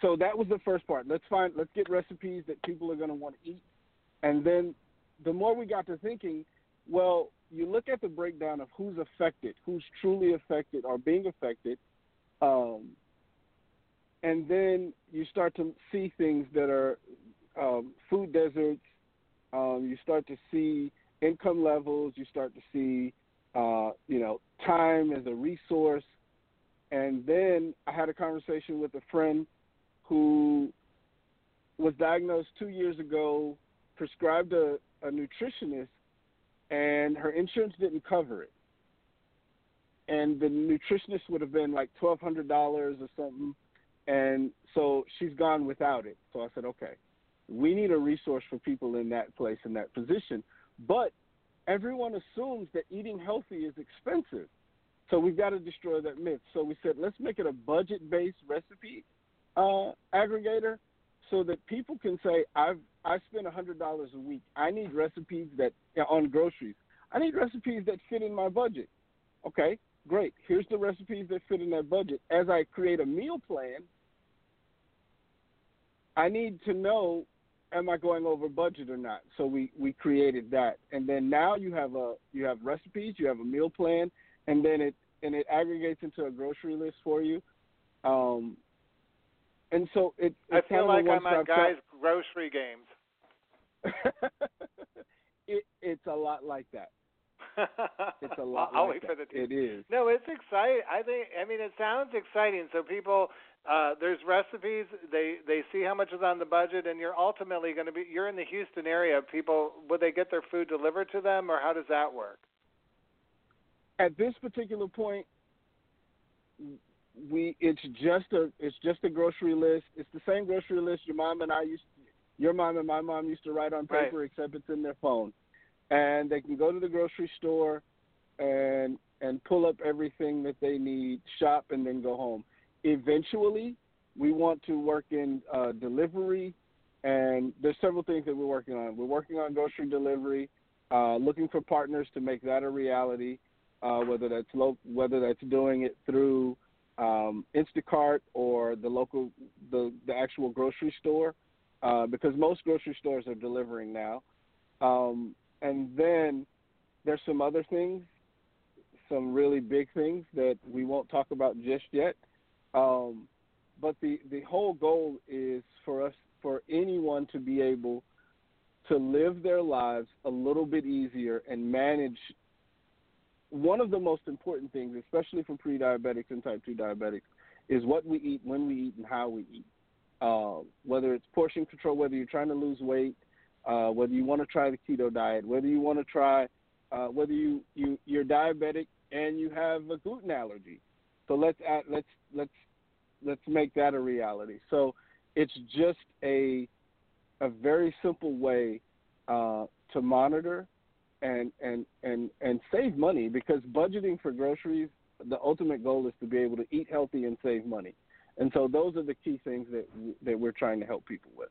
so 0.00 0.16
that 0.16 0.36
was 0.36 0.48
the 0.48 0.58
first 0.64 0.86
part. 0.86 1.06
Let's 1.08 1.24
find. 1.28 1.52
Let's 1.56 1.70
get 1.74 1.88
recipes 1.88 2.44
that 2.46 2.62
people 2.62 2.90
are 2.92 2.96
going 2.96 3.08
to 3.08 3.14
want 3.14 3.36
to 3.42 3.50
eat, 3.50 3.62
and 4.22 4.44
then 4.44 4.74
the 5.24 5.32
more 5.32 5.54
we 5.54 5.66
got 5.66 5.86
to 5.86 5.96
thinking, 5.98 6.44
well, 6.88 7.28
you 7.50 7.66
look 7.66 7.88
at 7.88 8.00
the 8.00 8.08
breakdown 8.08 8.60
of 8.60 8.68
who's 8.76 8.96
affected, 8.98 9.54
who's 9.64 9.84
truly 10.00 10.34
affected 10.34 10.84
or 10.84 10.98
being 10.98 11.26
affected, 11.26 11.78
um, 12.42 12.88
and 14.22 14.48
then 14.48 14.92
you 15.12 15.24
start 15.26 15.54
to 15.56 15.72
see 15.92 16.12
things 16.18 16.46
that 16.54 16.68
are 16.68 16.98
um, 17.60 17.92
food 18.10 18.32
deserts. 18.32 18.80
Um, 19.52 19.86
you 19.88 19.96
start 20.02 20.26
to 20.26 20.36
see 20.50 20.92
income 21.22 21.62
levels. 21.62 22.12
You 22.16 22.24
start 22.26 22.52
to 22.54 22.60
see, 22.72 23.12
uh, 23.54 23.90
you 24.08 24.18
know, 24.18 24.40
time 24.66 25.12
as 25.12 25.26
a 25.26 25.34
resource. 25.34 26.04
And 26.90 27.26
then 27.26 27.74
I 27.86 27.92
had 27.92 28.08
a 28.08 28.14
conversation 28.14 28.80
with 28.80 28.94
a 28.94 29.02
friend 29.10 29.46
who 30.04 30.72
was 31.78 31.94
diagnosed 31.98 32.48
two 32.58 32.68
years 32.68 32.98
ago, 32.98 33.56
prescribed 33.96 34.52
a, 34.52 34.78
a 35.02 35.10
nutritionist 35.10 35.88
and 36.70 37.16
her 37.16 37.30
insurance 37.30 37.74
didn't 37.78 38.04
cover 38.04 38.42
it. 38.42 38.52
And 40.08 40.38
the 40.38 40.46
nutritionist 40.46 41.22
would 41.28 41.40
have 41.40 41.52
been 41.52 41.72
like 41.72 41.90
twelve 41.98 42.20
hundred 42.20 42.48
dollars 42.48 42.96
or 43.00 43.08
something, 43.16 43.54
and 44.06 44.50
so 44.74 45.04
she's 45.18 45.32
gone 45.36 45.66
without 45.66 46.06
it. 46.06 46.16
So 46.32 46.42
I 46.42 46.48
said, 46.54 46.64
okay, 46.64 46.92
we 47.48 47.74
need 47.74 47.90
a 47.90 47.98
resource 47.98 48.44
for 48.48 48.58
people 48.58 48.96
in 48.96 49.08
that 49.10 49.34
place 49.36 49.58
in 49.64 49.72
that 49.74 49.92
position. 49.94 50.44
But 50.86 51.12
everyone 51.66 52.14
assumes 52.14 52.68
that 52.72 52.84
eating 52.88 53.18
healthy 53.18 53.64
is 53.64 53.74
expensive, 53.78 54.48
so 55.10 55.18
we've 55.18 55.36
got 55.36 55.50
to 55.50 55.58
destroy 55.58 56.00
that 56.00 56.18
myth. 56.18 56.40
So 56.52 56.62
we 56.64 56.76
said, 56.82 56.94
let's 56.98 57.16
make 57.20 57.38
it 57.38 57.46
a 57.46 57.52
budget-based 57.52 58.38
recipe 58.48 59.04
uh, 59.56 59.92
aggregator, 60.14 60.78
so 61.30 61.42
that 61.44 61.64
people 61.66 61.98
can 61.98 62.18
say, 62.24 62.44
I've 62.54 62.78
I 63.04 63.18
spend 63.30 63.46
hundred 63.46 63.78
dollars 63.78 64.10
a 64.14 64.18
week. 64.18 64.42
I 64.56 64.70
need 64.70 64.92
recipes 64.92 65.48
that 65.56 65.72
on 66.08 66.28
groceries. 66.28 66.74
I 67.12 67.18
need 67.18 67.34
recipes 67.34 67.82
that 67.86 67.98
fit 68.10 68.22
in 68.22 68.34
my 68.34 68.48
budget. 68.48 68.88
Okay, 69.46 69.78
great. 70.08 70.34
Here's 70.46 70.66
the 70.70 70.78
recipes 70.78 71.26
that 71.30 71.40
fit 71.48 71.60
in 71.60 71.70
that 71.70 71.88
budget. 71.88 72.20
As 72.30 72.48
I 72.48 72.64
create 72.64 73.00
a 73.00 73.06
meal 73.06 73.38
plan, 73.46 73.78
I 76.16 76.28
need 76.28 76.60
to 76.64 76.72
know 76.72 77.26
am 77.72 77.88
I 77.88 77.96
going 77.96 78.26
over 78.26 78.48
budget 78.48 78.90
or 78.90 78.96
not. 78.96 79.20
So 79.36 79.46
we 79.46 79.72
we 79.78 79.92
created 79.92 80.50
that, 80.50 80.78
and 80.92 81.08
then 81.08 81.28
now 81.28 81.56
you 81.56 81.72
have 81.74 81.94
a 81.94 82.14
you 82.32 82.44
have 82.44 82.58
recipes, 82.62 83.14
you 83.18 83.26
have 83.26 83.40
a 83.40 83.44
meal 83.44 83.70
plan, 83.70 84.10
and 84.46 84.64
then 84.64 84.80
it 84.80 84.94
and 85.22 85.34
it 85.34 85.46
aggregates 85.50 86.02
into 86.02 86.26
a 86.26 86.30
grocery 86.30 86.76
list 86.76 86.96
for 87.02 87.22
you. 87.22 87.42
Um, 88.04 88.56
and 89.72 89.88
so 89.94 90.14
it, 90.18 90.34
I 90.52 90.60
feel 90.68 90.86
like 90.86 91.06
a 91.06 91.10
I'm 91.10 91.26
at 91.26 91.32
shop. 91.32 91.46
Guy's 91.46 91.76
Grocery 92.00 92.50
Games. 92.50 92.86
it, 95.48 95.64
it's 95.82 96.06
a 96.06 96.14
lot 96.14 96.44
like 96.44 96.66
that. 96.72 96.90
It's 98.22 98.34
a 98.38 98.44
lot 98.44 98.70
I'll 98.74 98.86
like 98.86 99.02
wait 99.02 99.06
for 99.06 99.14
that. 99.14 99.28
the 99.30 99.42
It 99.42 99.52
is. 99.52 99.84
No, 99.90 100.08
it's 100.08 100.24
exciting. 100.24 100.82
I 100.90 101.02
think. 101.02 101.28
I 101.40 101.44
mean, 101.46 101.60
it 101.60 101.72
sounds 101.78 102.10
exciting. 102.14 102.68
So 102.72 102.82
people, 102.82 103.28
uh, 103.70 103.94
there's 104.00 104.18
recipes. 104.26 104.86
They 105.10 105.36
they 105.46 105.62
see 105.72 105.82
how 105.82 105.94
much 105.94 106.12
is 106.12 106.20
on 106.22 106.38
the 106.38 106.44
budget, 106.44 106.86
and 106.86 106.98
you're 106.98 107.16
ultimately 107.16 107.72
going 107.72 107.86
to 107.86 107.92
be. 107.92 108.04
You're 108.10 108.28
in 108.28 108.36
the 108.36 108.44
Houston 108.44 108.86
area. 108.86 109.20
People, 109.22 109.72
would 109.88 110.00
they 110.00 110.12
get 110.12 110.30
their 110.30 110.42
food 110.50 110.68
delivered 110.68 111.10
to 111.12 111.20
them, 111.20 111.50
or 111.50 111.60
how 111.60 111.72
does 111.72 111.84
that 111.88 112.12
work? 112.12 112.38
At 113.98 114.16
this 114.16 114.34
particular 114.40 114.88
point, 114.88 115.26
we 117.30 117.56
it's 117.60 117.80
just 118.02 118.26
a 118.32 118.50
it's 118.58 118.76
just 118.82 118.98
a 119.04 119.08
grocery 119.08 119.54
list. 119.54 119.84
It's 119.96 120.08
the 120.12 120.20
same 120.28 120.44
grocery 120.44 120.80
list 120.80 121.02
your 121.06 121.16
mom 121.16 121.40
and 121.42 121.50
I 121.50 121.62
used 121.62 121.82
your 122.38 122.52
mom 122.52 122.76
and 122.76 122.86
my 122.86 123.00
mom 123.00 123.26
used 123.26 123.44
to 123.44 123.52
write 123.52 123.72
on 123.72 123.86
paper, 123.86 124.24
except 124.24 124.54
it's 124.54 124.68
in 124.68 124.82
their 124.82 124.96
phone. 125.00 125.32
And 125.90 126.28
they 126.28 126.40
can 126.40 126.56
go 126.56 126.72
to 126.72 126.78
the 126.78 126.88
grocery 126.88 127.30
store 127.38 127.82
and 128.38 128.98
and 129.22 129.42
pull 129.44 129.64
up 129.66 129.76
everything 129.84 130.42
that 130.42 130.56
they 130.60 130.76
need, 130.76 131.22
shop, 131.38 131.66
and 131.70 131.86
then 131.86 132.02
go 132.02 132.16
home. 132.16 132.44
Eventually, 132.84 133.74
we 134.18 134.32
want 134.32 134.62
to 134.64 134.78
work 134.78 135.06
in 135.10 135.40
uh, 135.52 135.72
delivery, 135.72 136.54
and 137.02 137.52
there's 137.62 137.76
several 137.80 138.02
things 138.02 138.26
that 138.26 138.36
we're 138.36 138.44
working 138.44 138.74
on. 138.74 138.96
We're 138.96 139.06
working 139.06 139.38
on 139.38 139.54
grocery 139.54 139.88
delivery, 139.88 140.50
uh, 140.90 141.16
looking 141.16 141.48
for 141.48 141.62
partners 141.62 142.06
to 142.12 142.20
make 142.20 142.42
that 142.42 142.62
a 142.62 142.68
reality. 142.68 143.38
Uh, 143.82 144.00
whether 144.00 144.28
that's 144.28 144.48
lo- 144.54 144.78
whether 144.84 145.20
that's 145.20 145.40
doing 145.50 145.82
it 145.82 145.96
through 146.06 146.56
um, 146.98 147.44
Instacart 147.54 148.20
or 148.32 148.74
the 148.74 148.88
local 148.88 149.30
the 149.70 149.92
the 150.06 150.14
actual 150.14 150.48
grocery 150.48 150.94
store, 150.98 151.34
uh, 151.82 152.06
because 152.06 152.32
most 152.36 152.64
grocery 152.64 152.96
stores 152.98 153.26
are 153.26 153.34
delivering 153.34 153.92
now. 153.92 154.22
Um, 154.80 155.34
and 155.62 155.90
then 155.96 156.46
there's 157.04 157.20
some 157.26 157.40
other 157.42 157.64
things, 157.68 158.02
some 159.08 159.32
really 159.32 159.60
big 159.60 159.88
things 159.94 160.24
that 160.34 160.58
we 160.66 160.84
won't 160.84 161.08
talk 161.08 161.26
about 161.30 161.56
just 161.62 161.84
yet. 161.92 162.14
Um, 162.74 163.28
but 163.80 163.96
the 164.00 164.18
the 164.30 164.40
whole 164.42 164.74
goal 164.74 165.16
is 165.28 165.62
for 165.84 166.06
us 166.06 166.14
for 166.42 166.62
anyone 166.70 167.26
to 167.32 167.38
be 167.38 167.60
able 167.60 168.02
to 168.88 168.96
live 168.96 169.42
their 169.42 169.62
lives 169.62 170.08
a 170.24 170.30
little 170.30 170.66
bit 170.66 170.84
easier 170.84 171.42
and 171.50 171.70
manage 171.70 172.18
one 173.50 173.80
of 173.80 173.90
the 173.90 173.98
most 173.98 174.22
important 174.26 174.72
things, 174.72 174.96
especially 174.96 175.42
for 175.42 175.56
pre-diabetics 175.56 176.30
and 176.30 176.42
type 176.42 176.62
2 176.64 176.74
diabetics, 176.74 177.22
is 177.68 177.84
what 177.84 178.06
we 178.06 178.18
eat, 178.18 178.40
when 178.44 178.66
we 178.66 178.74
eat, 178.74 178.94
and 178.96 179.06
how 179.06 179.28
we 179.28 179.46
eat. 179.52 179.64
Uh, 180.20 180.58
whether 180.84 181.14
it's 181.14 181.24
portion 181.34 181.66
control, 181.66 181.96
whether 181.96 182.14
you're 182.14 182.26
trying 182.26 182.48
to 182.48 182.54
lose 182.54 182.80
weight, 182.80 183.14
uh, 183.66 183.88
whether 183.88 184.12
you 184.12 184.24
want 184.24 184.40
to 184.40 184.46
try 184.46 184.70
the 184.70 184.78
keto 184.88 185.12
diet, 185.12 185.46
whether 185.46 185.66
you 185.66 185.80
want 185.80 185.98
to 185.98 186.04
try, 186.04 186.46
uh, 186.92 187.06
whether 187.06 187.32
you, 187.32 187.60
you 187.74 187.98
you're 188.06 188.24
diabetic 188.24 188.86
and 189.12 189.38
you 189.38 189.50
have 189.50 189.90
a 189.90 189.98
gluten 189.98 190.30
allergy. 190.30 190.80
So 191.28 191.34
let's 191.34 191.58
add, 191.68 191.82
let's 191.88 192.06
let's 192.34 192.50
let's 193.24 193.40
make 193.46 193.74
that 193.74 193.94
a 193.94 194.00
reality. 194.00 194.58
So 194.70 194.94
it's 195.34 195.52
just 195.76 195.98
a 196.22 196.68
a 197.40 197.48
very 197.48 197.94
simple 198.02 198.36
way 198.36 198.80
uh, 199.28 199.66
to 199.92 200.00
monitor 200.00 200.66
and 201.26 201.52
and 201.60 201.86
and 202.02 202.30
and 202.40 202.60
save 202.72 202.96
money 202.96 203.28
because 203.28 203.60
budgeting 203.72 204.20
for 204.20 204.30
groceries 204.30 204.88
the 205.28 205.38
ultimate 205.42 205.82
goal 205.82 206.06
is 206.06 206.12
to 206.20 206.26
be 206.26 206.38
able 206.38 206.56
to 206.56 206.66
eat 206.70 206.88
healthy 206.90 207.24
and 207.24 207.36
save 207.42 207.64
money. 207.64 207.94
And 208.38 208.50
so 208.52 208.68
those 208.70 208.96
are 208.96 209.02
the 209.02 209.14
key 209.14 209.40
things 209.44 209.66
that 209.72 209.86
that 210.24 210.38
we're 210.38 210.52
trying 210.52 210.80
to 210.80 210.86
help 210.86 211.06
people 211.06 211.30
with. 211.36 211.48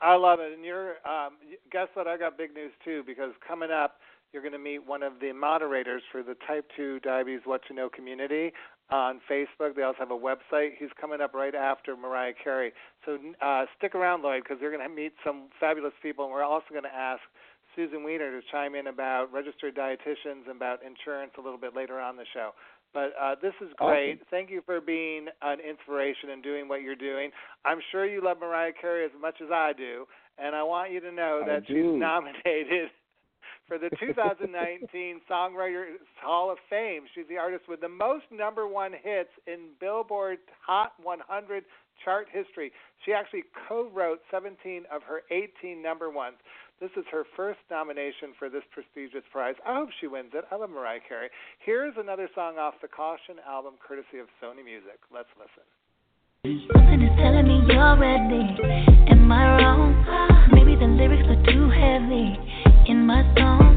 I 0.00 0.14
love 0.14 0.40
it. 0.40 0.52
And 0.54 0.64
you're 0.64 0.94
um 1.06 1.34
guess 1.70 1.88
what? 1.94 2.06
I 2.06 2.16
got 2.16 2.38
big 2.38 2.54
news 2.54 2.72
too 2.84 3.02
because 3.06 3.32
coming 3.46 3.70
up 3.70 4.00
you're 4.32 4.42
going 4.42 4.52
to 4.52 4.60
meet 4.60 4.86
one 4.86 5.02
of 5.02 5.14
the 5.20 5.32
moderators 5.32 6.02
for 6.12 6.22
the 6.22 6.36
type 6.46 6.64
2 6.76 7.00
diabetes 7.00 7.40
what 7.46 7.62
to 7.66 7.74
know 7.74 7.88
community 7.88 8.52
on 8.88 9.20
facebook. 9.30 9.74
They 9.74 9.82
also 9.82 9.98
have 9.98 10.12
a 10.12 10.18
website. 10.18 10.70
He's 10.78 10.88
coming 11.00 11.20
up 11.20 11.34
right 11.34 11.54
after 11.54 11.96
mariah 11.96 12.32
carey. 12.42 12.72
So 13.04 13.18
uh 13.42 13.66
stick 13.76 13.94
around 13.94 14.22
lloyd 14.22 14.44
because 14.44 14.58
you're 14.60 14.74
going 14.74 14.88
to 14.88 14.94
meet 14.94 15.12
some 15.22 15.48
fabulous 15.60 15.92
people. 16.02 16.24
And 16.24 16.32
we're 16.32 16.44
also 16.44 16.66
going 16.70 16.84
to 16.84 16.94
ask 16.94 17.20
Susan 17.76 18.02
Weiner 18.02 18.30
to 18.30 18.46
chime 18.50 18.74
in 18.74 18.86
about 18.86 19.32
registered 19.32 19.76
dietitians 19.76 20.46
and 20.46 20.56
about 20.56 20.80
insurance 20.82 21.32
a 21.38 21.40
little 21.40 21.58
bit 21.58 21.74
later 21.74 22.00
on 22.00 22.16
the 22.16 22.24
show. 22.34 22.50
But 22.92 23.12
uh, 23.20 23.36
this 23.40 23.54
is 23.60 23.68
great. 23.76 24.14
Awesome. 24.14 24.26
Thank 24.30 24.50
you 24.50 24.62
for 24.66 24.80
being 24.80 25.26
an 25.42 25.58
inspiration 25.60 26.30
and 26.30 26.42
doing 26.42 26.68
what 26.68 26.82
you're 26.82 26.96
doing. 26.96 27.30
I'm 27.64 27.78
sure 27.92 28.04
you 28.04 28.22
love 28.22 28.38
Mariah 28.40 28.72
Carey 28.80 29.04
as 29.04 29.12
much 29.20 29.36
as 29.42 29.50
I 29.52 29.72
do, 29.76 30.06
and 30.38 30.56
I 30.56 30.62
want 30.62 30.90
you 30.90 31.00
to 31.00 31.12
know 31.12 31.42
that 31.46 31.62
she's 31.66 31.76
nominated 31.76 32.90
for 33.68 33.78
the 33.78 33.90
2019 34.00 35.20
Songwriters 35.30 36.02
Hall 36.20 36.50
of 36.50 36.58
Fame. 36.68 37.02
She's 37.14 37.26
the 37.28 37.36
artist 37.36 37.64
with 37.68 37.80
the 37.80 37.88
most 37.88 38.24
number 38.32 38.66
one 38.66 38.92
hits 38.92 39.30
in 39.46 39.68
Billboard 39.78 40.38
Hot 40.66 40.94
100 41.00 41.64
chart 42.04 42.26
history. 42.32 42.72
She 43.04 43.12
actually 43.12 43.44
co-wrote 43.68 44.20
17 44.30 44.84
of 44.92 45.02
her 45.04 45.22
18 45.30 45.80
number 45.80 46.10
ones. 46.10 46.36
This 46.80 46.90
is 46.96 47.04
her 47.12 47.24
first 47.36 47.60
nomination 47.70 48.32
for 48.38 48.48
this 48.48 48.62
prestigious 48.72 49.20
prize. 49.30 49.54
I 49.68 49.74
hope 49.76 49.90
she 50.00 50.06
wins 50.06 50.32
it. 50.32 50.46
I 50.50 50.56
love 50.56 50.70
Mariah 50.70 51.04
Carey. 51.06 51.28
Here's 51.60 51.92
another 51.98 52.26
song 52.34 52.56
off 52.56 52.72
the 52.80 52.88
Caution 52.88 53.36
album, 53.46 53.74
courtesy 53.86 54.16
of 54.16 54.28
Sony 54.40 54.64
Music. 54.64 54.96
Let's 55.12 55.28
listen. 55.36 55.68
Something 56.72 57.02
is 57.04 57.12
telling 57.20 57.44
me 57.44 57.60
you're 57.68 58.00
ready. 58.00 58.56
Am 59.12 59.30
I 59.30 59.60
wrong? 59.60 59.92
Maybe 60.52 60.74
the 60.74 60.88
lyrics 60.88 61.28
are 61.28 61.52
too 61.52 61.68
heavy 61.68 62.32
in 62.90 63.04
my 63.04 63.28
song. 63.36 63.76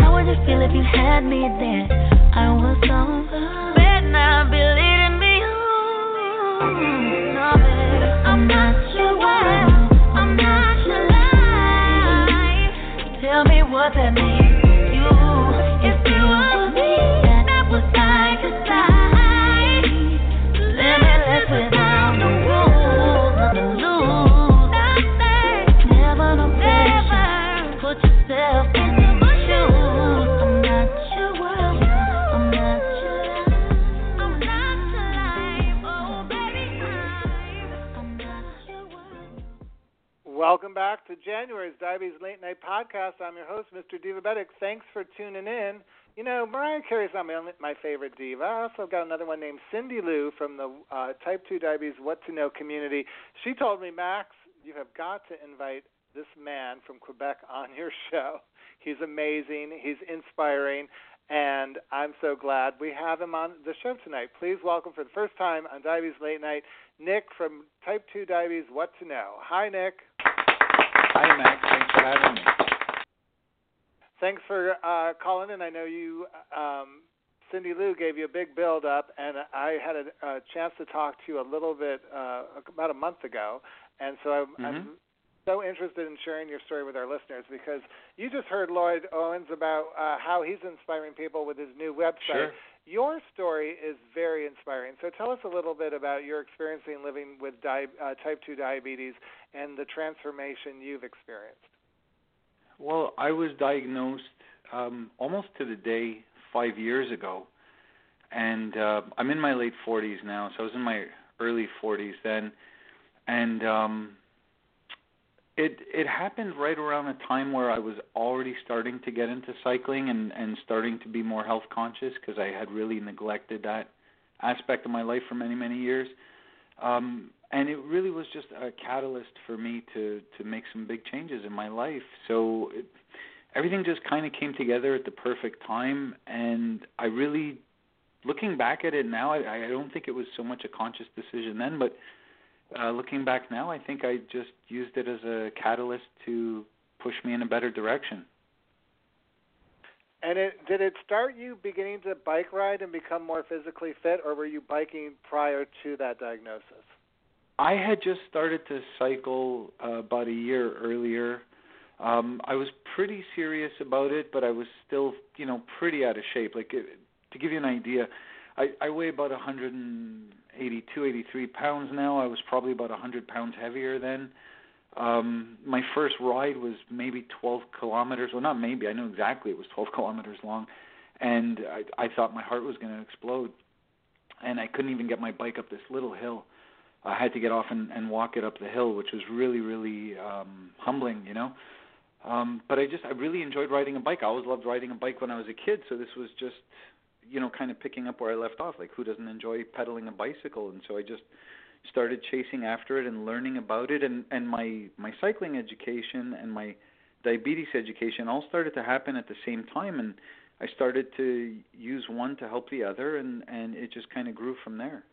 How 0.00 0.16
would 0.16 0.24
it 0.24 0.40
feel 0.48 0.64
if 0.64 0.72
you 0.72 0.80
had 0.80 1.28
me 1.28 1.44
there? 1.60 1.84
I 2.32 2.48
was 2.48 2.80
on. 2.88 3.28
Better 3.76 4.08
not 4.08 4.48
be 4.48 4.56
leading 4.56 5.20
me 5.20 5.44
home. 5.44 7.34
No, 7.36 7.52
I'm 8.24 8.48
not 8.48 8.72
your 8.96 9.18
wife. 9.18 9.77
Tell 13.38 13.44
me 13.44 13.62
what 13.62 13.94
that 13.94 14.14
means. 14.14 14.47
Back 40.88 41.06
to 41.06 41.16
January's 41.22 41.74
Diabetes 41.78 42.16
Late 42.22 42.40
Night 42.40 42.56
Podcast. 42.66 43.20
I'm 43.22 43.36
your 43.36 43.44
host, 43.44 43.68
Mr. 43.76 44.00
Divabetic. 44.02 44.46
Thanks 44.58 44.86
for 44.90 45.04
tuning 45.18 45.46
in. 45.46 45.80
You 46.16 46.24
know, 46.24 46.46
Mariah 46.50 46.80
Carey's 46.88 47.10
not 47.12 47.26
my, 47.26 47.38
my 47.60 47.74
favorite 47.82 48.16
diva. 48.16 48.42
I 48.42 48.62
also 48.62 48.90
got 48.90 49.04
another 49.04 49.26
one 49.26 49.38
named 49.38 49.58
Cindy 49.70 50.00
Lou 50.02 50.30
from 50.38 50.56
the 50.56 50.72
uh, 50.90 51.12
Type 51.22 51.44
2 51.46 51.58
Diabetes 51.58 51.96
What 52.00 52.24
to 52.24 52.32
Know 52.32 52.48
community. 52.48 53.04
She 53.44 53.52
told 53.52 53.82
me, 53.82 53.90
Max, 53.90 54.28
you 54.64 54.72
have 54.78 54.86
got 54.96 55.20
to 55.28 55.34
invite 55.44 55.84
this 56.14 56.24
man 56.42 56.78
from 56.86 56.98
Quebec 57.00 57.36
on 57.52 57.68
your 57.76 57.90
show. 58.10 58.38
He's 58.78 58.96
amazing, 59.04 59.78
he's 59.82 60.00
inspiring, 60.10 60.86
and 61.28 61.76
I'm 61.92 62.14
so 62.22 62.34
glad 62.34 62.74
we 62.80 62.94
have 62.98 63.20
him 63.20 63.34
on 63.34 63.50
the 63.66 63.74
show 63.82 63.94
tonight. 64.04 64.30
Please 64.40 64.56
welcome 64.64 64.94
for 64.94 65.04
the 65.04 65.10
first 65.12 65.36
time 65.36 65.64
on 65.70 65.82
Diabetes 65.82 66.16
Late 66.22 66.40
Night, 66.40 66.62
Nick 66.98 67.24
from 67.36 67.64
Type 67.84 68.06
2 68.10 68.24
Diabetes 68.24 68.70
What 68.72 68.92
to 69.00 69.06
Know. 69.06 69.34
Hi, 69.40 69.68
Nick. 69.68 69.96
Hi, 71.20 71.36
Max. 71.36 71.58
Thanks 71.68 71.90
for 71.92 72.04
having 72.04 72.34
me. 72.36 72.40
Thanks 74.20 74.42
for 74.46 74.74
uh, 74.84 75.14
calling 75.20 75.50
in. 75.50 75.60
I 75.62 75.68
know 75.68 75.84
you, 75.84 76.26
um, 76.56 77.02
Cindy 77.50 77.72
Lou, 77.76 77.96
gave 77.96 78.16
you 78.16 78.24
a 78.24 78.28
big 78.28 78.54
build 78.54 78.84
up, 78.84 79.08
and 79.18 79.36
I 79.52 79.78
had 79.84 79.96
a, 79.96 80.04
a 80.24 80.40
chance 80.54 80.72
to 80.78 80.84
talk 80.84 81.16
to 81.26 81.32
you 81.32 81.40
a 81.40 81.46
little 81.48 81.74
bit 81.74 82.02
uh, 82.14 82.44
about 82.68 82.90
a 82.90 82.94
month 82.94 83.24
ago, 83.24 83.60
and 83.98 84.16
so 84.22 84.30
I'm, 84.30 84.46
Mhm. 84.46 84.64
I'm 84.64 84.90
so 85.48 85.64
interested 85.64 86.06
in 86.06 86.16
sharing 86.24 86.48
your 86.48 86.60
story 86.66 86.84
with 86.84 86.94
our 86.94 87.06
listeners 87.06 87.44
because 87.50 87.80
you 88.16 88.28
just 88.30 88.46
heard 88.48 88.70
Lloyd 88.70 89.08
Owens 89.12 89.46
about 89.52 89.86
uh, 89.98 90.16
how 90.18 90.42
he's 90.46 90.58
inspiring 90.62 91.14
people 91.14 91.46
with 91.46 91.58
his 91.58 91.68
new 91.76 91.94
website. 91.94 92.32
Sure. 92.32 92.50
Your 92.84 93.20
story 93.34 93.70
is 93.84 93.96
very 94.14 94.46
inspiring. 94.46 94.94
So 95.00 95.10
tell 95.16 95.30
us 95.30 95.38
a 95.44 95.48
little 95.48 95.74
bit 95.74 95.92
about 95.92 96.24
your 96.24 96.40
experience 96.40 96.82
in 96.86 97.04
living 97.04 97.36
with 97.40 97.54
di- 97.62 97.86
uh, 98.02 98.14
type 98.22 98.40
2 98.46 98.56
diabetes 98.56 99.14
and 99.54 99.76
the 99.76 99.84
transformation 99.84 100.80
you've 100.80 101.04
experienced. 101.04 101.60
Well, 102.78 103.12
I 103.18 103.32
was 103.32 103.50
diagnosed 103.58 104.22
um, 104.72 105.10
almost 105.18 105.48
to 105.58 105.64
the 105.64 105.76
day 105.76 106.24
five 106.52 106.78
years 106.78 107.10
ago, 107.12 107.46
and 108.32 108.76
uh, 108.76 109.02
I'm 109.16 109.30
in 109.30 109.40
my 109.40 109.54
late 109.54 109.74
40s 109.86 110.24
now. 110.24 110.50
So 110.56 110.62
I 110.62 110.66
was 110.66 110.72
in 110.74 110.82
my 110.82 111.04
early 111.40 111.68
40s 111.82 112.12
then, 112.22 112.52
and 113.26 113.66
um, 113.66 114.10
it 115.58 115.80
it 115.92 116.06
happened 116.06 116.54
right 116.56 116.78
around 116.78 117.08
a 117.08 117.18
time 117.26 117.52
where 117.52 117.70
I 117.70 117.80
was 117.80 117.96
already 118.14 118.54
starting 118.64 119.00
to 119.04 119.10
get 119.10 119.28
into 119.28 119.52
cycling 119.64 120.08
and 120.08 120.32
and 120.32 120.56
starting 120.64 121.00
to 121.00 121.08
be 121.08 121.22
more 121.22 121.44
health 121.44 121.64
conscious 121.74 122.14
because 122.20 122.38
I 122.38 122.56
had 122.56 122.70
really 122.70 123.00
neglected 123.00 123.64
that 123.64 123.90
aspect 124.40 124.86
of 124.86 124.92
my 124.92 125.02
life 125.02 125.22
for 125.28 125.34
many 125.34 125.56
many 125.56 125.76
years. 125.76 126.08
Um, 126.80 127.30
and 127.50 127.68
it 127.68 127.78
really 127.78 128.10
was 128.10 128.26
just 128.32 128.46
a 128.52 128.70
catalyst 128.70 129.32
for 129.46 129.58
me 129.58 129.82
to 129.94 130.20
to 130.38 130.44
make 130.44 130.62
some 130.72 130.86
big 130.86 131.04
changes 131.04 131.42
in 131.44 131.52
my 131.52 131.66
life. 131.66 132.06
So 132.28 132.70
it, 132.72 132.86
everything 133.56 133.82
just 133.84 134.04
kind 134.08 134.24
of 134.24 134.32
came 134.32 134.54
together 134.54 134.94
at 134.94 135.04
the 135.04 135.10
perfect 135.10 135.66
time, 135.66 136.14
and 136.28 136.86
I 137.00 137.06
really, 137.06 137.58
looking 138.24 138.56
back 138.56 138.84
at 138.84 138.94
it 138.94 139.06
now, 139.06 139.32
I, 139.32 139.64
I 139.64 139.68
don't 139.68 139.92
think 139.92 140.04
it 140.06 140.12
was 140.12 140.26
so 140.36 140.44
much 140.44 140.62
a 140.64 140.68
conscious 140.68 141.06
decision 141.16 141.58
then, 141.58 141.80
but 141.80 141.96
uh, 142.78 142.90
looking 142.90 143.24
back 143.24 143.50
now, 143.50 143.70
I 143.70 143.78
think 143.78 144.04
I 144.04 144.18
just 144.30 144.50
used 144.68 144.96
it 144.96 145.08
as 145.08 145.22
a 145.24 145.50
catalyst 145.60 146.04
to 146.26 146.64
push 146.98 147.14
me 147.24 147.32
in 147.32 147.42
a 147.42 147.46
better 147.46 147.70
direction. 147.70 148.24
And 150.22 150.36
it 150.36 150.54
did 150.66 150.80
it 150.80 150.94
start 151.04 151.36
you 151.36 151.58
beginning 151.62 152.00
to 152.02 152.16
bike 152.16 152.52
ride 152.52 152.82
and 152.82 152.90
become 152.90 153.24
more 153.24 153.44
physically 153.48 153.92
fit, 154.02 154.20
or 154.24 154.34
were 154.34 154.46
you 154.46 154.60
biking 154.60 155.12
prior 155.28 155.64
to 155.84 155.96
that 155.98 156.18
diagnosis? 156.18 156.84
I 157.58 157.72
had 157.72 158.02
just 158.02 158.20
started 158.28 158.60
to 158.68 158.80
cycle 158.98 159.72
uh, 159.82 159.98
about 159.98 160.28
a 160.28 160.32
year 160.32 160.76
earlier. 160.76 161.42
Um, 162.00 162.40
I 162.44 162.54
was 162.54 162.68
pretty 162.94 163.24
serious 163.34 163.72
about 163.80 164.12
it, 164.12 164.30
but 164.32 164.44
I 164.44 164.50
was 164.50 164.66
still, 164.86 165.14
you 165.36 165.46
know, 165.46 165.62
pretty 165.78 166.04
out 166.04 166.16
of 166.16 166.24
shape. 166.34 166.54
Like 166.54 166.72
it, 166.72 166.86
to 167.32 167.38
give 167.38 167.52
you 167.52 167.58
an 167.58 167.64
idea, 167.64 168.08
I, 168.58 168.70
I 168.80 168.90
weigh 168.90 169.08
about 169.08 169.30
182, 169.30 171.04
83 171.04 171.46
pounds 171.46 171.90
now. 171.94 172.18
I 172.18 172.26
was 172.26 172.38
probably 172.48 172.72
about 172.72 172.90
100 172.90 173.28
pounds 173.28 173.54
heavier 173.60 173.98
then. 173.98 174.30
Um, 174.96 175.58
my 175.64 175.80
first 175.94 176.16
ride 176.20 176.56
was 176.56 176.74
maybe 176.90 177.26
12 177.40 177.62
kilometers. 177.78 178.30
Well, 178.32 178.42
not 178.42 178.54
maybe. 178.54 178.88
I 178.88 178.92
knew 178.92 179.06
exactly 179.06 179.52
it 179.52 179.56
was 179.56 179.66
12 179.74 179.88
kilometers 179.94 180.38
long, 180.42 180.66
and 181.20 181.60
I, 181.70 182.04
I 182.04 182.08
thought 182.14 182.34
my 182.34 182.42
heart 182.42 182.64
was 182.64 182.76
going 182.78 182.94
to 182.94 183.00
explode. 183.00 183.50
And 184.44 184.60
I 184.60 184.68
couldn't 184.68 184.92
even 184.92 185.08
get 185.08 185.20
my 185.20 185.32
bike 185.32 185.58
up 185.58 185.68
this 185.68 185.80
little 185.90 186.14
hill. 186.14 186.44
I 187.04 187.16
had 187.18 187.32
to 187.32 187.40
get 187.40 187.50
off 187.50 187.66
and, 187.70 187.90
and 187.90 188.10
walk 188.10 188.36
it 188.36 188.44
up 188.44 188.58
the 188.58 188.68
hill, 188.68 188.94
which 188.94 189.08
was 189.12 189.22
really, 189.30 189.60
really 189.60 190.16
um, 190.18 190.70
humbling, 190.78 191.24
you 191.26 191.34
know. 191.34 191.52
Um, 192.24 192.60
but 192.68 192.78
I 192.78 192.86
just, 192.86 193.04
I 193.04 193.10
really 193.10 193.42
enjoyed 193.42 193.70
riding 193.70 193.96
a 193.96 194.00
bike. 194.00 194.20
I 194.22 194.26
always 194.26 194.46
loved 194.46 194.64
riding 194.64 194.90
a 194.90 194.94
bike 194.94 195.20
when 195.20 195.30
I 195.30 195.36
was 195.36 195.46
a 195.48 195.54
kid, 195.54 195.80
so 195.88 195.96
this 195.96 196.08
was 196.16 196.28
just, 196.38 196.56
you 197.30 197.40
know, 197.40 197.50
kind 197.50 197.70
of 197.70 197.78
picking 197.80 198.06
up 198.06 198.20
where 198.20 198.32
I 198.32 198.36
left 198.36 198.60
off. 198.60 198.76
Like, 198.78 198.90
who 198.94 199.04
doesn't 199.04 199.28
enjoy 199.28 199.64
pedaling 199.64 200.08
a 200.08 200.12
bicycle? 200.12 200.70
And 200.70 200.80
so 200.88 200.96
I 200.96 201.02
just 201.02 201.22
started 201.90 202.20
chasing 202.30 202.64
after 202.64 202.98
it 203.00 203.06
and 203.06 203.24
learning 203.24 203.56
about 203.56 203.90
it 203.90 204.02
and 204.02 204.24
and 204.30 204.48
my 204.48 204.84
my 204.96 205.12
cycling 205.20 205.56
education 205.56 206.34
and 206.40 206.50
my 206.52 206.74
diabetes 207.24 207.68
education 207.74 208.28
all 208.28 208.44
started 208.48 208.74
to 208.74 208.82
happen 208.82 209.16
at 209.16 209.28
the 209.28 209.34
same 209.46 209.64
time 209.72 210.00
and 210.00 210.14
I 210.60 210.66
started 210.74 211.06
to 211.16 211.56
use 211.72 212.04
one 212.08 212.36
to 212.38 212.48
help 212.48 212.70
the 212.70 212.84
other 212.84 213.18
and 213.18 213.44
and 213.48 213.74
it 213.74 213.92
just 213.92 214.10
kind 214.10 214.28
of 214.28 214.34
grew 214.34 214.56
from 214.64 214.78
there. 214.78 215.04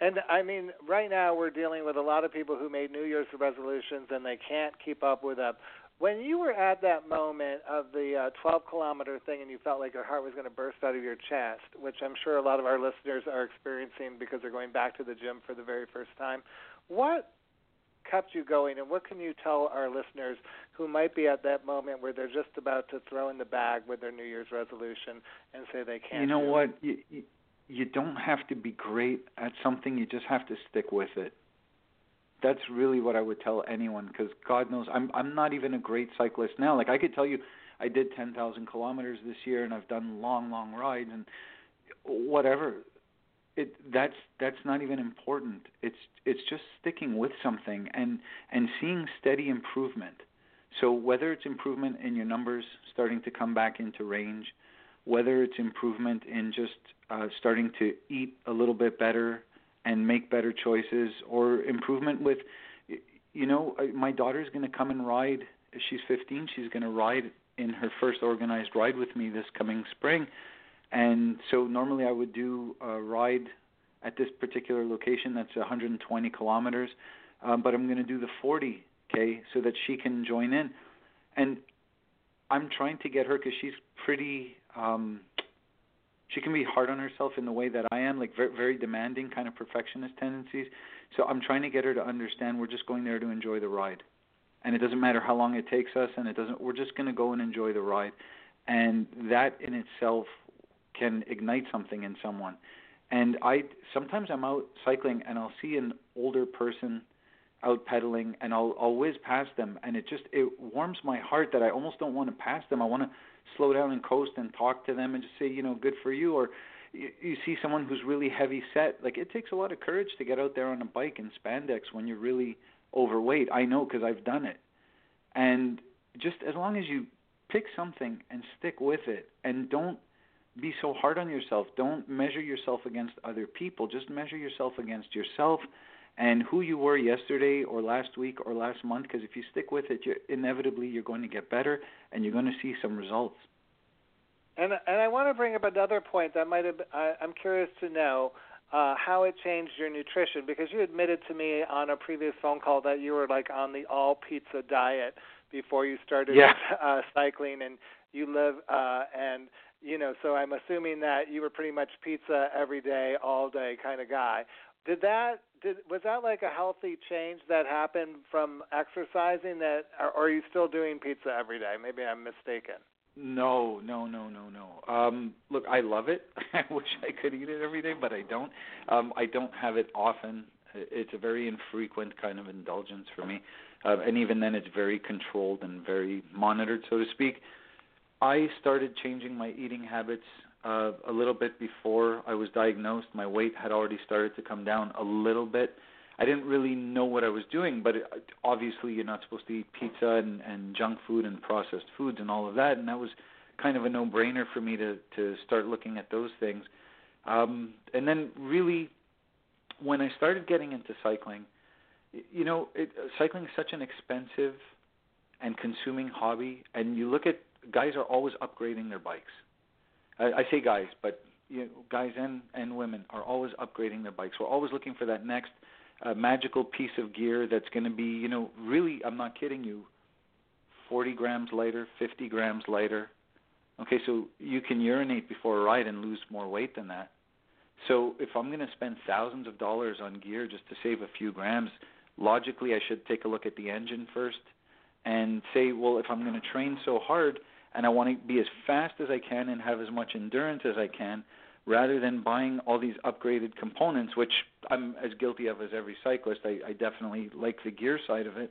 And 0.00 0.20
I 0.28 0.42
mean, 0.42 0.70
right 0.88 1.10
now 1.10 1.34
we're 1.34 1.50
dealing 1.50 1.84
with 1.84 1.96
a 1.96 2.00
lot 2.00 2.22
of 2.22 2.32
people 2.32 2.56
who 2.56 2.68
made 2.68 2.92
New 2.92 3.02
Year's 3.02 3.26
resolutions 3.36 4.06
and 4.10 4.24
they 4.24 4.38
can't 4.48 4.74
keep 4.84 5.02
up 5.02 5.24
with 5.24 5.38
them. 5.38 5.54
When 5.98 6.20
you 6.20 6.38
were 6.38 6.52
at 6.52 6.80
that 6.82 7.08
moment 7.08 7.60
of 7.68 7.86
the 7.92 8.28
uh, 8.28 8.30
12 8.40 8.62
kilometer 8.70 9.18
thing 9.26 9.42
and 9.42 9.50
you 9.50 9.58
felt 9.64 9.80
like 9.80 9.94
your 9.94 10.04
heart 10.04 10.22
was 10.22 10.32
going 10.32 10.44
to 10.44 10.50
burst 10.50 10.76
out 10.84 10.94
of 10.94 11.02
your 11.02 11.16
chest, 11.16 11.66
which 11.78 11.96
I'm 12.04 12.14
sure 12.22 12.36
a 12.36 12.42
lot 12.42 12.60
of 12.60 12.66
our 12.66 12.78
listeners 12.78 13.24
are 13.30 13.42
experiencing 13.42 14.18
because 14.18 14.40
they're 14.40 14.52
going 14.52 14.70
back 14.70 14.96
to 14.98 15.04
the 15.04 15.14
gym 15.14 15.40
for 15.44 15.54
the 15.54 15.62
very 15.64 15.86
first 15.92 16.10
time, 16.16 16.42
what 16.86 17.32
kept 18.08 18.34
you 18.34 18.44
going 18.44 18.78
and 18.78 18.88
what 18.88 19.06
can 19.06 19.18
you 19.18 19.34
tell 19.42 19.70
our 19.74 19.88
listeners 19.88 20.38
who 20.72 20.86
might 20.86 21.14
be 21.14 21.26
at 21.26 21.42
that 21.42 21.66
moment 21.66 22.00
where 22.00 22.12
they're 22.12 22.28
just 22.28 22.56
about 22.56 22.88
to 22.90 23.02
throw 23.08 23.28
in 23.28 23.36
the 23.36 23.44
bag 23.44 23.82
with 23.88 24.00
their 24.00 24.12
New 24.12 24.24
Year's 24.24 24.48
resolution 24.52 25.20
and 25.52 25.64
say 25.72 25.82
they 25.82 25.98
can't? 25.98 26.22
You 26.22 26.26
know 26.26 26.38
what? 26.38 26.70
You, 26.80 26.98
you 27.10 27.22
you 27.70 27.84
don't 27.84 28.16
have 28.16 28.46
to 28.48 28.54
be 28.54 28.70
great 28.70 29.26
at 29.36 29.52
something, 29.62 29.98
you 29.98 30.06
just 30.06 30.24
have 30.26 30.46
to 30.48 30.54
stick 30.70 30.90
with 30.90 31.10
it 31.16 31.34
that's 32.42 32.60
really 32.70 33.00
what 33.00 33.16
I 33.16 33.20
would 33.20 33.40
tell 33.40 33.64
anyone 33.68 34.08
because 34.08 34.30
God 34.46 34.70
knows 34.70 34.86
I'm 34.92 35.10
I'm 35.14 35.34
not 35.34 35.52
even 35.52 35.74
a 35.74 35.78
great 35.78 36.08
cyclist 36.16 36.54
now. 36.58 36.76
Like 36.76 36.88
I 36.88 36.98
could 36.98 37.14
tell 37.14 37.26
you, 37.26 37.38
I 37.80 37.88
did 37.88 38.14
10,000 38.16 38.66
kilometers 38.66 39.18
this 39.26 39.36
year 39.44 39.64
and 39.64 39.72
I've 39.72 39.88
done 39.88 40.20
long, 40.20 40.50
long 40.50 40.72
rides 40.72 41.10
and 41.12 41.24
whatever. 42.04 42.74
It 43.56 43.74
that's 43.92 44.14
that's 44.38 44.56
not 44.64 44.82
even 44.82 44.98
important. 44.98 45.66
It's 45.82 45.96
it's 46.24 46.40
just 46.48 46.62
sticking 46.80 47.18
with 47.18 47.32
something 47.42 47.88
and 47.94 48.20
and 48.52 48.68
seeing 48.80 49.06
steady 49.20 49.48
improvement. 49.48 50.16
So 50.80 50.92
whether 50.92 51.32
it's 51.32 51.44
improvement 51.44 51.96
in 52.04 52.14
your 52.14 52.26
numbers 52.26 52.64
starting 52.92 53.20
to 53.22 53.30
come 53.32 53.54
back 53.54 53.80
into 53.80 54.04
range, 54.04 54.46
whether 55.04 55.42
it's 55.42 55.54
improvement 55.58 56.22
in 56.24 56.52
just 56.54 56.78
uh, 57.10 57.26
starting 57.38 57.72
to 57.80 57.94
eat 58.08 58.34
a 58.46 58.52
little 58.52 58.74
bit 58.74 58.98
better 58.98 59.42
and 59.88 60.06
make 60.06 60.30
better 60.30 60.52
choices 60.52 61.10
or 61.28 61.62
improvement 61.62 62.20
with 62.20 62.38
you 63.32 63.46
know 63.46 63.74
uh, 63.78 63.84
my 63.94 64.12
daughter's 64.12 64.48
going 64.52 64.70
to 64.70 64.76
come 64.76 64.90
and 64.90 65.06
ride 65.06 65.40
she's 65.88 66.00
15 66.06 66.46
she's 66.54 66.68
going 66.68 66.82
to 66.82 66.90
ride 66.90 67.24
in 67.56 67.70
her 67.70 67.90
first 67.98 68.22
organized 68.22 68.70
ride 68.74 68.96
with 68.96 69.16
me 69.16 69.30
this 69.30 69.46
coming 69.56 69.82
spring. 69.90 70.26
And 70.92 71.38
so 71.50 71.66
normally 71.66 72.04
I 72.04 72.12
would 72.12 72.32
do 72.32 72.76
a 72.80 73.00
ride 73.00 73.46
at 74.02 74.16
this 74.16 74.28
particular 74.38 74.84
location 74.84 75.34
that's 75.34 75.54
120 75.56 76.30
kilometers 76.30 76.90
um, 77.42 77.62
but 77.62 77.74
I'm 77.74 77.86
going 77.86 77.98
to 77.98 78.04
do 78.04 78.20
the 78.20 78.28
40k 78.44 79.40
so 79.54 79.60
that 79.60 79.72
she 79.86 79.96
can 79.96 80.24
join 80.24 80.52
in. 80.52 80.70
And 81.36 81.58
I'm 82.50 82.68
trying 82.76 82.98
to 82.98 83.08
get 83.08 83.26
her 83.26 83.38
because 83.38 83.52
she's 83.60 83.74
pretty 84.04 84.56
um 84.76 85.20
she 86.28 86.40
can 86.40 86.52
be 86.52 86.64
hard 86.64 86.90
on 86.90 86.98
herself 86.98 87.32
in 87.36 87.44
the 87.44 87.52
way 87.52 87.68
that 87.68 87.86
I 87.90 88.00
am, 88.00 88.18
like 88.18 88.34
very 88.36 88.54
very 88.54 88.76
demanding 88.76 89.30
kind 89.30 89.48
of 89.48 89.54
perfectionist 89.54 90.16
tendencies. 90.18 90.66
So 91.16 91.24
I'm 91.24 91.40
trying 91.40 91.62
to 91.62 91.70
get 91.70 91.84
her 91.84 91.94
to 91.94 92.04
understand 92.04 92.58
we're 92.58 92.66
just 92.66 92.86
going 92.86 93.04
there 93.04 93.18
to 93.18 93.30
enjoy 93.30 93.60
the 93.60 93.68
ride. 93.68 94.02
And 94.64 94.74
it 94.74 94.78
doesn't 94.78 95.00
matter 95.00 95.20
how 95.20 95.34
long 95.34 95.54
it 95.54 95.68
takes 95.68 95.94
us 95.96 96.10
and 96.16 96.28
it 96.28 96.36
doesn't 96.36 96.60
we're 96.60 96.76
just 96.76 96.94
going 96.96 97.06
to 97.06 97.12
go 97.12 97.32
and 97.32 97.40
enjoy 97.40 97.72
the 97.72 97.80
ride. 97.80 98.12
And 98.66 99.06
that 99.30 99.56
in 99.60 99.74
itself 99.74 100.26
can 100.98 101.24
ignite 101.28 101.64
something 101.72 102.02
in 102.02 102.16
someone. 102.22 102.56
And 103.10 103.38
I 103.42 103.64
sometimes 103.94 104.28
I'm 104.30 104.44
out 104.44 104.66
cycling 104.84 105.22
and 105.26 105.38
I'll 105.38 105.52
see 105.62 105.76
an 105.76 105.94
older 106.16 106.44
person 106.44 107.02
out 107.64 107.86
pedaling 107.86 108.36
and 108.40 108.52
I'll 108.52 108.74
I'll 108.78 108.94
whiz 108.94 109.14
past 109.24 109.50
them 109.56 109.78
and 109.82 109.96
it 109.96 110.06
just 110.08 110.24
it 110.32 110.48
warms 110.60 110.98
my 111.02 111.18
heart 111.18 111.50
that 111.52 111.62
I 111.62 111.70
almost 111.70 111.98
don't 111.98 112.14
want 112.14 112.28
to 112.28 112.36
pass 112.36 112.62
them. 112.68 112.82
I 112.82 112.84
want 112.84 113.04
to 113.04 113.10
slow 113.56 113.72
down 113.72 113.92
and 113.92 114.02
coast 114.02 114.32
and 114.36 114.52
talk 114.54 114.86
to 114.86 114.94
them 114.94 115.14
and 115.14 115.22
just 115.22 115.34
say, 115.38 115.48
you 115.48 115.62
know, 115.62 115.74
good 115.74 115.94
for 116.02 116.12
you. 116.12 116.34
Or 116.34 116.50
you, 116.92 117.08
you 117.20 117.36
see 117.44 117.56
someone 117.62 117.84
who's 117.84 118.00
really 118.06 118.28
heavy 118.28 118.62
set. 118.74 118.98
Like 119.02 119.18
it 119.18 119.30
takes 119.32 119.52
a 119.52 119.56
lot 119.56 119.72
of 119.72 119.80
courage 119.80 120.08
to 120.18 120.24
get 120.24 120.38
out 120.38 120.54
there 120.54 120.68
on 120.68 120.82
a 120.82 120.86
bike 120.86 121.18
in 121.18 121.30
spandex 121.44 121.80
when 121.92 122.06
you're 122.06 122.18
really 122.18 122.56
overweight. 122.94 123.48
I 123.52 123.64
know 123.64 123.84
because 123.84 124.02
I've 124.02 124.24
done 124.24 124.44
it. 124.44 124.58
And 125.34 125.80
just 126.18 126.36
as 126.46 126.54
long 126.54 126.76
as 126.76 126.84
you 126.86 127.06
pick 127.48 127.64
something 127.76 128.22
and 128.30 128.42
stick 128.58 128.80
with 128.80 129.00
it 129.06 129.28
and 129.44 129.70
don't 129.70 129.98
be 130.60 130.74
so 130.80 130.92
hard 130.92 131.18
on 131.18 131.28
yourself. 131.28 131.66
Don't 131.76 132.08
measure 132.08 132.40
yourself 132.40 132.80
against 132.86 133.14
other 133.24 133.46
people. 133.46 133.86
Just 133.86 134.10
measure 134.10 134.36
yourself 134.36 134.72
against 134.78 135.14
yourself 135.14 135.60
and 136.18 136.42
who 136.42 136.60
you 136.60 136.76
were 136.76 136.96
yesterday 136.96 137.62
or 137.62 137.80
last 137.80 138.18
week 138.18 138.44
or 138.44 138.52
last 138.52 138.84
month 138.84 139.04
because 139.04 139.22
if 139.22 139.36
you 139.36 139.42
stick 139.50 139.70
with 139.70 139.86
it 139.90 140.00
you're 140.04 140.16
inevitably 140.28 140.86
you're 140.86 141.02
going 141.02 141.22
to 141.22 141.28
get 141.28 141.48
better 141.48 141.80
and 142.12 142.24
you're 142.24 142.32
going 142.32 142.44
to 142.44 142.52
see 142.60 142.74
some 142.82 142.96
results 142.96 143.36
and 144.56 144.72
and 144.86 145.00
I 145.00 145.08
want 145.08 145.28
to 145.28 145.34
bring 145.34 145.54
up 145.54 145.64
another 145.64 146.00
point 146.00 146.34
that 146.34 146.48
might 146.48 146.64
have 146.64 146.80
I, 146.92 147.14
I'm 147.22 147.32
curious 147.40 147.70
to 147.80 147.88
know 147.88 148.32
uh, 148.72 148.94
how 148.98 149.22
it 149.22 149.34
changed 149.42 149.72
your 149.78 149.90
nutrition 149.90 150.42
because 150.46 150.68
you 150.70 150.82
admitted 150.82 151.20
to 151.28 151.34
me 151.34 151.62
on 151.70 151.88
a 151.90 151.96
previous 151.96 152.34
phone 152.42 152.60
call 152.60 152.82
that 152.82 153.00
you 153.00 153.12
were 153.12 153.26
like 153.26 153.48
on 153.54 153.72
the 153.72 153.84
all 153.86 154.18
pizza 154.28 154.62
diet 154.68 155.14
before 155.50 155.86
you 155.86 155.96
started 156.04 156.36
yeah. 156.36 156.52
uh, 156.82 157.00
cycling 157.14 157.62
and 157.62 157.78
you 158.12 158.26
live 158.26 158.56
uh, 158.68 159.04
and 159.16 159.48
you 159.80 159.96
know 159.96 160.12
so 160.22 160.34
I'm 160.34 160.52
assuming 160.52 161.00
that 161.00 161.32
you 161.32 161.40
were 161.40 161.50
pretty 161.50 161.70
much 161.70 161.88
pizza 162.02 162.48
every 162.54 162.80
day 162.80 163.14
all 163.22 163.48
day 163.48 163.76
kind 163.82 164.00
of 164.00 164.10
guy 164.10 164.44
did 164.84 165.00
that 165.02 165.42
did 165.62 165.76
was 165.90 166.00
that 166.04 166.22
like 166.22 166.42
a 166.42 166.50
healthy 166.50 166.96
change 167.08 167.40
that 167.48 167.66
happened 167.66 168.16
from 168.30 168.62
exercising 168.72 169.58
that 169.60 169.82
or, 170.00 170.16
are 170.16 170.30
you 170.30 170.42
still 170.50 170.68
doing 170.68 170.98
pizza 170.98 171.34
every 171.38 171.58
day? 171.58 171.74
Maybe 171.80 172.02
i'm 172.02 172.22
mistaken. 172.24 172.76
No 173.16 173.80
no 173.84 174.06
no 174.06 174.28
no 174.28 174.48
no. 174.48 174.92
Um 174.92 175.34
look 175.50 175.64
i 175.68 175.80
love 175.80 176.08
it. 176.08 176.22
I 176.52 176.62
wish 176.70 176.86
i 177.02 177.10
could 177.20 177.34
eat 177.34 177.48
it 177.48 177.62
every 177.62 177.82
day 177.82 177.94
but 178.00 178.12
i 178.12 178.22
don't. 178.22 178.52
Um 178.88 179.12
i 179.16 179.26
don't 179.26 179.52
have 179.54 179.76
it 179.76 179.88
often. 179.94 180.44
It's 180.74 181.10
a 181.14 181.18
very 181.18 181.48
infrequent 181.48 182.20
kind 182.20 182.38
of 182.38 182.48
indulgence 182.48 183.06
for 183.16 183.24
me. 183.24 183.40
Uh, 183.84 184.00
and 184.00 184.18
even 184.18 184.38
then 184.40 184.54
it's 184.54 184.66
very 184.74 184.98
controlled 184.98 185.62
and 185.62 185.84
very 185.84 186.22
monitored 186.34 186.82
so 186.90 186.98
to 186.98 187.04
speak. 187.12 187.36
I 188.20 188.48
started 188.60 188.96
changing 189.02 189.34
my 189.34 189.50
eating 189.50 189.84
habits 189.84 190.24
uh, 190.68 190.92
a 191.08 191.12
little 191.12 191.34
bit 191.34 191.58
before 191.58 192.22
I 192.26 192.34
was 192.34 192.48
diagnosed. 192.54 193.06
My 193.14 193.26
weight 193.26 193.54
had 193.60 193.72
already 193.72 193.98
started 194.04 194.36
to 194.36 194.42
come 194.42 194.64
down 194.64 194.92
a 194.98 195.02
little 195.02 195.46
bit. 195.46 195.74
I 196.18 196.24
didn't 196.26 196.44
really 196.44 196.74
know 196.74 197.06
what 197.06 197.24
I 197.24 197.28
was 197.28 197.44
doing, 197.50 197.82
but 197.82 197.96
it, 197.96 198.04
obviously 198.44 198.92
you're 198.92 199.04
not 199.04 199.20
supposed 199.22 199.46
to 199.46 199.60
eat 199.60 199.66
pizza 199.78 200.06
and, 200.22 200.42
and 200.42 200.76
junk 200.76 200.98
food 201.06 201.24
and 201.24 201.40
processed 201.40 201.86
foods 201.96 202.18
and 202.20 202.30
all 202.30 202.46
of 202.46 202.54
that, 202.56 202.76
and 202.76 202.86
that 202.88 202.98
was 202.98 203.08
kind 203.62 203.76
of 203.76 203.84
a 203.86 203.88
no-brainer 203.88 204.44
for 204.52 204.60
me 204.60 204.76
to 204.76 204.98
to 205.16 205.34
start 205.46 205.66
looking 205.66 205.96
at 205.96 206.10
those 206.10 206.30
things. 206.38 206.64
Um, 207.24 207.74
and 207.94 208.06
then 208.06 208.30
really, 208.38 208.90
when 209.82 210.00
I 210.00 210.10
started 210.16 210.46
getting 210.46 210.72
into 210.72 210.92
cycling, 211.02 211.44
you 212.30 212.44
know, 212.44 212.68
it, 212.74 212.90
cycling 213.18 213.44
is 213.44 213.50
such 213.56 213.72
an 213.72 213.80
expensive 213.80 214.54
and 215.40 215.56
consuming 215.56 216.08
hobby, 216.08 216.64
and 216.74 216.96
you 216.96 217.10
look 217.10 217.26
at 217.26 217.40
guys 217.72 217.92
are 217.96 218.02
always 218.02 218.34
upgrading 218.42 218.88
their 218.90 218.98
bikes 218.98 219.32
I, 220.18 220.24
I 220.24 220.42
say 220.50 220.60
guys, 220.60 220.86
but 221.02 221.20
you 221.48 221.60
know, 221.60 221.68
guys 221.90 222.12
and 222.16 222.42
and 222.54 222.76
women 222.76 223.04
are 223.10 223.22
always 223.22 223.52
upgrading 223.60 224.02
their 224.02 224.12
bikes. 224.12 224.36
We're 224.40 224.46
always 224.46 224.72
looking 224.72 224.94
for 224.94 225.06
that 225.06 225.24
next 225.24 225.50
uh, 226.02 226.14
magical 226.14 226.64
piece 226.64 226.90
of 226.98 227.14
gear 227.14 227.46
that's 227.46 227.68
going 227.72 227.84
to 227.84 227.90
be, 227.90 228.04
you 228.04 228.28
know, 228.28 228.50
really. 228.60 229.00
I'm 229.04 229.16
not 229.16 229.38
kidding 229.38 229.64
you. 229.64 229.84
40 230.88 231.12
grams 231.12 231.50
lighter, 231.52 231.86
50 231.98 232.30
grams 232.30 232.64
lighter, 232.66 233.10
Okay, 233.80 233.98
so 234.06 234.26
you 234.38 234.60
can 234.60 234.80
urinate 234.80 235.28
before 235.28 235.58
a 235.58 235.62
ride 235.62 235.86
and 235.86 236.02
lose 236.02 236.18
more 236.30 236.48
weight 236.48 236.74
than 236.74 236.88
that. 236.88 237.12
So 237.86 238.14
if 238.18 238.30
I'm 238.34 238.48
going 238.48 238.58
to 238.58 238.68
spend 238.74 238.96
thousands 239.06 239.46
of 239.46 239.56
dollars 239.58 239.98
on 240.02 240.18
gear 240.18 240.48
just 240.48 240.68
to 240.68 240.74
save 240.82 241.00
a 241.02 241.06
few 241.16 241.32
grams, 241.32 241.70
logically 242.16 242.74
I 242.74 242.80
should 242.88 243.06
take 243.06 243.24
a 243.24 243.28
look 243.28 243.46
at 243.46 243.54
the 243.54 243.70
engine 243.70 244.08
first 244.12 244.38
and 245.04 245.42
say, 245.54 245.70
well, 245.70 245.98
if 245.98 246.06
I'm 246.10 246.22
going 246.22 246.34
to 246.34 246.46
train 246.52 246.76
so 246.84 246.98
hard 246.98 247.38
and 247.74 247.86
I 247.86 247.88
want 247.88 248.10
to 248.10 248.26
be 248.26 248.40
as 248.40 248.46
fast 248.66 248.94
as 249.00 249.08
I 249.10 249.18
can 249.18 249.48
and 249.48 249.60
have 249.60 249.80
as 249.80 249.90
much 249.90 250.12
endurance 250.14 250.62
as 250.64 250.76
I 250.76 250.88
can, 250.88 251.24
rather 251.66 252.00
than 252.00 252.22
buying 252.22 252.60
all 252.60 252.78
these 252.78 252.94
upgraded 253.04 253.54
components, 253.56 254.16
which 254.16 254.32
I'm 254.70 254.94
as 255.04 255.12
guilty 255.20 255.48
of 255.48 255.60
as 255.60 255.70
every 255.76 255.96
cyclist, 256.02 256.40
I, 256.44 256.58
I 256.66 256.72
definitely 256.72 257.30
like 257.34 257.56
the 257.64 257.70
gear 257.70 258.00
side 258.06 258.26
of 258.26 258.36
it. 258.36 258.50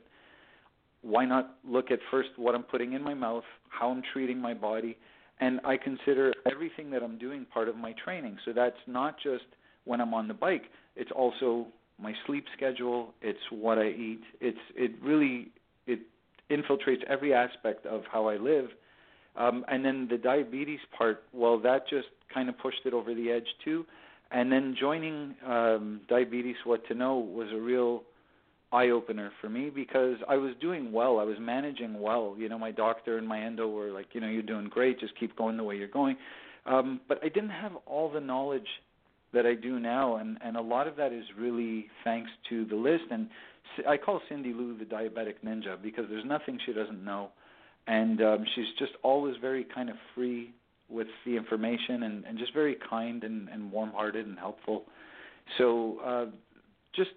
Why 1.02 1.24
not 1.24 1.56
look 1.64 1.90
at 1.90 1.98
first 2.10 2.30
what 2.36 2.54
I'm 2.54 2.62
putting 2.62 2.92
in 2.92 3.02
my 3.02 3.14
mouth, 3.14 3.44
how 3.68 3.90
I'm 3.90 4.02
treating 4.12 4.38
my 4.38 4.54
body, 4.54 4.96
and 5.40 5.60
I 5.64 5.76
consider 5.76 6.32
everything 6.50 6.90
that 6.90 7.02
I'm 7.02 7.18
doing 7.18 7.46
part 7.52 7.68
of 7.68 7.76
my 7.76 7.94
training. 8.04 8.38
So 8.44 8.52
that's 8.52 8.76
not 8.86 9.16
just 9.22 9.44
when 9.84 10.00
I'm 10.00 10.14
on 10.14 10.28
the 10.28 10.34
bike; 10.34 10.64
it's 10.96 11.10
also 11.14 11.66
my 12.00 12.14
sleep 12.26 12.46
schedule. 12.56 13.14
It's 13.22 13.38
what 13.50 13.78
I 13.78 13.88
eat. 13.88 14.20
It's 14.40 14.58
it 14.74 14.92
really 15.02 15.50
it 15.86 16.00
infiltrates 16.50 17.04
every 17.08 17.32
aspect 17.32 17.86
of 17.86 18.02
how 18.10 18.28
I 18.28 18.36
live. 18.36 18.68
Um, 19.36 19.64
and 19.68 19.84
then 19.84 20.08
the 20.10 20.18
diabetes 20.18 20.80
part, 20.96 21.22
well, 21.32 21.58
that 21.60 21.88
just 21.88 22.08
kind 22.32 22.48
of 22.48 22.58
pushed 22.58 22.80
it 22.84 22.92
over 22.92 23.14
the 23.14 23.30
edge 23.30 23.46
too. 23.64 23.84
And 24.30 24.52
then 24.52 24.76
joining 24.78 25.34
um, 25.46 26.00
Diabetes 26.08 26.56
What 26.64 26.86
to 26.88 26.94
Know 26.94 27.16
was 27.16 27.48
a 27.52 27.60
real 27.60 28.02
eye 28.72 28.90
opener 28.90 29.32
for 29.40 29.48
me 29.48 29.70
because 29.70 30.16
I 30.28 30.36
was 30.36 30.52
doing 30.60 30.92
well. 30.92 31.18
I 31.18 31.24
was 31.24 31.36
managing 31.40 32.00
well. 32.00 32.34
You 32.38 32.48
know, 32.48 32.58
my 32.58 32.70
doctor 32.70 33.16
and 33.16 33.26
my 33.26 33.40
endo 33.40 33.68
were 33.68 33.90
like, 33.90 34.08
you 34.12 34.20
know, 34.20 34.28
you're 34.28 34.42
doing 34.42 34.68
great. 34.68 35.00
Just 35.00 35.18
keep 35.18 35.36
going 35.36 35.56
the 35.56 35.64
way 35.64 35.76
you're 35.76 35.88
going. 35.88 36.16
Um, 36.66 37.00
but 37.08 37.18
I 37.24 37.28
didn't 37.28 37.50
have 37.50 37.72
all 37.86 38.10
the 38.10 38.20
knowledge 38.20 38.66
that 39.32 39.46
I 39.46 39.54
do 39.54 39.78
now, 39.78 40.16
and 40.16 40.38
and 40.42 40.56
a 40.56 40.60
lot 40.60 40.86
of 40.86 40.96
that 40.96 41.12
is 41.12 41.24
really 41.38 41.86
thanks 42.04 42.30
to 42.48 42.64
the 42.64 42.76
list. 42.76 43.04
And 43.10 43.28
I 43.86 43.96
call 43.96 44.20
Cindy 44.28 44.52
Lou 44.52 44.76
the 44.76 44.84
diabetic 44.84 45.34
ninja 45.44 45.80
because 45.82 46.04
there's 46.08 46.24
nothing 46.24 46.58
she 46.64 46.72
doesn't 46.72 47.04
know, 47.04 47.30
and 47.88 48.20
um, 48.20 48.44
she's 48.54 48.66
just 48.78 48.92
always 49.02 49.34
very 49.40 49.64
kind 49.74 49.88
of 49.88 49.96
free 50.14 50.52
with 50.90 51.08
the 51.26 51.36
information 51.36 52.04
and, 52.04 52.24
and 52.24 52.38
just 52.38 52.52
very 52.54 52.76
kind 52.88 53.24
and, 53.24 53.48
and 53.48 53.72
warm-hearted 53.72 54.26
and 54.26 54.38
helpful. 54.38 54.84
So 55.56 55.98
uh, 56.04 56.26
just 56.94 57.10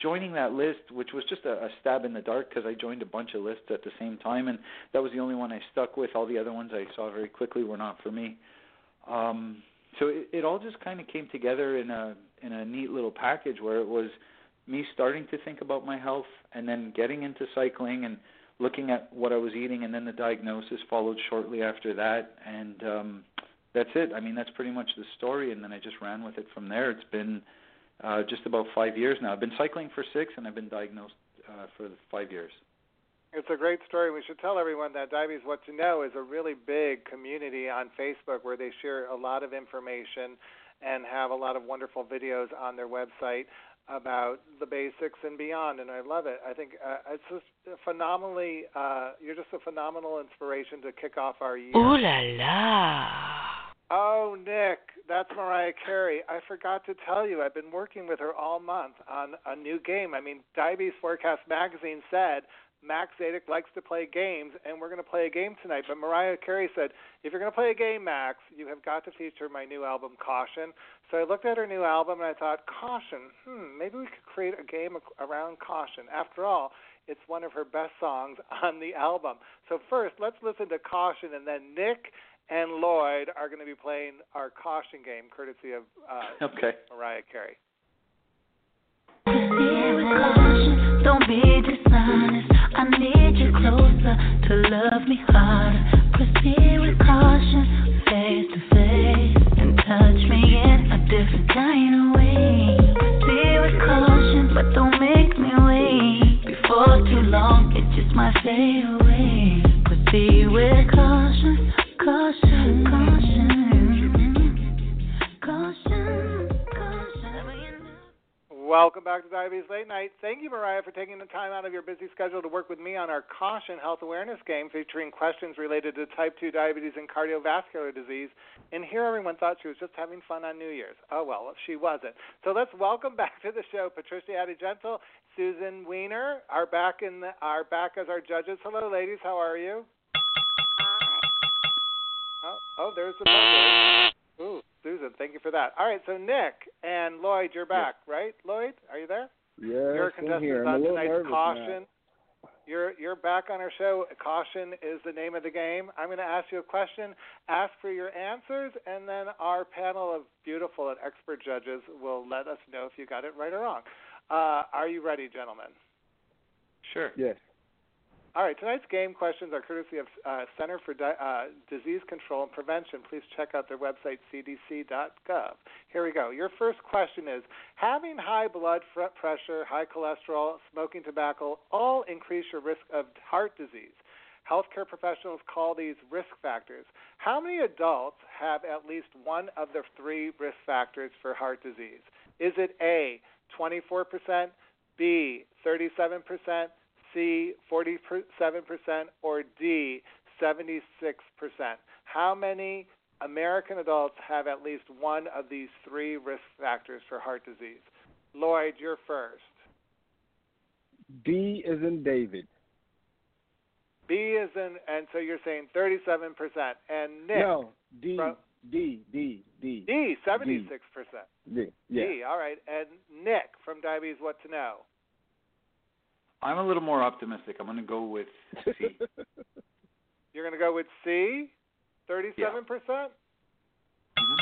joining 0.00 0.32
that 0.32 0.52
list, 0.52 0.90
which 0.90 1.10
was 1.14 1.24
just 1.28 1.44
a, 1.44 1.52
a 1.52 1.68
stab 1.80 2.04
in 2.04 2.14
the 2.14 2.22
dark 2.22 2.48
because 2.48 2.64
I 2.66 2.74
joined 2.74 3.02
a 3.02 3.06
bunch 3.06 3.34
of 3.34 3.42
lists 3.42 3.64
at 3.70 3.84
the 3.84 3.90
same 3.98 4.16
time, 4.18 4.48
and 4.48 4.58
that 4.92 5.02
was 5.02 5.12
the 5.12 5.20
only 5.20 5.34
one 5.34 5.52
I 5.52 5.60
stuck 5.72 5.96
with. 5.96 6.10
All 6.14 6.26
the 6.26 6.38
other 6.38 6.52
ones 6.52 6.72
I 6.74 6.84
saw 6.96 7.10
very 7.10 7.28
quickly 7.28 7.62
were 7.62 7.76
not 7.76 7.98
for 8.02 8.10
me. 8.10 8.36
Um, 9.08 9.62
so 9.98 10.08
it, 10.08 10.28
it 10.32 10.44
all 10.44 10.58
just 10.58 10.80
kind 10.80 11.00
of 11.00 11.06
came 11.06 11.28
together 11.30 11.78
in 11.78 11.90
a 11.90 12.16
in 12.42 12.52
a 12.52 12.64
neat 12.64 12.90
little 12.90 13.10
package 13.10 13.60
where 13.60 13.78
it 13.78 13.88
was 13.88 14.10
me 14.66 14.84
starting 14.92 15.26
to 15.30 15.38
think 15.44 15.60
about 15.60 15.86
my 15.86 15.98
health 15.98 16.26
and 16.52 16.68
then 16.68 16.92
getting 16.96 17.22
into 17.22 17.46
cycling 17.54 18.04
and 18.04 18.18
looking 18.58 18.90
at 18.90 19.12
what 19.12 19.32
I 19.32 19.36
was 19.36 19.52
eating, 19.54 19.84
and 19.84 19.92
then 19.92 20.04
the 20.04 20.12
diagnosis 20.12 20.78
followed 20.88 21.18
shortly 21.28 21.62
after 21.62 21.94
that, 21.94 22.36
and 22.46 22.82
um, 22.82 23.24
that's 23.74 23.90
it. 23.94 24.12
I 24.14 24.20
mean, 24.20 24.34
that's 24.34 24.50
pretty 24.50 24.70
much 24.70 24.90
the 24.96 25.04
story, 25.16 25.52
and 25.52 25.62
then 25.62 25.72
I 25.72 25.78
just 25.78 25.96
ran 26.00 26.22
with 26.22 26.38
it 26.38 26.46
from 26.54 26.68
there. 26.68 26.90
It's 26.90 27.04
been 27.10 27.42
uh, 28.02 28.22
just 28.28 28.46
about 28.46 28.66
five 28.74 28.96
years 28.96 29.18
now. 29.20 29.32
I've 29.32 29.40
been 29.40 29.52
cycling 29.58 29.90
for 29.94 30.04
six, 30.12 30.32
and 30.36 30.46
I've 30.46 30.54
been 30.54 30.68
diagnosed 30.68 31.14
uh, 31.48 31.66
for 31.76 31.88
five 32.10 32.30
years. 32.30 32.52
It's 33.32 33.48
a 33.50 33.56
great 33.56 33.80
story. 33.88 34.12
We 34.12 34.22
should 34.24 34.38
tell 34.38 34.60
everyone 34.60 34.92
that 34.92 35.10
Diabetes 35.10 35.42
What 35.44 35.64
to 35.66 35.74
Know 35.74 36.02
is 36.02 36.12
a 36.14 36.22
really 36.22 36.54
big 36.54 37.04
community 37.04 37.68
on 37.68 37.90
Facebook 37.98 38.44
where 38.44 38.56
they 38.56 38.70
share 38.80 39.06
a 39.08 39.16
lot 39.16 39.42
of 39.42 39.52
information 39.52 40.38
and 40.82 41.04
have 41.04 41.32
a 41.32 41.34
lot 41.34 41.56
of 41.56 41.64
wonderful 41.64 42.04
videos 42.04 42.46
on 42.60 42.76
their 42.76 42.86
website 42.86 43.46
about 43.88 44.38
the 44.60 44.66
basics 44.66 45.18
and 45.22 45.36
beyond, 45.36 45.80
and 45.80 45.90
I 45.90 46.00
love 46.00 46.26
it. 46.26 46.40
I 46.48 46.54
think 46.54 46.72
uh, 46.84 46.96
it's 47.12 47.22
just 47.30 47.78
phenomenally. 47.84 48.62
Uh, 48.74 49.12
you're 49.22 49.34
just 49.34 49.48
a 49.52 49.58
phenomenal 49.58 50.20
inspiration 50.20 50.80
to 50.82 50.92
kick 50.92 51.18
off 51.18 51.36
our 51.40 51.56
year. 51.56 51.76
Ooh 51.76 51.98
la 51.98 52.20
la! 52.20 53.44
Oh, 53.90 54.36
Nick, 54.38 54.78
that's 55.08 55.28
Mariah 55.36 55.72
Carey. 55.84 56.20
I 56.28 56.40
forgot 56.48 56.86
to 56.86 56.94
tell 57.06 57.28
you, 57.28 57.42
I've 57.42 57.54
been 57.54 57.70
working 57.70 58.08
with 58.08 58.18
her 58.18 58.32
all 58.32 58.58
month 58.58 58.94
on 59.10 59.34
a 59.46 59.54
new 59.54 59.78
game. 59.78 60.14
I 60.14 60.20
mean, 60.20 60.40
Diabetes 60.56 60.94
Forecast 61.00 61.42
magazine 61.48 62.00
said 62.10 62.44
Max 62.86 63.12
Szadek 63.20 63.48
likes 63.48 63.70
to 63.74 63.82
play 63.82 64.06
games, 64.10 64.52
and 64.64 64.80
we're 64.80 64.88
going 64.88 65.02
to 65.02 65.08
play 65.08 65.26
a 65.26 65.30
game 65.30 65.56
tonight. 65.62 65.84
But 65.88 65.96
Mariah 65.96 66.36
Carey 66.36 66.68
said, 66.74 66.90
if 67.22 67.32
you're 67.32 67.40
going 67.40 67.50
to 67.50 67.54
play 67.54 67.70
a 67.70 67.74
game, 67.74 68.04
Max, 68.04 68.38
you 68.54 68.68
have 68.68 68.84
got 68.84 69.04
to 69.06 69.10
feature 69.12 69.48
my 69.48 69.64
new 69.64 69.84
album, 69.84 70.12
Caution. 70.24 70.72
So 71.10 71.18
I 71.18 71.24
looked 71.24 71.46
at 71.46 71.56
her 71.56 71.66
new 71.66 71.84
album 71.84 72.20
and 72.20 72.28
I 72.28 72.34
thought, 72.34 72.60
Caution, 72.66 73.30
hmm, 73.44 73.78
maybe 73.78 73.98
we 73.98 74.04
could 74.04 74.24
create 74.26 74.54
a 74.58 74.64
game 74.64 74.96
around 75.20 75.58
Caution. 75.58 76.04
After 76.12 76.44
all, 76.44 76.72
it's 77.08 77.20
one 77.26 77.44
of 77.44 77.52
her 77.52 77.64
best 77.64 77.92
songs 78.00 78.38
on 78.62 78.80
the 78.80 78.94
album. 78.94 79.36
So 79.68 79.78
first, 79.88 80.14
let's 80.20 80.36
listen 80.42 80.68
to 80.68 80.78
Caution, 80.78 81.30
and 81.34 81.46
then 81.46 81.74
Nick 81.74 82.12
and 82.50 82.72
Lloyd 82.72 83.30
are 83.36 83.48
going 83.48 83.60
to 83.60 83.66
be 83.66 83.74
playing 83.74 84.14
our 84.34 84.50
Caution 84.50 85.00
game, 85.04 85.24
courtesy 85.34 85.72
of 85.72 85.82
uh, 86.10 86.44
okay. 86.44 86.76
Mariah 86.94 87.22
Carey. 87.30 87.56
Don't 91.02 91.26
be 91.26 91.40
dishonest. 91.62 92.33
I 92.76 92.84
need 92.98 93.38
you 93.38 93.52
closer 93.52 94.16
to 94.48 94.54
love 94.68 95.06
me 95.06 95.18
harder. 95.28 95.78
Proceed 96.14 96.78
with 96.80 96.98
caution, 96.98 98.02
face 98.06 98.46
to 98.50 98.60
face, 98.74 99.58
and 99.58 99.76
touch 99.78 100.20
me 100.28 100.58
in 100.58 100.90
a 100.90 100.98
different 101.06 102.16
way. 102.16 102.76
Proceed 102.98 103.58
with 103.62 103.78
caution, 103.78 104.50
but 104.54 104.74
don't 104.74 104.98
make 104.98 105.38
me 105.38 105.50
wait. 105.66 106.44
Before 106.46 106.98
too 107.06 107.22
long, 107.30 107.72
it 107.76 107.86
just 107.94 108.14
might 108.14 108.34
fade 108.42 108.84
away. 108.90 109.62
Proceed 109.84 110.46
with 110.50 110.90
caution, 110.90 111.72
caution, 112.02 112.84
caution, 112.90 113.53
Welcome 118.74 119.04
back 119.04 119.22
to 119.22 119.30
Diabetes 119.30 119.70
Late 119.70 119.86
Night. 119.86 120.10
Thank 120.20 120.42
you, 120.42 120.50
Mariah, 120.50 120.82
for 120.82 120.90
taking 120.90 121.16
the 121.16 121.30
time 121.30 121.52
out 121.52 121.64
of 121.64 121.72
your 121.72 121.80
busy 121.80 122.06
schedule 122.12 122.42
to 122.42 122.48
work 122.48 122.68
with 122.68 122.80
me 122.80 122.96
on 122.96 123.08
our 123.08 123.22
Caution 123.22 123.78
Health 123.78 124.00
Awareness 124.02 124.40
game 124.48 124.68
featuring 124.68 125.12
questions 125.12 125.54
related 125.56 125.94
to 125.94 126.06
type 126.16 126.34
2 126.40 126.50
diabetes 126.50 126.90
and 126.96 127.08
cardiovascular 127.08 127.94
disease. 127.94 128.30
And 128.72 128.84
here 128.84 129.04
everyone 129.04 129.36
thought 129.36 129.58
she 129.62 129.68
was 129.68 129.76
just 129.78 129.92
having 129.94 130.22
fun 130.26 130.44
on 130.44 130.58
New 130.58 130.70
Year's. 130.70 130.96
Oh, 131.12 131.22
well, 131.22 131.54
she 131.68 131.76
wasn't. 131.76 132.14
So 132.42 132.50
let's 132.50 132.72
welcome 132.76 133.14
back 133.14 133.40
to 133.42 133.52
the 133.52 133.62
show 133.70 133.90
Patricia 133.94 134.34
Addie-Gentle, 134.34 134.98
Susan 135.36 135.86
Weiner 135.86 136.38
are 136.50 136.66
back 136.66 136.96
in 137.02 137.20
the, 137.20 137.30
are 137.42 137.62
back 137.62 137.92
as 137.96 138.08
our 138.08 138.20
judges. 138.20 138.58
Hello, 138.64 138.90
ladies. 138.90 139.18
How 139.22 139.36
are 139.36 139.56
you? 139.56 139.84
Oh, 142.42 142.58
oh 142.80 142.92
there's 142.96 143.14
the 143.20 143.24
buzzer. 143.24 144.13
Ooh. 144.40 144.60
Susan, 144.82 145.10
thank 145.16 145.32
you 145.32 145.40
for 145.40 145.50
that. 145.50 145.72
All 145.78 145.86
right, 145.86 146.00
so 146.06 146.16
Nick 146.18 146.68
and 146.82 147.20
Lloyd, 147.20 147.50
you're 147.54 147.66
back, 147.66 147.94
right? 148.06 148.34
Lloyd, 148.46 148.74
are 148.92 148.98
you 148.98 149.06
there? 149.06 149.30
Yes, 149.58 149.70
you're 149.70 150.02
a 150.02 150.06
I'm 150.06 150.12
contestant 150.12 150.42
here. 150.42 150.66
I'm 150.66 150.74
on 150.74 150.84
a 150.84 150.88
tonight's 150.88 151.28
Caution. 151.28 151.80
Now. 151.80 152.48
You're 152.66 152.98
you're 152.98 153.16
back 153.16 153.44
on 153.50 153.60
our 153.60 153.70
show. 153.76 154.06
Caution 154.22 154.72
is 154.82 155.00
the 155.04 155.12
name 155.12 155.34
of 155.34 155.42
the 155.42 155.50
game. 155.50 155.90
I'm 155.98 156.06
going 156.06 156.18
to 156.18 156.24
ask 156.24 156.46
you 156.50 156.58
a 156.58 156.62
question, 156.62 157.14
ask 157.48 157.72
for 157.80 157.90
your 157.90 158.10
answers, 158.16 158.72
and 158.86 159.06
then 159.08 159.26
our 159.38 159.64
panel 159.64 160.14
of 160.14 160.22
beautiful 160.44 160.88
and 160.88 160.96
expert 161.04 161.44
judges 161.44 161.82
will 162.02 162.26
let 162.28 162.48
us 162.48 162.58
know 162.72 162.86
if 162.86 162.92
you 162.96 163.06
got 163.06 163.24
it 163.24 163.34
right 163.38 163.52
or 163.52 163.60
wrong. 163.60 163.82
Uh, 164.30 164.62
are 164.72 164.88
you 164.88 165.04
ready, 165.04 165.28
gentlemen? 165.28 165.66
Sure. 166.92 167.10
Yes. 167.16 167.36
All 168.36 168.42
right, 168.42 168.58
tonight's 168.58 168.84
game 168.90 169.14
questions 169.14 169.52
are 169.52 169.60
courtesy 169.60 169.98
of 169.98 170.06
uh, 170.26 170.40
Center 170.58 170.80
for 170.84 170.92
Di- 170.92 171.14
uh, 171.20 171.44
Disease 171.70 172.00
Control 172.08 172.42
and 172.42 172.50
Prevention. 172.50 172.98
Please 173.08 173.22
check 173.36 173.50
out 173.54 173.68
their 173.68 173.78
website, 173.78 174.18
cdc.gov. 174.32 175.52
Here 175.92 176.04
we 176.04 176.10
go. 176.10 176.30
Your 176.30 176.50
first 176.58 176.82
question 176.82 177.28
is 177.28 177.44
Having 177.76 178.16
high 178.18 178.48
blood 178.48 178.80
pressure, 178.92 179.64
high 179.68 179.84
cholesterol, 179.84 180.56
smoking 180.72 181.04
tobacco 181.04 181.60
all 181.70 182.02
increase 182.10 182.44
your 182.50 182.60
risk 182.60 182.80
of 182.92 183.06
heart 183.24 183.56
disease. 183.56 183.94
Healthcare 184.50 184.86
professionals 184.86 185.38
call 185.46 185.76
these 185.76 185.94
risk 186.10 186.28
factors. 186.42 186.86
How 187.18 187.40
many 187.40 187.58
adults 187.58 188.16
have 188.36 188.62
at 188.64 188.84
least 188.84 189.06
one 189.22 189.48
of 189.56 189.68
the 189.72 189.82
three 189.96 190.32
risk 190.40 190.56
factors 190.66 191.12
for 191.22 191.34
heart 191.34 191.62
disease? 191.62 192.02
Is 192.40 192.52
it 192.56 192.74
A, 192.82 193.20
24%, 193.56 194.48
B, 194.98 195.44
37%, 195.64 196.66
C, 197.14 197.52
47%, 197.72 198.22
or 199.22 199.42
D, 199.58 200.02
76%. 200.42 200.80
How 202.04 202.34
many 202.34 202.86
American 203.20 203.78
adults 203.78 204.16
have 204.26 204.46
at 204.46 204.62
least 204.62 204.84
one 205.00 205.26
of 205.34 205.46
these 205.48 205.68
three 205.88 206.16
risk 206.16 206.42
factors 206.60 207.02
for 207.08 207.18
heart 207.18 207.44
disease? 207.44 207.80
Lloyd, 208.34 208.74
you're 208.78 208.98
first. 209.06 209.40
D 211.24 211.62
is 211.66 211.82
in 211.82 212.02
David. 212.02 212.46
B 214.06 214.14
is 214.14 214.50
in, 214.56 214.76
and 214.88 215.06
so 215.12 215.18
you're 215.18 215.38
saying 215.44 215.68
37%. 215.74 216.34
And 216.88 217.26
Nick. 217.26 217.38
No, 217.38 217.70
D, 218.02 218.16
from, 218.16 218.36
D, 218.70 219.00
D, 219.12 219.42
D. 219.62 219.84
D, 219.86 220.16
76%. 220.26 220.68
D. 221.54 221.66
Yeah. 221.88 222.04
D, 222.04 222.22
all 222.28 222.38
right. 222.38 222.58
And 222.68 222.88
Nick 223.24 223.50
from 223.64 223.80
Diabetes 223.80 224.16
What 224.20 224.42
to 224.42 224.50
Know. 224.50 224.78
I'm 226.44 226.58
a 226.58 226.66
little 226.66 226.82
more 226.82 227.02
optimistic. 227.02 227.56
I'm 227.58 227.66
going 227.66 227.78
to 227.78 227.82
go 227.82 228.02
with 228.04 228.26
C. 228.64 228.72
You're 230.34 230.44
going 230.44 230.52
to 230.52 230.58
go 230.58 230.74
with 230.74 230.86
C, 231.04 231.48
37%? 232.10 232.30
Yeah. 232.36 232.50
Mm-hmm. 234.18 234.34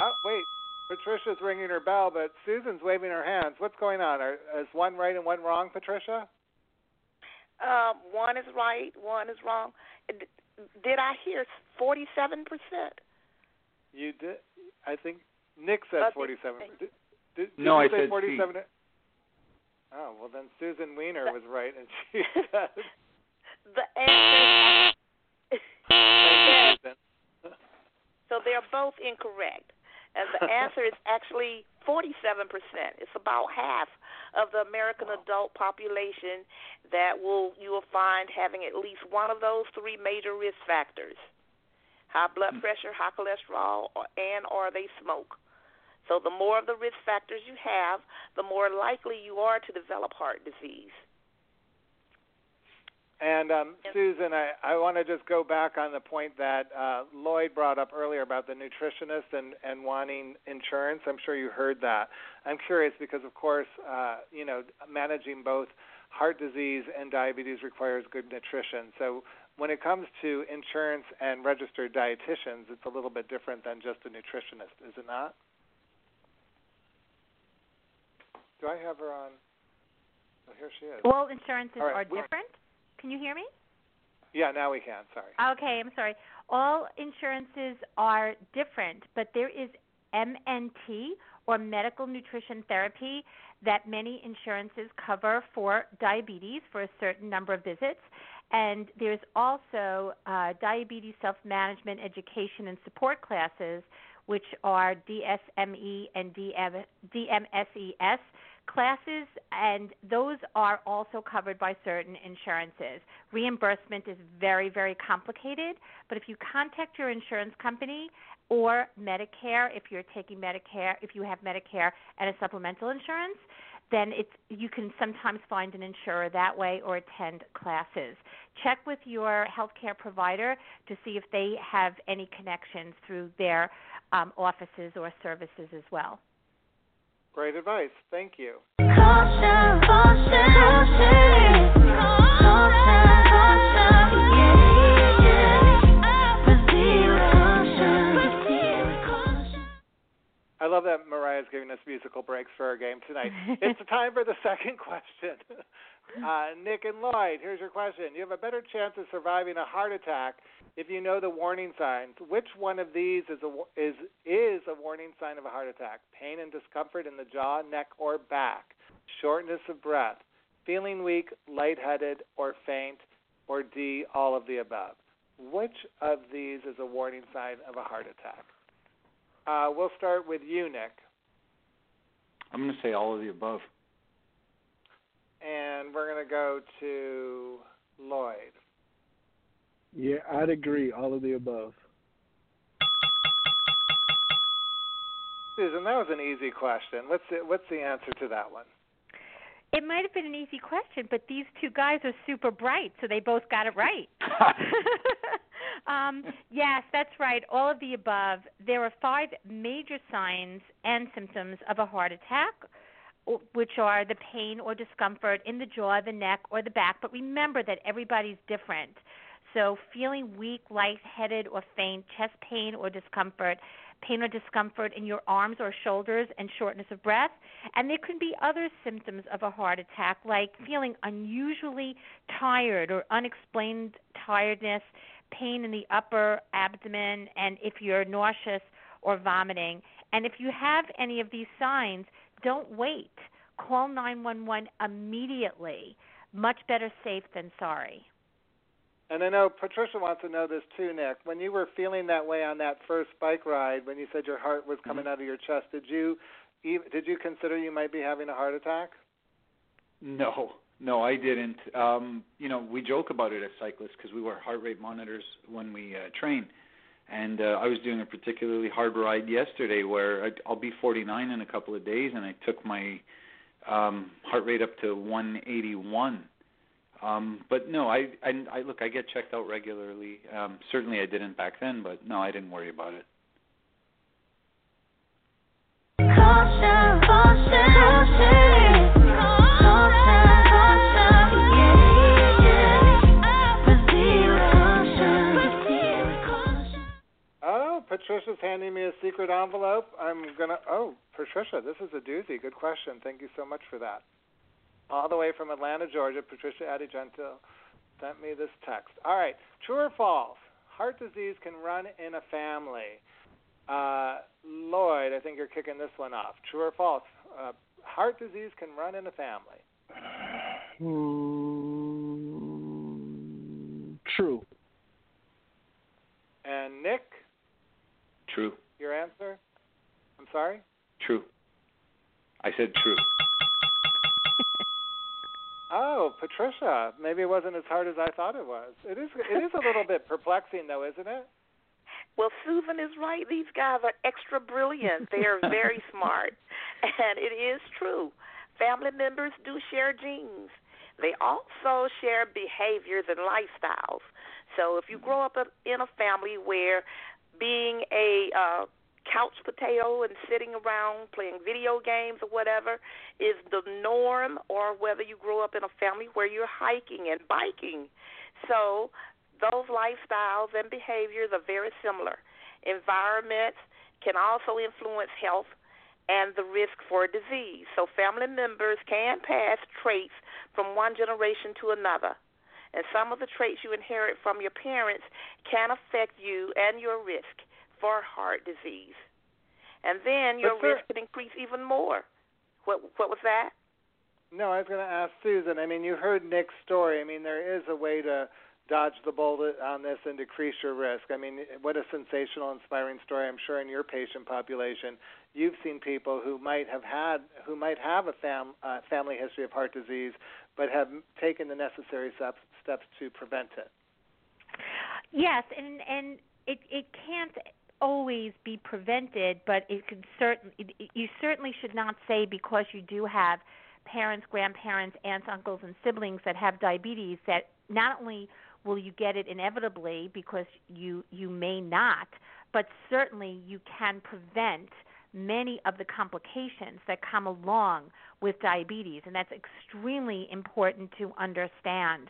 Oh, 0.00 0.12
wait. 0.24 0.44
Patricia's 0.88 1.38
ringing 1.42 1.68
her 1.68 1.80
bell, 1.80 2.10
but 2.12 2.30
Susan's 2.46 2.80
waving 2.82 3.10
her 3.10 3.24
hands. 3.24 3.56
What's 3.58 3.74
going 3.80 4.00
on? 4.00 4.20
Are, 4.20 4.34
is 4.58 4.66
one 4.72 4.94
right 4.96 5.14
and 5.16 5.24
one 5.24 5.42
wrong, 5.42 5.70
Patricia? 5.72 6.28
Um, 7.60 7.96
one 8.12 8.36
is 8.36 8.44
right, 8.56 8.92
one 9.02 9.28
is 9.28 9.36
wrong. 9.44 9.72
Did 10.08 10.98
I 10.98 11.12
hear 11.24 11.44
forty-seven 11.76 12.44
percent? 12.44 12.94
You 13.92 14.12
did. 14.12 14.36
I 14.86 14.94
think 14.96 15.18
Nick 15.60 15.80
said 15.90 16.02
Uh, 16.02 16.10
47. 16.14 16.60
Did, 16.60 16.78
did, 16.78 16.90
did 17.36 17.48
No, 17.58 17.80
you 17.80 17.88
I 17.88 17.90
say 17.90 18.08
said 18.08 18.10
C. 18.22 18.38
47? 19.90 19.96
Oh, 19.96 20.14
well, 20.20 20.30
then 20.32 20.48
Susan 20.58 20.96
Weiner 20.96 21.32
was 21.32 21.42
right, 21.48 21.72
and 21.76 21.86
she 22.12 22.22
said. 22.52 22.68
The 23.74 23.86
answer. 24.00 24.94
So 28.28 28.44
they're 28.44 28.60
both 28.68 28.92
incorrect, 29.00 29.72
and 30.12 30.28
the 30.36 30.52
answer 30.52 30.84
is 30.84 30.92
actually 31.08 31.64
forty-seven 31.88 32.52
percent. 32.52 33.00
It's 33.00 33.16
about 33.16 33.48
half 33.48 33.88
of 34.36 34.52
the 34.52 34.68
American 34.68 35.08
adult 35.08 35.56
population 35.56 36.44
that 36.92 37.16
will 37.16 37.56
you 37.56 37.72
will 37.72 37.88
find 37.88 38.28
having 38.28 38.68
at 38.68 38.76
least 38.76 39.00
one 39.08 39.32
of 39.32 39.40
those 39.40 39.64
three 39.72 39.96
major 39.96 40.36
risk 40.36 40.60
factors: 40.68 41.16
high 42.12 42.28
blood 42.36 42.60
hmm. 42.60 42.60
pressure, 42.60 42.92
high 42.92 43.16
cholesterol, 43.16 43.96
and 44.20 44.44
or 44.52 44.68
they 44.68 44.92
smoke. 45.00 45.40
So 46.08 46.20
the 46.22 46.30
more 46.30 46.58
of 46.58 46.66
the 46.66 46.74
risk 46.74 46.96
factors 47.04 47.40
you 47.46 47.54
have, 47.62 48.00
the 48.36 48.42
more 48.42 48.68
likely 48.72 49.16
you 49.22 49.36
are 49.36 49.60
to 49.60 49.72
develop 49.72 50.12
heart 50.14 50.40
disease. 50.44 50.94
And 53.20 53.50
um, 53.50 53.74
Susan, 53.92 54.32
I, 54.32 54.50
I 54.62 54.76
want 54.76 54.96
to 54.96 55.02
just 55.02 55.26
go 55.26 55.42
back 55.42 55.76
on 55.76 55.92
the 55.92 55.98
point 55.98 56.38
that 56.38 56.70
uh, 56.70 57.02
Lloyd 57.12 57.52
brought 57.52 57.76
up 57.76 57.90
earlier 57.92 58.22
about 58.22 58.46
the 58.46 58.52
nutritionist 58.52 59.36
and, 59.36 59.54
and 59.64 59.84
wanting 59.84 60.34
insurance. 60.46 61.00
I'm 61.04 61.16
sure 61.26 61.34
you 61.34 61.50
heard 61.50 61.80
that. 61.80 62.10
I'm 62.46 62.58
curious 62.64 62.94
because, 63.00 63.24
of 63.24 63.34
course, 63.34 63.66
uh, 63.90 64.18
you 64.30 64.46
know, 64.46 64.62
managing 64.88 65.42
both 65.42 65.66
heart 66.10 66.38
disease 66.38 66.84
and 66.98 67.10
diabetes 67.10 67.58
requires 67.64 68.04
good 68.12 68.26
nutrition. 68.26 68.94
So 69.00 69.24
when 69.56 69.70
it 69.70 69.82
comes 69.82 70.06
to 70.22 70.44
insurance 70.46 71.04
and 71.20 71.44
registered 71.44 71.92
dietitians, 71.92 72.70
it's 72.70 72.86
a 72.86 72.88
little 72.88 73.10
bit 73.10 73.28
different 73.28 73.64
than 73.64 73.80
just 73.82 73.98
a 74.06 74.08
nutritionist, 74.08 74.78
is 74.86 74.94
it 74.96 75.06
not? 75.08 75.34
Do 78.60 78.68
I 78.68 78.76
have 78.76 78.98
her 78.98 79.12
on? 79.12 79.30
Oh, 80.48 80.52
here 80.58 80.70
she 80.80 80.86
is. 80.86 81.00
All 81.04 81.28
insurances 81.28 81.80
right, 81.80 81.94
are 81.94 82.04
different. 82.04 82.48
Can 82.98 83.10
you 83.10 83.18
hear 83.18 83.34
me? 83.34 83.44
Yeah, 84.34 84.50
now 84.50 84.70
we 84.72 84.80
can. 84.80 85.04
Sorry. 85.14 85.32
Okay, 85.52 85.80
I'm 85.84 85.92
sorry. 85.94 86.14
All 86.48 86.86
insurances 86.96 87.82
are 87.96 88.34
different, 88.54 89.02
but 89.14 89.28
there 89.34 89.48
is 89.48 89.70
MNT 90.14 91.10
or 91.46 91.58
medical 91.58 92.06
nutrition 92.06 92.62
therapy 92.68 93.24
that 93.64 93.88
many 93.88 94.20
insurances 94.24 94.90
cover 95.04 95.42
for 95.54 95.86
diabetes 96.00 96.62
for 96.70 96.82
a 96.82 96.88
certain 97.00 97.28
number 97.28 97.54
of 97.54 97.64
visits. 97.64 98.00
And 98.52 98.88
there's 98.98 99.20
also 99.36 100.12
uh, 100.26 100.54
diabetes 100.60 101.14
self 101.20 101.36
management 101.44 102.00
education 102.00 102.68
and 102.68 102.78
support 102.84 103.20
classes, 103.20 103.82
which 104.28 104.44
are 104.62 104.94
DSME 105.08 106.04
and 106.14 106.34
DM, 106.34 106.84
DMSES 107.14 108.18
classes, 108.66 109.26
and 109.52 109.88
those 110.10 110.36
are 110.54 110.80
also 110.86 111.22
covered 111.22 111.58
by 111.58 111.74
certain 111.82 112.14
insurances. 112.14 113.00
Reimbursement 113.32 114.06
is 114.06 114.18
very, 114.38 114.68
very 114.68 114.94
complicated, 114.94 115.76
but 116.10 116.18
if 116.18 116.24
you 116.26 116.36
contact 116.52 116.98
your 116.98 117.08
insurance 117.08 117.54
company 117.60 118.10
or 118.50 118.88
Medicare, 119.00 119.68
if 119.74 119.84
you're 119.90 120.04
taking 120.14 120.38
Medicare, 120.38 120.94
if 121.00 121.14
you 121.14 121.22
have 121.22 121.38
Medicare 121.40 121.92
and 122.18 122.28
a 122.28 122.34
supplemental 122.38 122.90
insurance, 122.90 123.38
then 123.90 124.12
it's 124.12 124.28
you 124.50 124.68
can 124.68 124.92
sometimes 124.98 125.40
find 125.48 125.74
an 125.74 125.82
insurer 125.82 126.28
that 126.28 126.56
way 126.56 126.82
or 126.84 126.98
attend 126.98 127.44
classes. 127.54 128.16
Check 128.62 128.78
with 128.86 128.98
your 129.04 129.46
healthcare 129.46 129.96
provider 129.96 130.56
to 130.88 130.96
see 131.04 131.12
if 131.12 131.24
they 131.32 131.54
have 131.60 131.94
any 132.06 132.28
connections 132.36 132.94
through 133.06 133.30
their 133.38 133.70
um, 134.12 134.32
offices 134.36 134.92
or 134.96 135.12
services 135.22 135.68
as 135.74 135.82
well. 135.90 136.18
Great 137.32 137.54
advice. 137.54 137.90
Thank 138.10 138.32
you. 138.36 138.54
Caution, 138.78 139.80
caution, 139.86 140.54
caution. 140.54 141.78
I 150.60 150.66
love 150.66 150.84
that 150.84 151.08
Mariah's 151.08 151.46
giving 151.50 151.70
us 151.70 151.78
musical 151.86 152.20
breaks 152.20 152.50
for 152.56 152.66
our 152.66 152.76
game 152.76 152.98
tonight. 153.06 153.32
it's 153.62 153.80
time 153.88 154.12
for 154.12 154.24
the 154.24 154.34
second 154.42 154.78
question. 154.78 155.36
Uh, 156.24 156.56
Nick 156.64 156.86
and 156.86 157.02
Lloyd, 157.02 157.38
here's 157.42 157.60
your 157.60 157.68
question. 157.68 158.06
You 158.14 158.22
have 158.22 158.30
a 158.30 158.38
better 158.38 158.62
chance 158.72 158.94
of 158.96 159.04
surviving 159.10 159.58
a 159.58 159.64
heart 159.66 159.92
attack 159.92 160.36
if 160.78 160.88
you 160.88 161.00
know 161.00 161.18
the 161.18 161.28
warning 161.28 161.72
signs. 161.76 162.14
Which 162.28 162.46
one 162.56 162.78
of 162.78 162.88
these 162.94 163.24
is 163.28 163.40
a 163.42 163.48
is 163.76 163.94
is 164.24 164.62
a 164.68 164.80
warning 164.80 165.10
sign 165.18 165.36
of 165.36 165.44
a 165.44 165.48
heart 165.48 165.66
attack? 165.68 166.00
Pain 166.18 166.38
and 166.40 166.52
discomfort 166.52 167.04
in 167.06 167.16
the 167.16 167.24
jaw, 167.24 167.62
neck, 167.68 167.88
or 167.98 168.16
back, 168.16 168.76
shortness 169.20 169.58
of 169.68 169.82
breath, 169.82 170.18
feeling 170.64 171.02
weak, 171.02 171.30
lightheaded, 171.52 172.18
or 172.36 172.54
faint, 172.64 172.98
or 173.48 173.64
D, 173.64 174.04
all 174.14 174.36
of 174.36 174.46
the 174.46 174.58
above. 174.58 174.94
Which 175.52 175.74
of 176.00 176.20
these 176.32 176.60
is 176.60 176.76
a 176.78 176.86
warning 176.86 177.22
sign 177.32 177.56
of 177.68 177.76
a 177.76 177.82
heart 177.82 178.06
attack? 178.06 178.44
Uh, 179.48 179.70
we'll 179.74 179.90
start 179.96 180.28
with 180.28 180.42
you, 180.46 180.70
Nick, 180.70 180.92
I'm 182.52 182.60
going 182.60 182.72
to 182.72 182.78
say 182.82 182.92
all 182.92 183.14
of 183.14 183.20
the 183.20 183.30
above. 183.30 183.60
and 185.40 185.94
we're 185.94 186.12
going 186.12 186.24
to 186.24 186.30
go 186.30 186.60
to 186.80 187.58
Lloyd. 188.00 188.52
Yeah, 189.94 190.18
I'd 190.32 190.50
agree. 190.50 190.92
All 190.92 191.14
of 191.14 191.22
the 191.22 191.32
above. 191.32 191.72
Susan, 195.56 195.82
that 195.84 195.96
was 195.96 196.06
an 196.10 196.20
easy 196.20 196.52
question. 196.52 197.08
What's 197.08 197.24
the, 197.30 197.38
what's 197.44 197.64
the 197.68 197.80
answer 197.80 198.12
to 198.20 198.28
that 198.28 198.50
one? 198.52 198.64
It 199.72 199.84
might 199.84 200.02
have 200.02 200.14
been 200.14 200.24
an 200.24 200.34
easy 200.34 200.58
question, 200.58 201.08
but 201.10 201.24
these 201.28 201.44
two 201.60 201.68
guys 201.68 202.00
are 202.04 202.12
super 202.26 202.50
bright, 202.50 202.92
so 203.00 203.06
they 203.06 203.20
both 203.20 203.42
got 203.50 203.66
it 203.66 203.74
right. 203.76 204.08
um, 205.86 206.24
yes, 206.50 206.84
that's 206.92 207.10
right. 207.20 207.42
All 207.50 207.70
of 207.70 207.78
the 207.80 207.94
above. 207.94 208.40
There 208.64 208.82
are 208.84 208.92
five 209.02 209.28
major 209.48 209.98
signs 210.10 210.62
and 210.84 211.08
symptoms 211.14 211.58
of 211.68 211.78
a 211.78 211.86
heart 211.86 212.12
attack, 212.12 212.54
which 213.52 213.72
are 213.78 214.06
the 214.06 214.16
pain 214.32 214.58
or 214.60 214.74
discomfort 214.74 215.42
in 215.44 215.58
the 215.58 215.66
jaw, 215.66 216.00
the 216.00 216.12
neck, 216.12 216.40
or 216.50 216.62
the 216.62 216.70
back. 216.70 216.96
But 217.02 217.12
remember 217.12 217.62
that 217.62 217.80
everybody's 217.84 218.38
different. 218.46 218.96
So, 219.54 219.78
feeling 219.92 220.36
weak, 220.36 220.60
lightheaded, 220.70 221.48
or 221.48 221.62
faint, 221.76 222.04
chest 222.16 222.34
pain 222.48 222.74
or 222.74 222.90
discomfort, 222.90 223.58
pain 224.02 224.22
or 224.22 224.28
discomfort 224.28 224.92
in 224.96 225.04
your 225.04 225.22
arms 225.26 225.56
or 225.58 225.72
shoulders, 225.84 226.28
and 226.38 226.48
shortness 226.58 226.86
of 226.90 227.02
breath. 227.02 227.30
And 227.74 227.88
there 227.88 227.98
can 227.98 228.18
be 228.18 228.34
other 228.42 228.68
symptoms 228.84 229.24
of 229.32 229.42
a 229.42 229.50
heart 229.50 229.78
attack, 229.78 230.18
like 230.24 230.50
feeling 230.66 230.94
unusually 231.02 231.96
tired 232.38 232.90
or 232.90 233.04
unexplained 233.10 233.94
tiredness, 234.26 234.82
pain 235.30 235.64
in 235.64 235.70
the 235.70 235.86
upper 235.90 236.40
abdomen, 236.52 237.28
and 237.36 237.58
if 237.62 237.74
you're 237.80 238.04
nauseous 238.04 238.62
or 239.02 239.16
vomiting. 239.16 239.82
And 240.12 240.24
if 240.24 240.32
you 240.38 240.50
have 240.58 240.84
any 240.98 241.20
of 241.20 241.30
these 241.30 241.46
signs, 241.58 242.06
don't 242.42 242.70
wait. 242.70 243.10
Call 243.58 243.88
911 243.88 244.68
immediately. 244.84 245.96
Much 246.32 246.58
better 246.68 246.92
safe 247.02 247.24
than 247.34 247.50
sorry. 247.58 248.06
And 249.10 249.22
I 249.22 249.30
know 249.30 249.48
Patricia 249.48 249.98
wants 249.98 250.20
to 250.22 250.28
know 250.28 250.46
this 250.46 250.62
too, 250.76 250.92
Nick. 250.92 251.18
When 251.24 251.40
you 251.40 251.50
were 251.50 251.68
feeling 251.74 252.06
that 252.08 252.26
way 252.26 252.44
on 252.44 252.58
that 252.58 252.76
first 252.86 253.10
bike 253.20 253.46
ride, 253.46 253.86
when 253.86 253.98
you 253.98 254.06
said 254.12 254.26
your 254.26 254.38
heart 254.38 254.66
was 254.66 254.78
coming 254.84 255.06
out 255.06 255.20
of 255.20 255.26
your 255.26 255.38
chest, 255.38 255.66
did 255.72 255.84
you 255.88 256.18
did 256.62 257.06
you 257.06 257.16
consider 257.16 257.56
you 257.56 257.72
might 257.72 257.92
be 257.92 258.00
having 258.00 258.28
a 258.28 258.34
heart 258.34 258.54
attack? 258.54 258.90
No, 260.02 260.52
no, 260.80 261.02
I 261.02 261.16
didn't. 261.16 261.56
Um, 261.74 262.22
you 262.38 262.48
know, 262.48 262.58
we 262.58 262.82
joke 262.82 263.10
about 263.10 263.32
it 263.32 263.42
as 263.42 263.50
cyclists 263.58 263.92
because 263.96 264.12
we 264.12 264.20
wear 264.20 264.38
heart 264.40 264.62
rate 264.62 264.80
monitors 264.80 265.24
when 265.50 265.72
we 265.72 265.96
uh, 265.96 266.10
train. 266.18 266.46
And 267.10 267.40
uh, 267.40 267.58
I 267.62 267.66
was 267.66 267.78
doing 267.82 268.02
a 268.02 268.06
particularly 268.06 268.68
hard 268.68 268.94
ride 268.94 269.28
yesterday 269.28 269.82
where 269.82 270.26
I, 270.26 270.30
I'll 270.46 270.56
be 270.56 270.72
49 270.80 271.30
in 271.30 271.40
a 271.40 271.46
couple 271.46 271.74
of 271.74 271.84
days, 271.84 272.12
and 272.14 272.24
I 272.24 272.34
took 272.44 272.64
my 272.66 273.00
um, 273.66 274.10
heart 274.24 274.44
rate 274.44 274.60
up 274.60 274.78
to 274.82 274.94
181 274.94 276.24
Um, 277.02 277.44
but 277.48 277.68
no, 277.68 277.88
I, 277.88 278.08
I, 278.24 278.44
I 278.52 278.60
look. 278.62 278.82
I 278.82 278.88
get 278.88 279.08
checked 279.08 279.32
out 279.32 279.46
regularly. 279.46 280.18
Um, 280.36 280.58
certainly, 280.72 281.00
I 281.00 281.06
didn't 281.06 281.36
back 281.36 281.54
then, 281.60 281.82
but 281.82 282.06
no, 282.06 282.20
I 282.20 282.32
didn't 282.32 282.50
worry 282.50 282.70
about 282.70 282.94
it. 282.94 283.04
Oh, 297.50 297.84
Patricia's 297.88 298.38
handing 298.42 298.74
me 298.74 298.82
a 298.82 298.92
secret 299.02 299.30
envelope. 299.30 299.86
I'm 300.00 300.24
gonna. 300.36 300.58
Oh, 300.68 300.94
Patricia, 301.16 301.60
this 301.64 301.76
is 301.80 301.90
a 301.94 302.00
doozy. 302.00 302.42
Good 302.42 302.54
question. 302.54 302.94
Thank 303.04 303.20
you 303.20 303.28
so 303.36 303.46
much 303.46 303.62
for 303.70 303.78
that. 303.78 304.02
All 304.90 305.08
the 305.08 305.16
way 305.16 305.32
from 305.36 305.50
Atlanta, 305.50 305.86
Georgia, 305.92 306.22
Patricia 306.22 306.64
Adigento 306.64 307.36
sent 308.00 308.20
me 308.22 308.30
this 308.36 308.48
text. 308.64 308.90
All 309.04 309.16
right, 309.16 309.36
true 309.66 309.76
or 309.76 309.90
false? 309.96 310.38
Heart 310.68 310.98
disease 310.98 311.34
can 311.42 311.54
run 311.64 311.86
in 312.04 312.14
a 312.14 312.20
family. 312.30 313.00
Uh, 313.68 314.18
Lloyd, 314.46 315.12
I 315.12 315.20
think 315.22 315.36
you're 315.36 315.46
kicking 315.46 315.76
this 315.78 315.90
one 315.96 316.14
off. 316.14 316.36
True 316.50 316.62
or 316.62 316.72
false? 316.72 317.02
Uh, 317.38 317.52
heart 317.82 318.18
disease 318.18 318.50
can 318.58 318.68
run 318.78 318.94
in 318.94 319.06
a 319.06 319.10
family. 319.10 319.60
Hmm, 320.78 321.14
true. 324.16 324.42
And 326.44 326.82
Nick, 326.82 327.02
True. 328.34 328.52
your 328.78 328.94
answer? 328.94 329.38
I'm 330.18 330.26
sorry. 330.32 330.60
True. 331.06 331.22
I 332.42 332.50
said 332.56 332.72
true. 332.82 332.96
Oh, 335.70 336.12
Patricia, 336.18 336.92
maybe 337.00 337.22
it 337.22 337.28
wasn't 337.28 337.56
as 337.56 337.64
hard 337.68 337.88
as 337.88 337.94
I 337.98 338.10
thought 338.16 338.36
it 338.36 338.46
was. 338.46 338.72
It 338.84 338.96
is. 338.96 339.10
It 339.30 339.44
is 339.44 339.52
a 339.54 339.66
little 339.66 339.84
bit 339.86 340.08
perplexing, 340.08 340.66
though, 340.66 340.84
isn't 340.84 341.06
it? 341.06 341.26
Well, 342.16 342.30
Susan 342.44 342.80
is 342.80 342.90
right. 342.98 343.28
These 343.28 343.46
guys 343.54 343.80
are 343.84 343.92
extra 344.04 344.40
brilliant. 344.40 345.08
They 345.12 345.24
are 345.24 345.38
very 345.40 345.82
smart. 345.92 346.34
And 346.82 347.18
it 347.18 347.34
is 347.36 347.60
true. 347.78 348.10
Family 348.58 348.90
members 348.96 349.32
do 349.44 349.58
share 349.70 349.92
genes. 349.92 350.50
They 351.00 351.14
also 351.20 351.86
share 352.00 352.26
behaviors 352.26 353.04
and 353.08 353.18
lifestyles. 353.18 354.02
So 354.56 354.78
if 354.78 354.86
you 354.90 354.98
grow 354.98 355.22
up 355.22 355.36
in 355.64 355.80
a 355.80 355.86
family 355.96 356.36
where 356.42 356.82
being 357.38 357.82
a 357.92 358.30
uh, 358.34 358.64
couch 359.08 359.34
potato 359.44 360.04
and 360.04 360.12
sitting 360.28 360.52
around 360.52 361.10
playing 361.12 361.40
video 361.44 361.80
games 361.80 362.20
or 362.20 362.28
whatever 362.28 362.78
is 363.18 363.34
the 363.50 363.64
norm, 363.82 364.38
or 364.48 364.76
whether 364.76 365.02
you 365.02 365.16
grow 365.16 365.42
up 365.42 365.56
in 365.56 365.64
a 365.64 365.72
family 365.80 366.06
where 366.14 366.28
you're 366.28 366.48
hiking 366.48 367.08
and 367.10 367.20
biking. 367.26 367.88
So 368.46 368.92
those 369.40 369.66
lifestyles 369.72 370.52
and 370.52 370.68
behaviors 370.70 371.30
are 371.32 371.42
very 371.46 371.70
similar. 371.82 372.20
Environments 372.66 373.58
can 374.04 374.14
also 374.14 374.60
influence 374.60 375.10
health 375.18 375.48
and 376.08 376.32
the 376.36 376.44
risk 376.44 376.76
for 376.88 377.06
disease. 377.06 377.68
So 377.76 377.86
family 377.92 378.26
members 378.26 378.78
can 378.88 379.20
pass 379.20 379.58
traits 379.82 380.14
from 380.54 380.74
one 380.74 380.96
generation 380.96 381.52
to 381.60 381.76
another. 381.76 382.16
And 382.74 382.84
some 382.92 383.12
of 383.12 383.18
the 383.18 383.28
traits 383.28 383.64
you 383.64 383.72
inherit 383.72 384.20
from 384.22 384.40
your 384.40 384.52
parents 384.52 385.04
can 385.48 385.72
affect 385.72 386.20
you 386.20 386.52
and 386.56 386.80
your 386.80 387.00
risk 387.00 387.44
for 387.80 388.02
heart 388.02 388.44
disease. 388.44 388.96
And 389.84 390.00
then 390.04 390.38
your 390.38 390.58
sir- 390.60 390.74
risk 390.74 390.86
can 390.88 390.98
increase 390.98 391.32
even 391.40 391.62
more. 391.62 392.02
What 392.64 392.80
what 392.96 393.08
was 393.08 393.18
that? 393.22 393.50
No, 394.30 394.52
I 394.52 394.58
was 394.58 394.66
going 394.68 394.80
to 394.80 394.92
ask 394.92 395.12
Susan. 395.22 395.58
I 395.58 395.64
mean, 395.64 395.82
you 395.82 395.96
heard 395.96 396.22
Nick's 396.22 396.52
story. 396.64 397.00
I 397.00 397.04
mean, 397.04 397.22
there 397.22 397.56
is 397.56 397.62
a 397.68 397.74
way 397.74 398.02
to 398.02 398.28
dodge 398.68 398.92
the 399.06 399.12
bullet 399.12 399.56
on 399.64 399.82
this 399.82 399.96
and 400.04 400.18
decrease 400.18 400.54
your 400.62 400.74
risk. 400.74 401.04
I 401.10 401.16
mean, 401.16 401.40
what 401.62 401.76
a 401.76 401.82
sensational, 401.90 402.52
inspiring 402.52 402.98
story! 403.04 403.26
I'm 403.26 403.38
sure 403.46 403.60
in 403.60 403.68
your 403.68 403.82
patient 403.82 404.26
population, 404.26 404.98
you've 405.32 405.54
seen 405.64 405.80
people 405.80 406.20
who 406.22 406.38
might 406.38 406.68
have 406.68 406.84
had, 406.84 407.18
who 407.46 407.56
might 407.56 407.78
have 407.78 408.08
a 408.08 408.12
fam, 408.12 408.54
uh, 408.62 408.80
family 408.90 409.16
history 409.18 409.44
of 409.44 409.52
heart 409.52 409.72
disease, 409.72 410.12
but 410.56 410.68
have 410.68 410.88
taken 411.20 411.48
the 411.48 411.54
necessary 411.54 412.12
steps 412.16 412.38
steps 412.62 412.84
to 412.98 413.08
prevent 413.08 413.48
it. 413.56 413.70
Yes, 415.10 415.44
and 415.56 415.80
and 415.88 416.18
it 416.46 416.58
it 416.70 416.86
can't 417.06 417.32
always 417.80 418.32
be 418.44 418.56
prevented, 418.56 419.40
but 419.46 419.64
it 419.68 419.86
could 419.86 420.04
certain 420.18 420.50
you 420.94 421.08
certainly 421.20 421.52
should 421.60 421.74
not 421.74 421.96
say 422.06 422.26
because 422.26 422.64
you 422.72 422.82
do 422.82 423.04
have 423.04 423.40
parents, 423.84 424.26
grandparents, 424.30 424.96
aunts, 425.04 425.26
uncles, 425.30 425.60
and 425.62 425.74
siblings 425.84 426.20
that 426.24 426.36
have 426.36 426.60
diabetes 426.60 427.18
that 427.26 427.48
not 427.68 428.00
only 428.00 428.28
will 428.64 428.78
you 428.78 428.92
get 428.92 429.16
it 429.16 429.26
inevitably 429.28 430.10
because 430.12 430.46
you 430.68 431.04
you 431.10 431.28
may 431.30 431.60
not, 431.60 432.08
but 432.52 432.66
certainly 432.90 433.40
you 433.46 433.60
can 433.78 434.00
prevent 434.00 434.68
many 435.14 435.60
of 435.64 435.78
the 435.78 435.84
complications 435.84 436.80
that 436.86 436.98
come 437.10 437.26
along 437.26 437.84
with 438.20 438.38
diabetes, 438.40 439.02
and 439.06 439.14
that's 439.14 439.32
extremely 439.32 440.28
important 440.30 440.90
to 440.98 441.12
understand. 441.18 442.08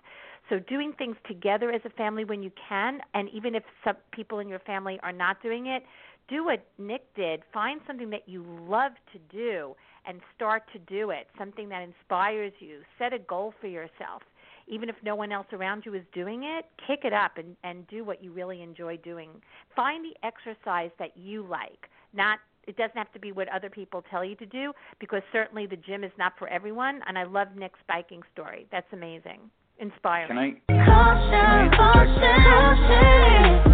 So, 0.49 0.59
doing 0.59 0.95
things 0.97 1.17
together 1.27 1.71
as 1.71 1.83
a 1.85 1.91
family 1.91 2.25
when 2.25 2.43
you 2.43 2.51
can, 2.69 3.01
and 3.15 3.29
even 3.31 3.55
if 3.55 3.63
some 3.85 3.97
people 4.13 4.39
in 4.39 4.49
your 4.49 4.61
family 4.61 4.99
are 5.03 5.13
not 5.13 5.43
doing 5.43 5.67
it, 5.67 5.83
do 6.29 6.45
what 6.45 6.67
Nick 6.79 7.03
did. 7.15 7.43
Find 7.53 7.81
something 7.87 8.11
that 8.11 8.29
you 8.29 8.45
love 8.69 8.93
to 9.13 9.19
do 9.31 9.75
and 10.07 10.21
start 10.35 10.63
to 10.73 10.79
do 10.79 11.11
it, 11.11 11.27
something 11.39 11.69
that 11.69 11.83
inspires 11.83 12.53
you. 12.61 12.81
Set 12.99 13.13
a 13.13 13.19
goal 13.19 13.53
for 13.61 13.67
yourself. 13.67 14.23
Even 14.67 14.89
if 14.89 14.97
no 15.03 15.15
one 15.15 15.33
else 15.33 15.47
around 15.53 15.85
you 15.87 15.95
is 15.95 16.03
doing 16.13 16.45
it, 16.45 16.67
kick 16.87 17.01
it 17.05 17.13
up 17.13 17.39
and, 17.39 17.57
and 17.65 17.87
do 17.89 18.05
what 18.05 18.23
you 18.23 18.33
really 18.33 18.63
enjoy 18.63 18.97
doing. 18.99 19.31
Find 19.75 20.05
the 20.05 20.15
exercise 20.27 20.91
that 20.99 21.17
you 21.17 21.47
like, 21.47 21.89
not 22.13 22.39
it 22.67 22.77
doesn't 22.77 22.99
have 22.99 23.11
to 23.15 23.19
be 23.19 23.33
what 23.33 23.49
other 23.49 23.71
people 23.71 24.05
tell 24.11 24.23
you 24.23 24.37
to 24.37 24.45
do 24.45 24.75
because 25.01 25.23
certainly 25.33 25.65
the 25.65 25.77
gym 25.77 26.05
is 26.05 26.13
not 26.19 26.35
for 26.39 26.49
everyone 26.49 27.01
and 27.09 27.17
I 27.17 27.25
love 27.25 27.49
Nick's 27.57 27.81
biking 27.89 28.21
story. 28.35 28.67
That's 28.71 28.87
amazing. 28.93 29.41
Inspiring. 29.79 30.61
Can 30.69 30.79
I? 30.79 30.85
Caution, 30.85 31.71
caution, 31.77 32.43
caution. 32.45 33.69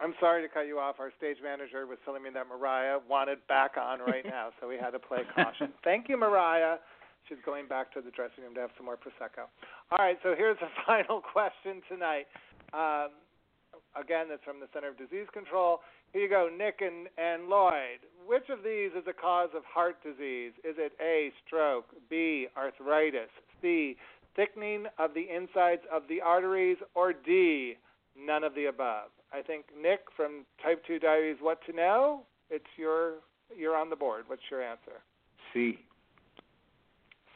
I'm 0.00 0.14
sorry 0.18 0.42
to 0.42 0.48
cut 0.48 0.66
you 0.66 0.80
off. 0.80 0.96
Our 0.98 1.12
stage 1.18 1.36
manager 1.42 1.86
was 1.86 1.98
telling 2.04 2.22
me 2.22 2.30
that 2.34 2.48
Mariah 2.48 2.98
wanted 3.08 3.46
back 3.46 3.76
on 3.76 4.00
right 4.00 4.24
now, 4.24 4.50
so 4.60 4.66
we 4.66 4.76
had 4.76 4.90
to 4.90 4.98
play 4.98 5.22
caution. 5.36 5.72
Thank 5.84 6.08
you, 6.08 6.16
Mariah. 6.16 6.78
She's 7.28 7.38
going 7.46 7.68
back 7.68 7.92
to 7.94 8.00
the 8.00 8.10
dressing 8.10 8.42
room 8.42 8.54
to 8.54 8.60
have 8.60 8.70
some 8.76 8.86
more 8.86 8.96
prosecco. 8.96 9.46
All 9.92 9.98
right, 9.98 10.18
so 10.24 10.34
here's 10.36 10.58
the 10.58 10.66
final 10.86 11.20
question 11.20 11.80
tonight. 11.88 12.26
Um, 12.72 13.14
again, 13.94 14.26
that's 14.28 14.42
from 14.42 14.58
the 14.58 14.66
Center 14.74 14.88
of 14.88 14.98
Disease 14.98 15.28
Control. 15.32 15.78
Here 16.12 16.22
you 16.22 16.28
go, 16.28 16.48
Nick 16.56 16.80
and, 16.80 17.06
and 17.18 17.48
Lloyd. 17.48 18.00
Which 18.26 18.48
of 18.50 18.64
these 18.64 18.90
is 18.96 19.06
a 19.08 19.12
cause 19.12 19.50
of 19.56 19.62
heart 19.64 19.96
disease? 20.02 20.52
Is 20.64 20.76
it 20.78 20.92
A, 21.00 21.30
stroke, 21.46 21.86
B, 22.08 22.48
arthritis, 22.56 23.30
C, 23.62 23.96
thickening 24.34 24.86
of 24.98 25.14
the 25.14 25.26
insides 25.34 25.82
of 25.92 26.02
the 26.08 26.20
arteries, 26.20 26.78
or 26.94 27.12
D, 27.12 27.74
none 28.18 28.44
of 28.44 28.54
the 28.54 28.66
above? 28.66 29.10
I 29.32 29.42
think 29.42 29.66
Nick 29.80 30.00
from 30.16 30.44
Type 30.62 30.82
2 30.86 30.98
Diabetes 30.98 31.36
What 31.40 31.64
to 31.66 31.72
Know, 31.72 32.22
it's 32.50 32.64
your 32.76 33.14
you're 33.56 33.76
on 33.76 33.90
the 33.90 33.96
board. 33.96 34.24
What's 34.26 34.42
your 34.50 34.62
answer? 34.62 35.02
C. 35.52 35.78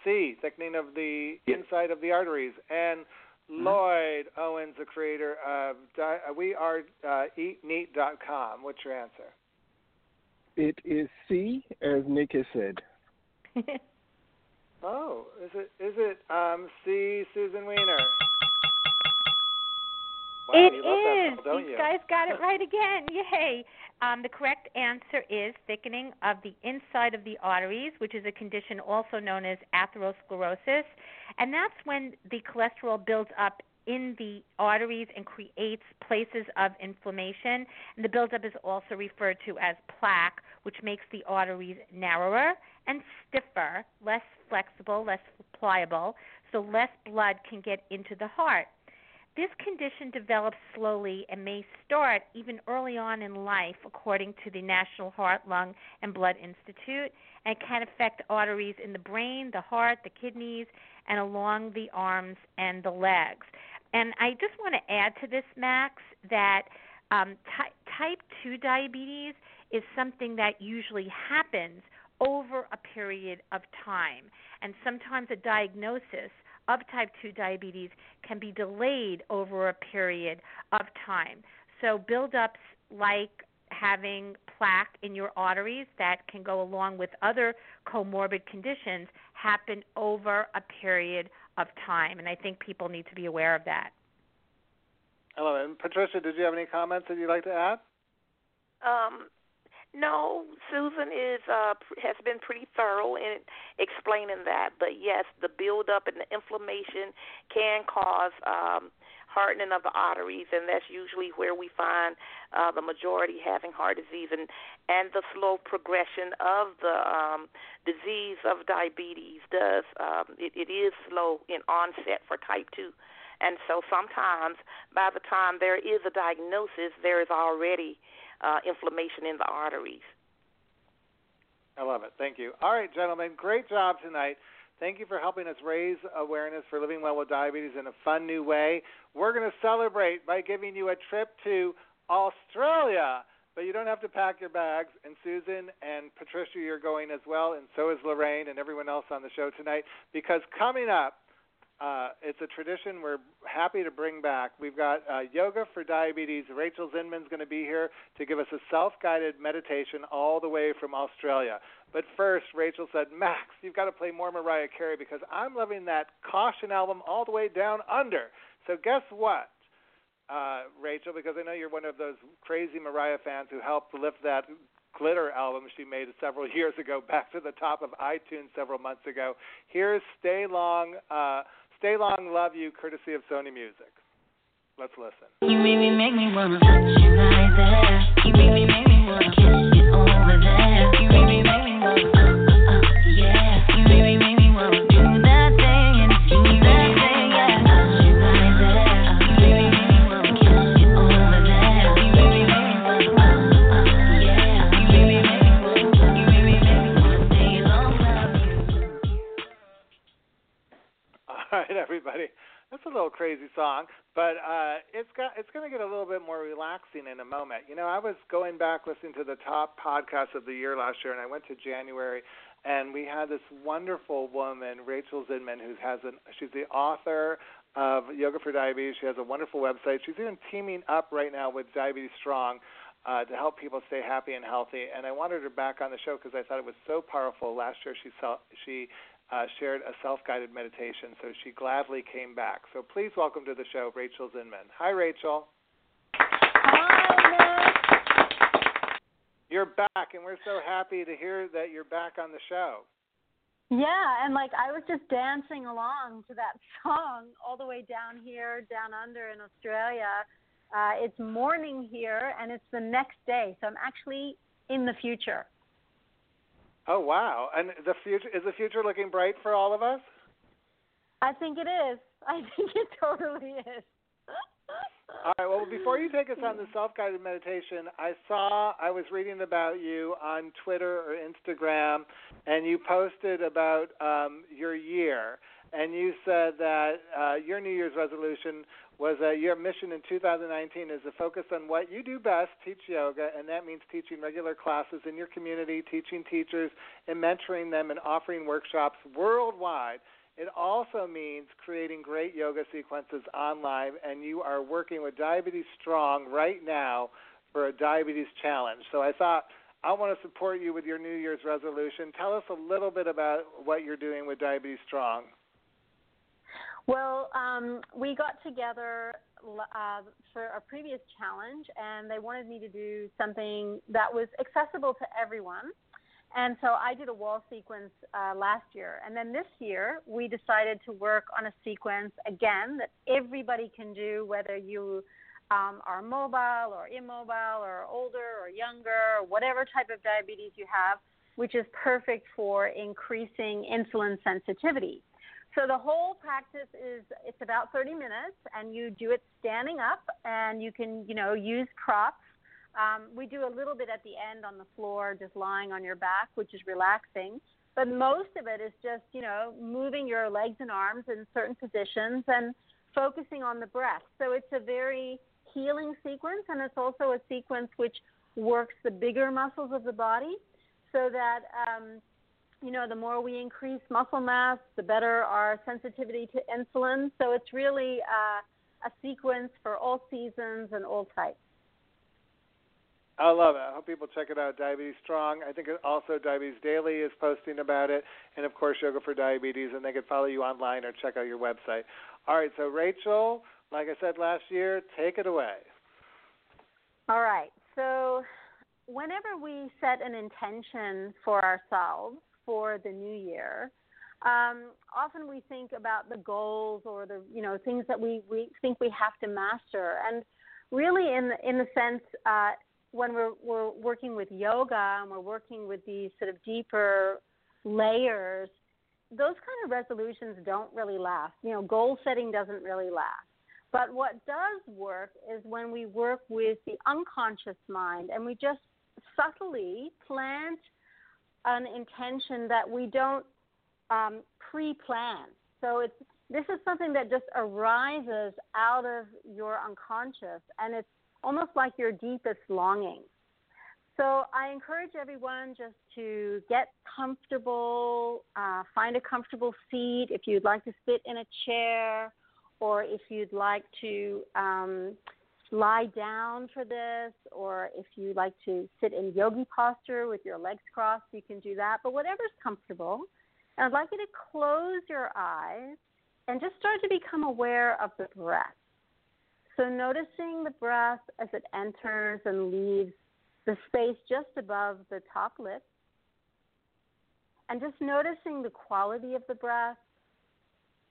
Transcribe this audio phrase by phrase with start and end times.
[0.05, 2.53] C, thickening of the inside of the arteries.
[2.71, 3.01] And
[3.49, 8.62] Lloyd Owens, the creator of di- uh, we are uh, eatneat.com.
[8.62, 9.31] What's your answer?
[10.57, 12.79] It is C, as Nick has said.
[14.87, 17.97] Oh, is it is it um, C, Susan Weiner?
[20.47, 21.39] Wow, It you love that is.
[21.43, 21.79] don't These you?
[21.79, 23.07] guys got it right again.
[23.11, 23.65] Yay.
[24.03, 28.33] Um, the correct answer is thickening of the inside of the arteries, which is a
[28.33, 30.85] condition also known as atherosclerosis.
[31.39, 37.67] And that's when the cholesterol builds up in the arteries and creates places of inflammation.
[37.97, 42.55] And the buildup is also referred to as plaque, which makes the arteries narrower
[42.87, 45.21] and stiffer, less flexible, less
[45.59, 46.17] pliable,
[46.51, 48.67] so less blood can get into the heart.
[49.37, 54.63] this condition develops slowly and may start even early on in life, according to the
[54.63, 57.13] National Heart, Lung, and Blood Institute,
[57.45, 60.67] and can affect arteries in the brain, the heart, the kidneys,
[61.09, 63.47] and along the arms and the legs.
[63.93, 65.95] And I just want to add to this, Max,
[66.31, 66.63] that
[67.11, 69.35] um, ty- type 2 diabetes
[69.71, 71.83] is something that usually happens
[72.21, 74.25] over a period of time.
[74.63, 76.31] And sometimes a diagnosis
[76.69, 77.91] of type 2 diabetes
[78.27, 80.41] can be delayed over a period
[80.73, 81.39] of time.
[81.81, 87.55] So, buildups like having plaque in your arteries that can go along with other
[87.87, 89.09] comorbid conditions
[89.45, 92.19] happen over a period of time.
[92.19, 93.91] And I think people need to be aware of that.
[95.37, 97.79] Hello, and Patricia, did you have any comments that you'd like to add?
[98.87, 99.27] Um,
[99.95, 103.39] no, Susan is uh, has been pretty thorough in
[103.79, 104.71] explaining that.
[104.79, 107.15] But yes, the buildup and the inflammation
[107.53, 108.91] can cause um,
[109.35, 112.15] hardening of the arteries, and that's usually where we find
[112.55, 114.47] uh, the majority having heart disease and
[114.86, 117.51] and the slow progression of the um,
[117.82, 122.94] disease of diabetes does um, it, it is slow in onset for type two.
[123.40, 124.56] And so sometimes
[124.94, 127.98] by the time there is a diagnosis, there is already
[128.40, 130.06] uh, inflammation in the arteries.
[131.77, 132.12] I love it.
[132.19, 132.52] Thank you.
[132.62, 134.39] All right, gentlemen, great job tonight.
[134.85, 138.27] Thank you for helping us raise awareness for living well with diabetes in a fun
[138.27, 138.82] new way.
[139.15, 141.74] We're going to celebrate by giving you a trip to
[142.11, 143.24] Australia,
[143.55, 144.90] but you don't have to pack your bags.
[145.02, 149.06] And Susan and Patricia, you're going as well, and so is Lorraine and everyone else
[149.11, 151.15] on the show tonight, because coming up,
[151.81, 154.53] uh, it's a tradition we're happy to bring back.
[154.61, 156.45] We've got uh, Yoga for Diabetes.
[156.55, 160.49] Rachel Zinman's going to be here to give us a self guided meditation all the
[160.49, 161.59] way from Australia.
[161.93, 165.85] But first, Rachel said, Max, you've got to play more Mariah Carey because I'm loving
[165.87, 168.31] that Caution album all the way down under.
[168.67, 169.51] So, guess what?
[170.31, 174.23] Uh, Rachel, because I know you're one of those crazy Mariah fans who helped lift
[174.23, 174.45] that
[174.97, 179.07] glitter album she made several years ago back to the top of iTunes several months
[179.07, 179.35] ago.
[179.69, 180.95] Here's Stay Long.
[181.11, 181.43] Uh,
[181.85, 183.93] Stay Long, Love You, courtesy of Sony Music.
[184.78, 185.28] Let's listen.
[185.43, 188.24] You make me, make me wanna you right there.
[188.24, 189.74] You make me, make me wanna kiss
[211.95, 212.27] everybody.
[212.71, 213.85] That's a little crazy song,
[214.16, 217.25] but uh, it's got it's going to get a little bit more relaxing in a
[217.25, 217.62] moment.
[217.69, 220.99] You know, I was going back listening to the top podcasts of the year last
[221.05, 222.23] year, and I went to January,
[222.65, 227.39] and we had this wonderful woman, Rachel Zinman, who has an she's the author
[227.77, 228.95] of Yoga for Diabetes.
[229.01, 229.99] She has a wonderful website.
[230.05, 232.59] She's even teaming up right now with Diabetes Strong.
[233.07, 235.99] Uh, to help people stay happy and healthy, and I wanted her back on the
[236.07, 237.55] show because I thought it was so powerful.
[237.55, 238.89] Last year, she saw, she
[239.33, 242.63] uh, shared a self-guided meditation, so she gladly came back.
[242.73, 244.69] So please welcome to the show Rachel Zinman.
[244.79, 245.49] Hi, Rachel.
[246.15, 247.05] Hi,
[249.51, 252.81] You're back, and we're so happy to hear that you're back on the show.
[253.71, 258.23] Yeah, and like I was just dancing along to that song all the way down
[258.25, 260.27] here, down under in Australia.
[260.75, 264.37] Uh, it's morning here, and it's the next day, so I'm actually
[264.69, 265.47] in the future.
[266.86, 267.48] Oh wow!
[267.56, 270.01] And the future is the future looking bright for all of us?
[271.23, 271.98] I think it is.
[272.27, 273.85] I think it totally is.
[275.24, 275.48] All right.
[275.48, 279.81] Well, before you take us on the self-guided meditation, I saw I was reading about
[279.81, 282.01] you on Twitter or Instagram,
[282.47, 285.39] and you posted about um, your year,
[285.73, 288.65] and you said that uh, your New Year's resolution
[288.99, 292.79] was that your mission in 2019 is to focus on what you do best, teach
[292.87, 296.71] yoga, and that means teaching regular classes in your community, teaching teachers,
[297.09, 299.99] and mentoring them, and offering workshops worldwide.
[300.37, 306.27] It also means creating great yoga sequences online, and you are working with Diabetes Strong
[306.31, 307.11] right now
[307.53, 308.83] for a diabetes challenge.
[308.91, 309.45] So I thought
[309.85, 312.11] I want to support you with your New Year's resolution.
[312.19, 315.25] Tell us a little bit about what you're doing with Diabetes Strong.
[316.86, 320.02] Well, um, we got together uh,
[320.32, 325.06] for a previous challenge, and they wanted me to do something that was accessible to
[325.20, 325.73] everyone.
[326.36, 329.01] And so I did a wall sequence uh, last year.
[329.06, 333.94] And then this year, we decided to work on a sequence again that everybody can
[333.94, 335.05] do, whether you
[335.51, 340.66] um, are mobile or immobile or older or younger or whatever type of diabetes you
[340.66, 340.98] have,
[341.36, 345.02] which is perfect for increasing insulin sensitivity.
[345.55, 350.03] So the whole practice is it's about 30 minutes, and you do it standing up,
[350.25, 352.17] and you can you know use props.
[352.75, 355.85] Um, we do a little bit at the end on the floor, just lying on
[355.85, 357.41] your back, which is relaxing.
[357.77, 361.55] But most of it is just you know moving your legs and arms in certain
[361.55, 362.55] positions and
[362.93, 364.03] focusing on the breath.
[364.19, 365.19] So it's a very
[365.53, 367.97] healing sequence, and it's also a sequence which
[368.35, 370.35] works the bigger muscles of the body,
[370.91, 372.01] so that um,
[372.65, 377.11] you know, the more we increase muscle mass, the better our sensitivity to insulin.
[377.20, 381.36] So it's really uh, a sequence for all seasons and all types.
[383.19, 383.61] I love it.
[383.61, 384.57] I hope people check it out.
[384.57, 385.43] Diabetes Strong.
[385.49, 388.03] I think also Diabetes Daily is posting about it,
[388.36, 389.70] and of course Yoga for Diabetes.
[389.74, 391.82] And they can follow you online or check out your website.
[392.27, 392.51] All right.
[392.57, 395.59] So Rachel, like I said last year, take it away.
[397.09, 397.51] All right.
[397.77, 398.24] So
[398.86, 403.71] whenever we set an intention for ourselves, for the new year,
[404.25, 408.49] um, often we think about the goals or the you know things that we, we
[408.62, 409.97] think we have to master.
[410.07, 410.25] And
[410.71, 412.53] really, in in the sense uh,
[412.93, 417.21] when we're we're working with yoga and we're working with these sort of deeper
[417.65, 418.49] layers,
[419.11, 421.35] those kind of resolutions don't really last.
[421.43, 423.29] You know, goal setting doesn't really last.
[423.73, 428.61] But what does work is when we work with the unconscious mind and we just
[429.16, 430.61] subtly plant
[431.45, 433.25] an intention that we don't
[433.91, 435.27] um, pre-plan.
[435.61, 435.95] So it's
[436.31, 440.89] this is something that just arises out of your unconscious, and it's
[441.23, 443.03] almost like your deepest longing.
[443.97, 450.09] So I encourage everyone just to get comfortable, uh, find a comfortable seat.
[450.11, 452.12] If you'd like to sit in a chair,
[452.59, 454.95] or if you'd like to um,
[455.55, 460.39] lie down for this, or if you like to sit in yogi posture with your
[460.39, 461.79] legs crossed, you can do that.
[461.83, 463.03] But whatever's comfortable.
[463.57, 465.77] And I'd like you to close your eyes
[466.27, 468.47] and just start to become aware of the breath.
[469.57, 472.93] So noticing the breath as it enters and leaves
[473.47, 475.63] the space just above the top lip.
[477.49, 479.77] And just noticing the quality of the breath.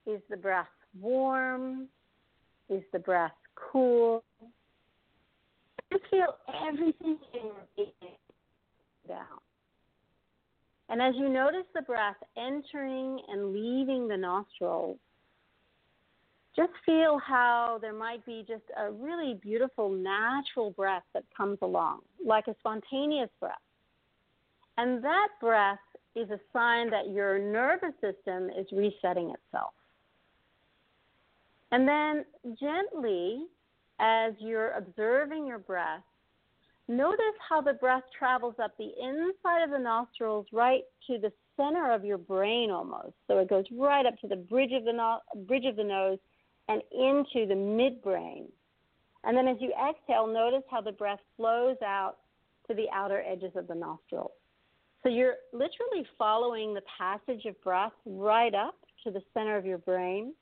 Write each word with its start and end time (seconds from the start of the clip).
Is 0.06 0.20
the 0.30 0.36
breath 0.36 0.68
warm? 1.00 1.88
Is 2.70 2.82
the 2.92 2.98
breath 2.98 3.32
cool? 3.56 4.22
You 5.94 6.00
feel 6.10 6.34
everything 6.68 7.18
in 7.34 7.88
down. 9.06 9.38
And 10.88 11.00
as 11.00 11.14
you 11.16 11.28
notice 11.28 11.66
the 11.72 11.82
breath 11.82 12.16
entering 12.36 13.20
and 13.28 13.52
leaving 13.52 14.08
the 14.08 14.16
nostrils, 14.16 14.98
just 16.56 16.72
feel 16.84 17.20
how 17.24 17.78
there 17.80 17.92
might 17.92 18.26
be 18.26 18.44
just 18.46 18.64
a 18.76 18.90
really 18.90 19.34
beautiful 19.40 19.88
natural 19.88 20.72
breath 20.72 21.04
that 21.14 21.24
comes 21.36 21.58
along, 21.62 22.00
like 22.24 22.48
a 22.48 22.56
spontaneous 22.58 23.30
breath. 23.38 23.54
And 24.76 25.02
that 25.04 25.28
breath 25.40 25.78
is 26.16 26.28
a 26.30 26.40
sign 26.52 26.90
that 26.90 27.10
your 27.10 27.38
nervous 27.38 27.94
system 28.00 28.50
is 28.50 28.66
resetting 28.72 29.30
itself. 29.30 29.74
And 31.70 31.86
then 31.86 32.24
gently, 32.60 33.46
as 34.00 34.34
you're 34.38 34.72
observing 34.72 35.46
your 35.46 35.58
breath, 35.58 36.02
notice 36.88 37.20
how 37.48 37.60
the 37.60 37.74
breath 37.74 38.02
travels 38.16 38.54
up 38.62 38.76
the 38.76 38.90
inside 39.00 39.62
of 39.62 39.70
the 39.70 39.78
nostrils 39.78 40.46
right 40.52 40.82
to 41.06 41.18
the 41.18 41.32
center 41.56 41.92
of 41.92 42.04
your 42.04 42.18
brain 42.18 42.70
almost. 42.70 43.14
So 43.28 43.38
it 43.38 43.48
goes 43.48 43.64
right 43.72 44.06
up 44.06 44.18
to 44.20 44.28
the 44.28 44.36
bridge 44.36 44.72
of 44.72 44.84
the 44.84 44.92
no- 44.92 45.20
bridge 45.46 45.64
of 45.66 45.76
the 45.76 45.84
nose 45.84 46.18
and 46.68 46.82
into 46.92 47.46
the 47.46 47.54
midbrain. 47.54 48.46
And 49.24 49.36
then 49.36 49.48
as 49.48 49.56
you 49.60 49.72
exhale, 49.72 50.26
notice 50.26 50.64
how 50.70 50.80
the 50.80 50.92
breath 50.92 51.20
flows 51.36 51.76
out 51.84 52.16
to 52.68 52.74
the 52.74 52.86
outer 52.92 53.22
edges 53.26 53.52
of 53.56 53.68
the 53.68 53.74
nostrils. 53.74 54.32
So 55.02 55.10
you're 55.10 55.36
literally 55.52 56.06
following 56.18 56.74
the 56.74 56.82
passage 56.98 57.44
of 57.44 57.60
breath 57.62 57.92
right 58.06 58.54
up 58.54 58.76
to 59.04 59.10
the 59.10 59.22
center 59.34 59.56
of 59.56 59.66
your 59.66 59.78
brain. 59.78 60.32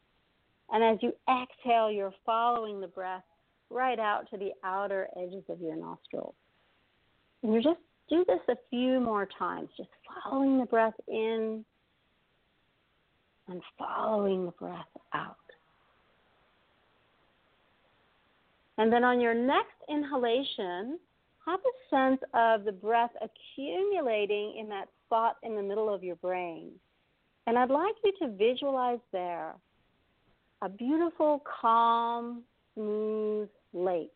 And 0.70 0.82
as 0.82 0.98
you 1.02 1.12
exhale, 1.28 1.90
you're 1.90 2.14
following 2.24 2.80
the 2.80 2.86
breath 2.86 3.24
right 3.72 3.98
out 3.98 4.28
to 4.30 4.36
the 4.36 4.52
outer 4.64 5.08
edges 5.16 5.44
of 5.48 5.60
your 5.60 5.76
nostrils. 5.76 6.34
And 7.42 7.54
you 7.54 7.62
just 7.62 7.80
do 8.08 8.24
this 8.26 8.40
a 8.48 8.56
few 8.70 9.00
more 9.00 9.28
times, 9.38 9.68
just 9.76 9.88
following 10.22 10.58
the 10.58 10.66
breath 10.66 10.94
in 11.08 11.64
and 13.48 13.62
following 13.78 14.46
the 14.46 14.52
breath 14.52 14.86
out. 15.12 15.36
And 18.78 18.92
then 18.92 19.04
on 19.04 19.20
your 19.20 19.34
next 19.34 19.76
inhalation, 19.88 20.98
have 21.46 21.60
a 21.60 21.90
sense 21.90 22.20
of 22.34 22.64
the 22.64 22.72
breath 22.72 23.10
accumulating 23.20 24.56
in 24.58 24.68
that 24.68 24.88
spot 25.06 25.36
in 25.42 25.56
the 25.56 25.62
middle 25.62 25.92
of 25.92 26.04
your 26.04 26.16
brain. 26.16 26.70
And 27.46 27.58
I'd 27.58 27.70
like 27.70 27.94
you 28.04 28.12
to 28.20 28.36
visualize 28.36 29.00
there 29.12 29.54
a 30.62 30.68
beautiful, 30.68 31.42
calm, 31.60 32.42
smooth 32.74 33.48
lake. 33.72 34.12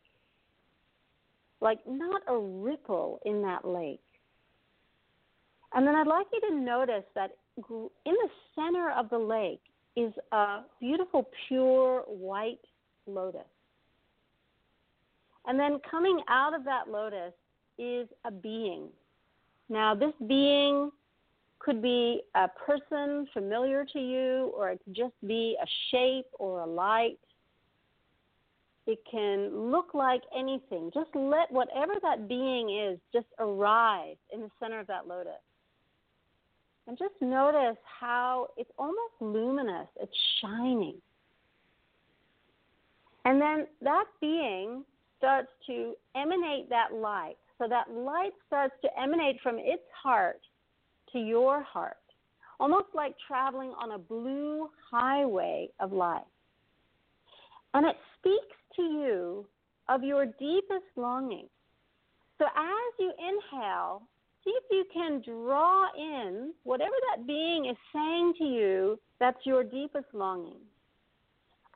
Like 1.61 1.79
not 1.87 2.23
a 2.29 2.37
ripple 2.37 3.21
in 3.25 3.43
that 3.43 3.67
lake. 3.67 4.01
And 5.75 5.87
then 5.87 5.95
I'd 5.95 6.07
like 6.07 6.27
you 6.33 6.41
to 6.51 6.55
notice 6.55 7.05
that 7.15 7.33
in 7.57 7.65
the 8.05 8.29
center 8.55 8.91
of 8.91 9.11
the 9.11 9.19
lake 9.19 9.61
is 9.97 10.13
a 10.33 10.61
beautiful, 10.81 11.29
pure 11.49 12.03
white 12.07 12.61
lotus. 13.07 13.41
And 15.47 15.59
then 15.59 15.79
coming 15.89 16.21
out 16.29 16.55
of 16.55 16.65
that 16.65 16.89
lotus 16.89 17.33
is 17.79 18.09
a 18.25 18.31
being. 18.31 18.89
Now, 19.69 19.95
this 19.95 20.13
being 20.27 20.91
could 21.59 21.83
be 21.83 22.23
a 22.35 22.49
person 22.49 23.27
familiar 23.33 23.85
to 23.93 23.99
you, 23.99 24.53
or 24.57 24.71
it 24.71 24.81
could 24.85 24.95
just 24.95 25.15
be 25.27 25.57
a 25.61 25.67
shape 25.91 26.27
or 26.39 26.61
a 26.61 26.67
light. 26.67 27.19
It 28.87 29.01
can 29.11 29.71
look 29.73 29.95
like 29.95 30.23
anything. 30.37 30.91
Just 30.95 31.11
let 31.15 31.51
whatever 31.51 31.95
that 32.03 32.29
being 32.29 32.71
is 32.71 32.99
just 33.13 33.27
arise 33.39 34.17
in 34.33 34.43
the 34.43 34.51
center 34.61 34.79
of 34.79 34.87
that 34.87 35.09
lotus. 35.09 35.33
And 36.87 36.97
just 36.97 37.15
notice 37.21 37.77
how 38.01 38.49
it's 38.57 38.71
almost 38.79 39.15
luminous, 39.21 39.89
it's 40.01 40.17
shining. 40.41 40.95
And 43.25 43.41
then 43.41 43.67
that 43.83 44.05
being 44.21 44.85
starts 45.19 45.49
to 45.67 45.95
emanate 46.15 46.69
that 46.71 46.95
light. 46.95 47.37
So 47.59 47.67
that 47.69 47.91
light 47.91 48.33
starts 48.47 48.75
to 48.83 49.01
emanate 49.01 49.41
from 49.43 49.57
its 49.59 49.83
heart 50.01 50.41
to 51.13 51.19
your 51.19 51.63
heart, 51.63 51.97
almost 52.61 52.89
like 52.95 53.17
traveling 53.27 53.73
on 53.81 53.93
a 53.93 53.99
blue 53.99 54.69
highway 54.91 55.71
of 55.81 55.93
light. 55.93 56.27
And 57.75 57.85
it 57.85 57.97
speaks 58.19 58.56
to 58.77 58.83
you 58.83 59.47
of 59.89 60.03
your 60.03 60.27
deepest 60.27 60.87
longing. 60.97 61.49
So 62.39 62.45
as 62.45 62.93
you 62.99 63.13
inhale, 63.19 64.03
see 64.45 64.51
if 64.51 64.65
you 64.71 64.85
can 64.93 65.23
draw 65.23 65.87
in 65.97 66.53
whatever 66.65 66.95
that 67.11 67.27
being 67.27 67.67
is 67.67 67.77
saying 67.93 68.35
to 68.39 68.45
you 68.45 68.99
that's 69.19 69.39
your 69.45 69.65
deepest 69.65 70.07
longing. 70.13 70.61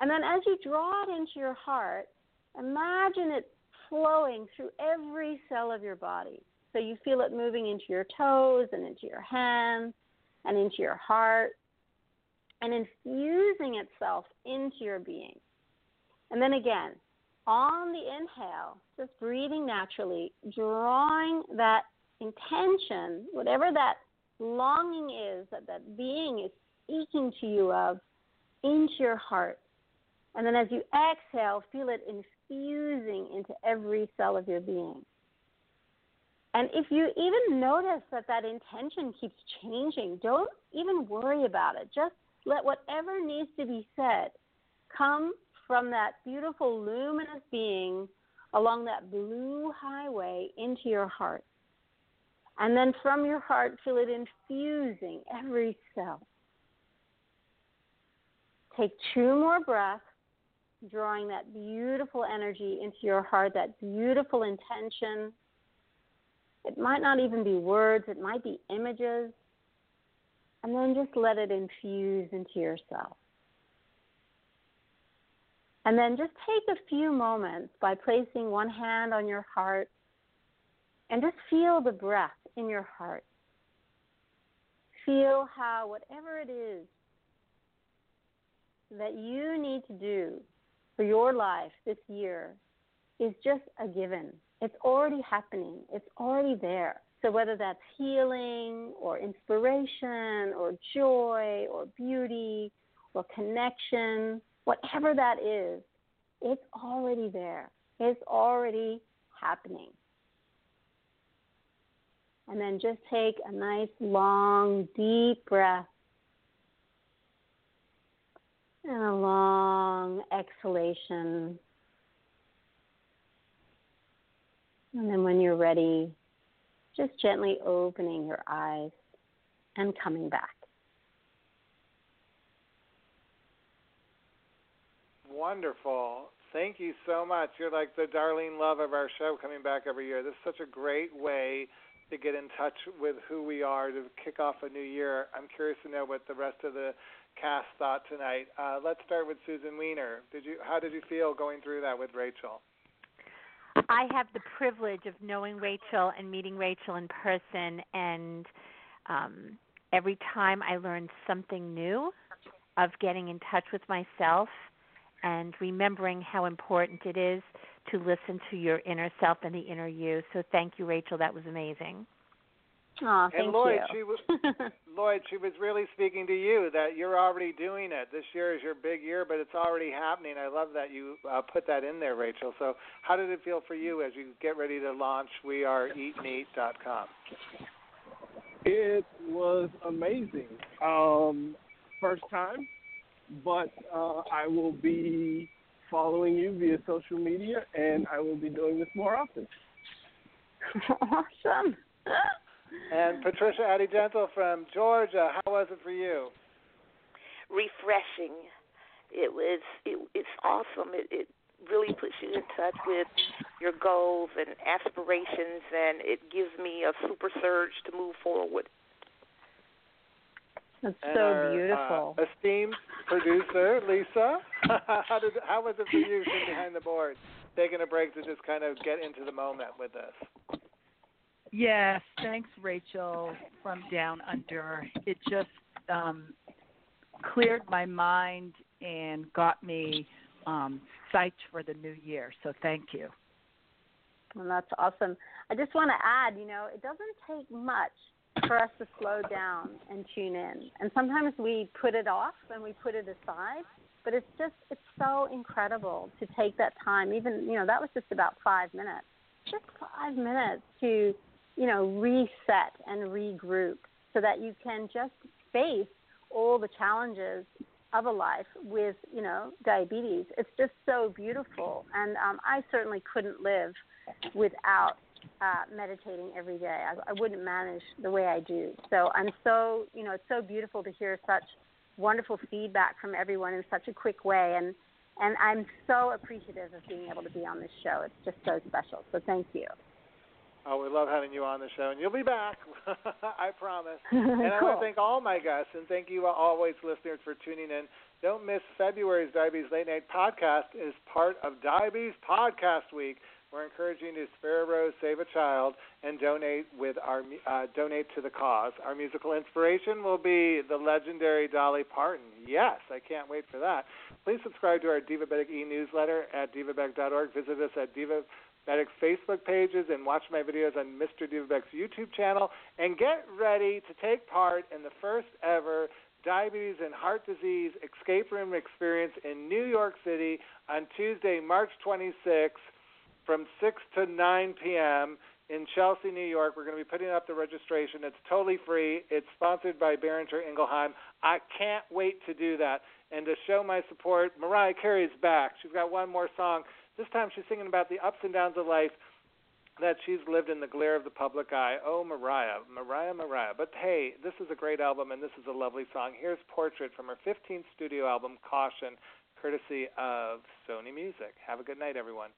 And 0.00 0.10
then 0.10 0.22
as 0.24 0.40
you 0.46 0.58
draw 0.62 1.04
it 1.04 1.10
into 1.10 1.32
your 1.36 1.54
heart, 1.54 2.06
imagine 2.58 3.32
it 3.32 3.50
flowing 3.88 4.46
through 4.56 4.70
every 4.80 5.40
cell 5.48 5.72
of 5.72 5.82
your 5.82 5.96
body. 5.96 6.42
So 6.72 6.78
you 6.78 6.96
feel 7.04 7.20
it 7.20 7.32
moving 7.32 7.68
into 7.68 7.84
your 7.88 8.06
toes 8.16 8.68
and 8.72 8.86
into 8.86 9.06
your 9.06 9.20
hands 9.20 9.92
and 10.44 10.56
into 10.56 10.76
your 10.78 10.96
heart 10.96 11.52
and 12.62 12.72
infusing 12.72 13.76
itself 13.76 14.24
into 14.44 14.76
your 14.80 14.98
being. 14.98 15.38
And 16.30 16.40
then 16.40 16.54
again, 16.54 16.92
on 17.46 17.92
the 17.92 17.98
inhale, 17.98 18.78
just 18.96 19.10
breathing 19.18 19.66
naturally, 19.66 20.32
drawing 20.54 21.42
that 21.56 21.82
intention, 22.20 23.26
whatever 23.32 23.70
that 23.72 23.94
longing 24.38 25.10
is 25.10 25.46
that 25.50 25.66
that 25.66 25.96
being 25.96 26.44
is 26.44 26.50
speaking 26.84 27.32
to 27.40 27.46
you 27.46 27.72
of, 27.72 27.98
into 28.62 28.94
your 28.98 29.16
heart. 29.16 29.58
And 30.34 30.46
then 30.46 30.54
as 30.54 30.68
you 30.70 30.82
exhale, 30.94 31.64
feel 31.72 31.88
it 31.88 32.02
infusing 32.08 33.28
into 33.34 33.54
every 33.64 34.08
cell 34.16 34.36
of 34.36 34.46
your 34.46 34.60
being. 34.60 35.04
And 36.54 36.68
if 36.74 36.86
you 36.90 37.10
even 37.16 37.60
notice 37.60 38.02
that 38.10 38.26
that 38.26 38.44
intention 38.44 39.14
keeps 39.20 39.34
changing, 39.62 40.18
don't 40.22 40.50
even 40.72 41.06
worry 41.06 41.44
about 41.44 41.76
it. 41.76 41.88
Just 41.94 42.14
let 42.44 42.64
whatever 42.64 43.24
needs 43.24 43.48
to 43.58 43.66
be 43.66 43.86
said 43.96 44.30
come 44.96 45.32
from 45.70 45.88
that 45.88 46.14
beautiful 46.26 46.84
luminous 46.84 47.40
being 47.52 48.08
along 48.54 48.84
that 48.86 49.08
blue 49.08 49.72
highway 49.80 50.48
into 50.58 50.88
your 50.88 51.06
heart. 51.06 51.44
And 52.58 52.76
then 52.76 52.92
from 53.04 53.24
your 53.24 53.38
heart, 53.38 53.78
feel 53.84 53.96
it 53.98 54.08
infusing 54.08 55.20
every 55.32 55.78
cell. 55.94 56.26
Take 58.76 58.90
two 59.14 59.36
more 59.36 59.60
breaths, 59.60 60.02
drawing 60.90 61.28
that 61.28 61.54
beautiful 61.54 62.24
energy 62.24 62.80
into 62.82 62.98
your 63.02 63.22
heart, 63.22 63.52
that 63.54 63.80
beautiful 63.80 64.42
intention. 64.42 65.32
It 66.64 66.78
might 66.78 67.00
not 67.00 67.20
even 67.20 67.44
be 67.44 67.54
words, 67.54 68.06
it 68.08 68.20
might 68.20 68.42
be 68.42 68.58
images. 68.70 69.30
And 70.64 70.74
then 70.74 70.96
just 70.96 71.16
let 71.16 71.38
it 71.38 71.52
infuse 71.52 72.28
into 72.32 72.58
yourself. 72.58 73.16
And 75.84 75.96
then 75.96 76.16
just 76.16 76.32
take 76.46 76.76
a 76.76 76.80
few 76.88 77.10
moments 77.10 77.72
by 77.80 77.94
placing 77.94 78.50
one 78.50 78.68
hand 78.68 79.14
on 79.14 79.26
your 79.26 79.46
heart 79.54 79.88
and 81.08 81.22
just 81.22 81.36
feel 81.48 81.80
the 81.80 81.92
breath 81.92 82.30
in 82.56 82.68
your 82.68 82.86
heart. 82.96 83.24
Feel 85.06 85.48
how 85.54 85.88
whatever 85.88 86.38
it 86.38 86.50
is 86.50 86.86
that 88.98 89.14
you 89.14 89.60
need 89.60 89.82
to 89.86 89.92
do 89.94 90.40
for 90.96 91.04
your 91.04 91.32
life 91.32 91.72
this 91.86 91.96
year 92.08 92.54
is 93.18 93.32
just 93.42 93.62
a 93.82 93.88
given. 93.88 94.32
It's 94.60 94.74
already 94.84 95.20
happening, 95.28 95.78
it's 95.92 96.08
already 96.18 96.56
there. 96.60 97.00
So, 97.22 97.30
whether 97.30 97.56
that's 97.56 97.78
healing 97.98 98.92
or 99.00 99.18
inspiration 99.18 100.54
or 100.56 100.74
joy 100.94 101.66
or 101.70 101.86
beauty 101.96 102.72
or 103.12 103.24
connection, 103.34 104.40
whatever 104.64 105.14
that 105.14 105.36
is, 105.42 105.82
it's 106.42 106.62
already 106.82 107.28
there. 107.28 107.70
It's 107.98 108.20
already 108.26 109.00
happening. 109.40 109.90
And 112.48 112.60
then 112.60 112.80
just 112.80 112.98
take 113.10 113.36
a 113.46 113.52
nice, 113.52 113.88
long, 114.00 114.88
deep 114.96 115.44
breath. 115.46 115.86
And 118.84 119.02
a 119.02 119.14
long 119.14 120.22
exhalation. 120.32 121.58
And 124.94 125.08
then 125.08 125.22
when 125.22 125.40
you're 125.40 125.56
ready, 125.56 126.10
just 126.96 127.12
gently 127.20 127.58
opening 127.64 128.26
your 128.26 128.42
eyes 128.48 128.90
and 129.76 129.94
coming 130.02 130.28
back. 130.28 130.59
Wonderful. 135.40 136.28
Thank 136.52 136.78
you 136.78 136.92
so 137.06 137.24
much. 137.24 137.48
You're 137.58 137.70
like 137.70 137.96
the 137.96 138.06
darling 138.12 138.58
love 138.60 138.78
of 138.78 138.92
our 138.92 139.08
show 139.18 139.38
coming 139.40 139.62
back 139.62 139.84
every 139.88 140.06
year. 140.06 140.22
This 140.22 140.32
is 140.32 140.44
such 140.44 140.60
a 140.60 140.70
great 140.70 141.16
way 141.16 141.66
to 142.10 142.18
get 142.18 142.34
in 142.34 142.48
touch 142.58 142.74
with 143.00 143.16
who 143.26 143.42
we 143.42 143.62
are 143.62 143.90
to 143.90 144.02
kick 144.22 144.38
off 144.38 144.56
a 144.62 144.68
new 144.68 144.82
year. 144.82 145.28
I'm 145.34 145.48
curious 145.56 145.78
to 145.86 145.90
know 145.90 146.04
what 146.04 146.28
the 146.28 146.34
rest 146.34 146.58
of 146.62 146.74
the 146.74 146.92
cast 147.40 147.68
thought 147.78 148.02
tonight. 148.10 148.48
Uh, 148.58 148.80
let's 148.84 149.00
start 149.06 149.26
with 149.26 149.38
Susan 149.46 149.78
Weiner. 149.78 150.20
Did 150.30 150.44
you 150.44 150.56
how 150.62 150.78
did 150.78 150.92
you 150.92 151.00
feel 151.08 151.32
going 151.32 151.62
through 151.62 151.80
that 151.80 151.98
with 151.98 152.10
Rachel? 152.12 152.60
I 153.88 154.08
have 154.12 154.26
the 154.34 154.40
privilege 154.58 155.06
of 155.06 155.14
knowing 155.22 155.56
Rachel 155.56 156.12
and 156.18 156.30
meeting 156.30 156.58
Rachel 156.58 156.96
in 156.96 157.08
person 157.08 157.80
and 157.94 158.44
um 159.08 159.58
every 159.94 160.18
time 160.34 160.62
I 160.62 160.76
learn 160.76 161.08
something 161.26 161.72
new 161.72 162.12
of 162.76 162.90
getting 163.00 163.28
in 163.28 163.40
touch 163.50 163.64
with 163.72 163.82
myself 163.88 164.50
and 165.22 165.54
remembering 165.60 166.20
how 166.20 166.44
important 166.46 167.00
it 167.04 167.16
is 167.16 167.42
to 167.90 167.98
listen 167.98 168.40
to 168.50 168.56
your 168.56 168.80
inner 168.86 169.10
self 169.20 169.38
and 169.42 169.54
the 169.54 169.60
inner 169.60 169.88
you. 169.88 170.22
So 170.32 170.42
thank 170.52 170.74
you, 170.76 170.86
Rachel. 170.86 171.18
That 171.18 171.32
was 171.32 171.44
amazing. 171.48 172.06
Oh, 173.02 173.28
thank 173.32 173.44
and 173.44 173.52
Lloyd, 173.52 173.78
you. 173.92 173.96
she 173.96 174.02
was 174.02 174.72
Lloyd, 174.96 175.22
she 175.30 175.38
was 175.38 175.52
really 175.58 175.84
speaking 175.94 176.26
to 176.26 176.34
you 176.34 176.70
that 176.72 176.96
you're 176.96 177.18
already 177.18 177.52
doing 177.52 177.92
it. 177.92 178.08
This 178.12 178.24
year 178.34 178.54
is 178.54 178.62
your 178.62 178.74
big 178.74 179.02
year, 179.02 179.24
but 179.26 179.38
it's 179.38 179.54
already 179.54 179.90
happening. 179.90 180.34
I 180.38 180.48
love 180.48 180.68
that 180.74 180.92
you 180.92 181.16
uh, 181.30 181.40
put 181.40 181.66
that 181.66 181.82
in 181.82 181.98
there, 181.98 182.14
Rachel. 182.16 182.52
So, 182.58 182.74
how 183.02 183.16
did 183.16 183.30
it 183.30 183.40
feel 183.42 183.62
for 183.66 183.74
you 183.74 184.02
as 184.02 184.12
you 184.14 184.32
get 184.42 184.58
ready 184.58 184.80
to 184.80 184.92
launch 184.92 185.30
WeAreEatNeat.com? 185.46 187.06
It 188.66 189.04
was 189.26 189.70
amazing. 189.86 190.48
Um, 190.84 191.56
first 192.00 192.22
time, 192.30 192.58
but 193.44 193.70
uh, 193.94 194.22
I 194.32 194.46
will 194.46 194.72
be 194.72 195.48
following 195.90 196.36
you 196.36 196.56
via 196.58 196.78
social 196.86 197.18
media, 197.18 197.64
and 197.74 198.06
I 198.12 198.20
will 198.20 198.36
be 198.36 198.48
doing 198.48 198.78
this 198.78 198.88
more 198.94 199.16
often. 199.16 199.46
awesome. 201.00 201.76
And 202.92 203.22
Patricia 203.22 203.62
Addy 203.66 203.86
Gentle 203.86 204.28
from 204.34 204.66
Georgia, 204.72 205.30
how 205.34 205.52
was 205.52 205.66
it 205.70 205.78
for 205.82 205.90
you? 205.90 206.28
Refreshing. 207.50 208.34
It 209.10 209.32
was. 209.32 209.60
It, 209.84 209.98
it's 210.14 210.28
awesome. 210.44 210.94
It, 210.94 211.08
it 211.10 211.28
really 211.70 211.92
puts 211.92 212.14
you 212.22 212.28
in 212.34 212.42
touch 212.56 212.74
with 212.86 213.06
your 213.60 213.72
goals 213.72 214.30
and 214.38 214.54
aspirations, 214.62 215.62
and 215.74 215.98
it 216.02 216.20
gives 216.30 216.50
me 216.62 216.84
a 216.84 216.92
super 217.06 217.30
surge 217.42 217.74
to 217.86 217.92
move 217.96 218.14
forward. 218.22 218.68
That's 220.82 220.94
and 221.02 221.12
so 221.14 221.20
our, 221.20 221.52
beautiful. 221.52 222.16
Uh, 222.18 222.24
esteemed 222.24 222.74
producer 223.06 223.80
Lisa, 223.88 224.38
how 224.86 225.18
did 225.20 225.32
how 225.46 225.62
was 225.62 225.74
it 225.78 225.86
for 225.90 225.98
you 225.98 226.22
sitting 226.24 226.46
behind 226.48 226.74
the 226.74 226.80
board, 226.80 227.16
taking 227.56 227.80
a 227.82 227.86
break 227.86 228.14
to 228.14 228.22
just 228.22 228.42
kind 228.44 228.64
of 228.64 228.76
get 228.82 229.02
into 229.04 229.24
the 229.24 229.32
moment 229.32 229.70
with 229.78 229.92
us? 229.94 230.60
Yes, 231.52 232.00
thanks, 232.22 232.48
Rachel 232.62 233.34
from 233.62 233.82
Down 233.90 234.20
Under. 234.30 234.86
It 235.04 235.18
just 235.28 235.48
um, 235.88 236.32
cleared 237.34 237.62
my 237.68 237.84
mind 237.84 238.54
and 238.80 239.30
got 239.32 239.62
me 239.62 240.06
um, 240.46 240.80
psyched 241.12 241.32
for 241.50 241.62
the 241.62 241.74
new 241.74 241.94
year. 242.04 242.32
So 242.42 242.52
thank 242.62 242.92
you. 242.92 243.08
Well, 244.34 244.46
that's 244.46 244.70
awesome. 244.78 245.16
I 245.50 245.56
just 245.56 245.74
want 245.74 245.90
to 245.90 246.06
add, 246.06 246.38
you 246.38 246.46
know, 246.46 246.68
it 246.72 246.82
doesn't 246.82 247.00
take 247.28 247.50
much 247.50 247.90
for 248.46 248.58
us 248.58 248.70
to 248.78 248.86
slow 249.00 249.22
down 249.28 249.70
and 249.90 250.04
tune 250.14 250.36
in. 250.36 250.70
And 250.80 250.90
sometimes 250.94 251.34
we 251.38 251.68
put 251.80 251.94
it 251.94 252.06
off 252.06 252.34
and 252.52 252.62
we 252.62 252.72
put 252.82 252.94
it 252.94 253.06
aside, 253.08 253.62
but 254.04 254.14
it's 254.14 254.26
just 254.38 254.54
it's 254.70 254.80
so 254.98 255.28
incredible 255.32 256.10
to 256.20 256.26
take 256.38 256.56
that 256.58 256.74
time. 256.84 257.12
Even, 257.12 257.46
you 257.46 257.54
know, 257.54 257.66
that 257.66 257.80
was 257.80 257.90
just 257.94 258.06
about 258.10 258.36
5 258.42 258.72
minutes. 258.74 259.06
Just 259.50 259.64
5 259.98 260.16
minutes 260.16 260.62
to, 260.80 261.14
you 261.56 261.66
know, 261.66 261.86
reset 261.86 262.72
and 262.86 263.10
regroup 263.10 263.78
so 264.12 264.20
that 264.20 264.40
you 264.40 264.54
can 264.62 264.88
just 264.92 265.12
face 265.52 265.86
all 266.30 266.58
the 266.58 266.68
challenges 266.78 267.44
of 267.92 268.06
a 268.06 268.10
life 268.10 268.46
with, 268.62 268.96
you 269.12 269.22
know, 269.22 269.52
diabetes. 269.64 270.24
It's 270.38 270.50
just 270.56 270.72
so 270.86 271.12
beautiful. 271.14 271.84
And 271.94 272.16
um 272.16 272.40
I 272.44 272.62
certainly 272.70 273.02
couldn't 273.12 273.40
live 273.42 273.72
without 274.34 274.96
uh, 275.40 275.74
meditating 275.74 276.30
every 276.36 276.58
day. 276.58 276.66
I, 276.66 277.10
I 277.10 277.12
wouldn't 277.18 277.42
manage 277.42 277.82
the 278.02 278.10
way 278.10 278.26
I 278.26 278.40
do. 278.40 278.72
So 278.90 279.10
I'm 279.14 279.30
so, 279.44 279.86
you 279.94 280.04
know, 280.04 280.12
it's 280.12 280.24
so 280.28 280.42
beautiful 280.42 280.82
to 280.82 280.90
hear 280.98 281.18
such 281.26 281.44
wonderful 281.96 282.38
feedback 282.50 283.00
from 283.00 283.14
everyone 283.14 283.54
in 283.54 283.64
such 283.70 283.88
a 283.88 283.92
quick 283.92 284.24
way. 284.24 284.56
And 284.56 284.74
and 285.20 285.36
I'm 285.36 285.66
so 285.86 286.12
appreciative 286.12 286.72
of 286.72 286.86
being 286.88 287.08
able 287.10 287.22
to 287.22 287.30
be 287.30 287.40
on 287.40 287.60
this 287.60 287.70
show. 287.82 288.02
It's 288.04 288.14
just 288.24 288.38
so 288.44 288.60
special. 288.66 289.04
So 289.12 289.20
thank 289.26 289.46
you. 289.52 289.66
Oh, 290.66 290.82
we 290.82 290.88
love 290.88 291.08
having 291.08 291.32
you 291.32 291.42
on 291.42 291.60
the 291.60 291.68
show, 291.76 291.90
and 291.90 292.00
you'll 292.00 292.12
be 292.12 292.22
back. 292.22 292.58
I 293.22 293.50
promise. 293.58 293.98
And 294.12 294.52
I 294.52 294.62
want 294.62 294.78
to 294.78 294.84
thank 294.84 294.98
all 294.98 295.20
my 295.20 295.38
guests, 295.38 295.70
and 295.74 295.86
thank 295.88 296.10
you 296.10 296.26
always, 296.26 296.74
listeners, 296.84 297.18
for 297.24 297.34
tuning 297.44 297.70
in. 297.70 297.84
Don't 298.22 298.44
miss 298.44 298.60
February's 298.76 299.32
Diabetes 299.32 299.70
Late 299.72 299.86
Nite 299.86 300.08
podcast 300.08 300.68
is 300.74 300.92
part 301.12 301.36
of 301.42 301.54
Diabetes 301.62 302.12
Podcast 302.28 302.92
Week. 302.94 303.16
We're 303.52 303.64
encouraging 303.64 304.14
you 304.14 304.26
to 304.26 304.32
spare 304.38 304.62
a 304.62 304.66
rose, 304.66 304.92
save 305.00 305.18
a 305.18 305.24
child, 305.24 305.74
and 306.04 306.20
donate 306.20 306.66
with 306.78 306.96
our 307.04 307.22
uh, 307.48 307.66
donate 307.74 308.06
to 308.14 308.20
the 308.20 308.30
cause. 308.30 308.72
Our 308.84 308.94
musical 308.94 309.32
inspiration 309.32 310.04
will 310.04 310.18
be 310.18 310.62
the 310.68 310.76
legendary 310.76 311.48
Dolly 311.48 311.82
Parton. 311.82 312.26
Yes, 312.46 312.78
I 312.90 313.00
can't 313.00 313.28
wait 313.28 313.44
for 313.50 313.58
that. 313.58 313.86
Please 314.24 314.38
subscribe 314.44 314.82
to 314.82 314.88
our 314.88 315.00
Divabetic 315.00 315.50
e-newsletter 315.50 316.26
at 316.32 316.54
divabetic.org. 316.54 317.34
Visit 317.34 317.58
us 317.60 317.70
at 317.76 317.92
Divabetic's 317.92 318.94
Facebook 319.02 319.44
pages 319.44 319.86
and 319.90 320.06
watch 320.06 320.22
my 320.30 320.44
videos 320.44 320.76
on 320.76 320.96
Mr. 320.96 321.26
Divabetic's 321.26 321.74
YouTube 321.74 322.12
channel. 322.16 322.50
And 322.78 322.96
get 322.96 323.26
ready 323.36 323.80
to 323.80 323.94
take 324.00 324.28
part 324.28 324.64
in 324.72 324.84
the 324.84 324.94
first 325.00 325.28
ever 325.42 325.88
diabetes 326.24 326.76
and 326.84 326.94
heart 326.94 327.26
disease 327.26 327.72
escape 327.82 328.30
room 328.30 328.54
experience 328.54 329.14
in 329.24 329.48
New 329.48 329.64
York 329.64 329.94
City 330.04 330.38
on 330.68 330.86
Tuesday, 330.96 331.40
March 331.40 331.70
26th 331.84 332.50
from 333.30 333.46
6 333.62 333.76
to 333.94 334.06
9 334.06 334.54
p.m. 334.60 335.16
in 335.50 335.64
Chelsea, 335.76 336.10
New 336.10 336.26
York. 336.26 336.54
We're 336.56 336.64
going 336.64 336.76
to 336.76 336.82
be 336.82 336.90
putting 336.90 337.10
up 337.10 337.28
the 337.28 337.34
registration. 337.34 338.00
It's 338.02 338.18
totally 338.28 338.58
free. 338.66 339.02
It's 339.08 339.26
sponsored 339.36 339.78
by 339.78 339.94
Boehringer 339.94 340.42
Ingelheim. 340.50 340.94
I 341.22 341.38
can't 341.56 341.84
wait 341.92 342.18
to 342.26 342.34
do 342.34 342.56
that. 342.56 342.80
And 343.12 343.24
to 343.26 343.34
show 343.46 343.62
my 343.62 343.82
support, 343.88 344.32
Mariah 344.40 344.74
Carey's 344.74 345.14
back. 345.22 345.52
She's 345.62 345.70
got 345.70 345.92
one 345.92 346.10
more 346.10 346.28
song. 346.36 346.62
This 346.98 347.06
time 347.12 347.28
she's 347.32 347.44
singing 347.48 347.68
about 347.68 347.88
the 347.88 348.00
ups 348.04 348.18
and 348.24 348.32
downs 348.32 348.56
of 348.58 348.66
life 348.66 348.90
that 349.80 349.94
she's 350.04 350.18
lived 350.28 350.50
in 350.50 350.58
the 350.58 350.66
glare 350.66 350.96
of 350.96 351.04
the 351.04 351.10
public 351.10 351.52
eye. 351.52 351.76
Oh, 351.86 352.02
Mariah, 352.02 352.66
Mariah, 352.66 353.14
Mariah. 353.14 353.54
But 353.56 353.70
hey, 353.80 354.14
this 354.24 354.34
is 354.40 354.48
a 354.50 354.56
great 354.56 354.80
album 354.80 355.12
and 355.12 355.22
this 355.22 355.30
is 355.38 355.46
a 355.48 355.56
lovely 355.56 355.84
song. 355.92 356.14
Here's 356.20 356.40
Portrait 356.52 356.90
from 356.96 357.06
her 357.06 357.18
15th 357.24 357.62
studio 357.76 358.08
album, 358.08 358.38
Caution, 358.42 358.98
courtesy 359.40 359.86
of 359.96 360.40
Sony 360.68 360.92
Music. 360.92 361.38
Have 361.46 361.60
a 361.60 361.62
good 361.62 361.78
night, 361.78 361.96
everyone. 361.96 362.30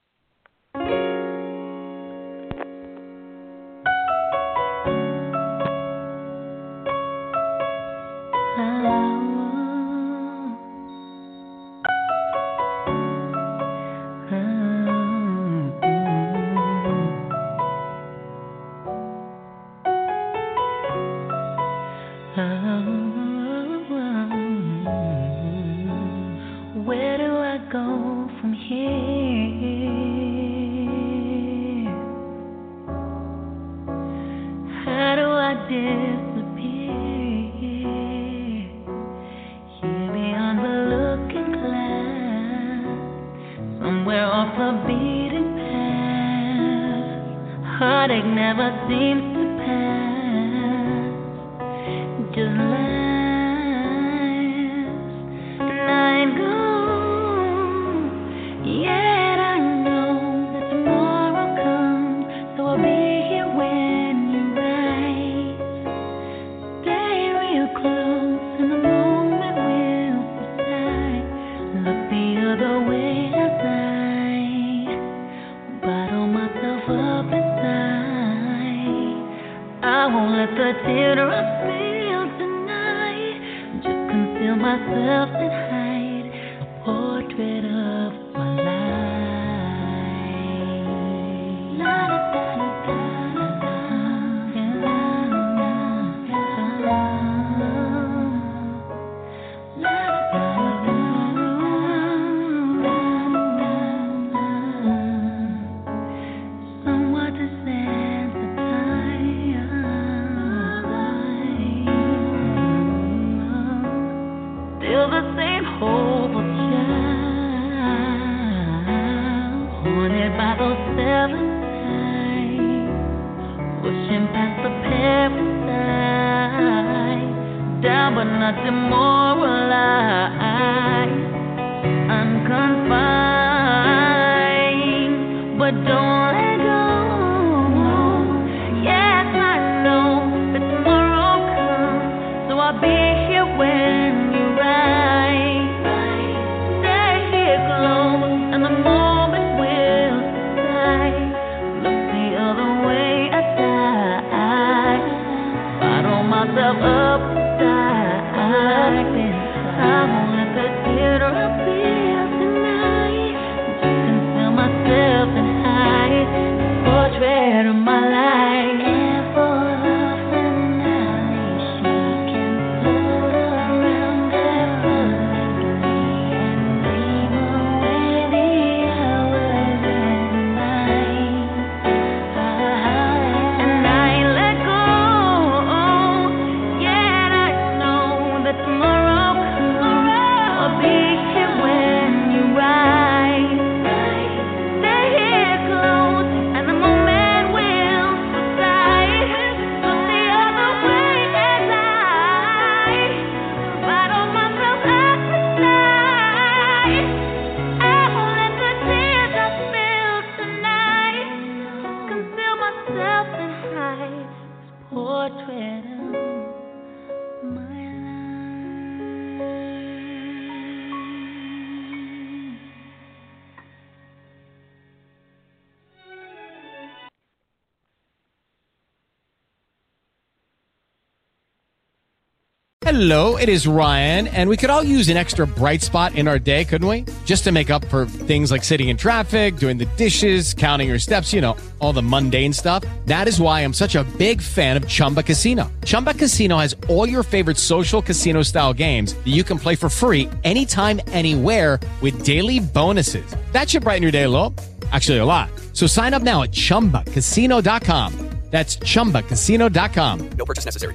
Hello, 233.02 233.36
it 233.36 233.48
is 233.48 233.66
Ryan, 233.66 234.28
and 234.28 234.48
we 234.48 234.56
could 234.56 234.70
all 234.70 234.84
use 234.84 235.08
an 235.08 235.16
extra 235.16 235.44
bright 235.44 235.82
spot 235.82 236.14
in 236.14 236.28
our 236.28 236.38
day, 236.38 236.64
couldn't 236.64 236.86
we? 236.86 237.04
Just 237.24 237.42
to 237.42 237.50
make 237.50 237.68
up 237.68 237.84
for 237.86 238.06
things 238.06 238.52
like 238.52 238.62
sitting 238.62 238.90
in 238.90 238.96
traffic, 238.96 239.56
doing 239.56 239.76
the 239.76 239.86
dishes, 239.96 240.54
counting 240.54 240.88
your 240.88 241.00
steps, 241.00 241.32
you 241.32 241.40
know, 241.40 241.56
all 241.80 241.92
the 241.92 242.02
mundane 242.02 242.52
stuff. 242.52 242.84
That 243.06 243.26
is 243.26 243.40
why 243.40 243.62
I'm 243.62 243.72
such 243.72 243.96
a 243.96 244.04
big 244.18 244.40
fan 244.40 244.76
of 244.76 244.86
Chumba 244.86 245.24
Casino. 245.24 245.68
Chumba 245.84 246.14
Casino 246.14 246.58
has 246.58 246.76
all 246.88 247.08
your 247.08 247.24
favorite 247.24 247.58
social 247.58 248.00
casino 248.00 248.42
style 248.42 248.72
games 248.72 249.14
that 249.14 249.34
you 249.34 249.42
can 249.42 249.58
play 249.58 249.74
for 249.74 249.88
free 249.88 250.30
anytime, 250.44 251.00
anywhere 251.08 251.80
with 252.02 252.24
daily 252.24 252.60
bonuses. 252.60 253.24
That 253.50 253.68
should 253.68 253.82
brighten 253.82 254.04
your 254.04 254.12
day 254.12 254.22
a 254.22 254.30
little. 254.30 254.54
Actually, 254.92 255.18
a 255.18 255.24
lot. 255.24 255.50
So 255.72 255.88
sign 255.88 256.14
up 256.14 256.22
now 256.22 256.44
at 256.44 256.52
chumbacasino.com. 256.52 258.32
That's 258.52 258.76
chumbacasino.com. 258.76 260.30
No 260.36 260.44
purchase 260.44 260.66
necessary. 260.66 260.94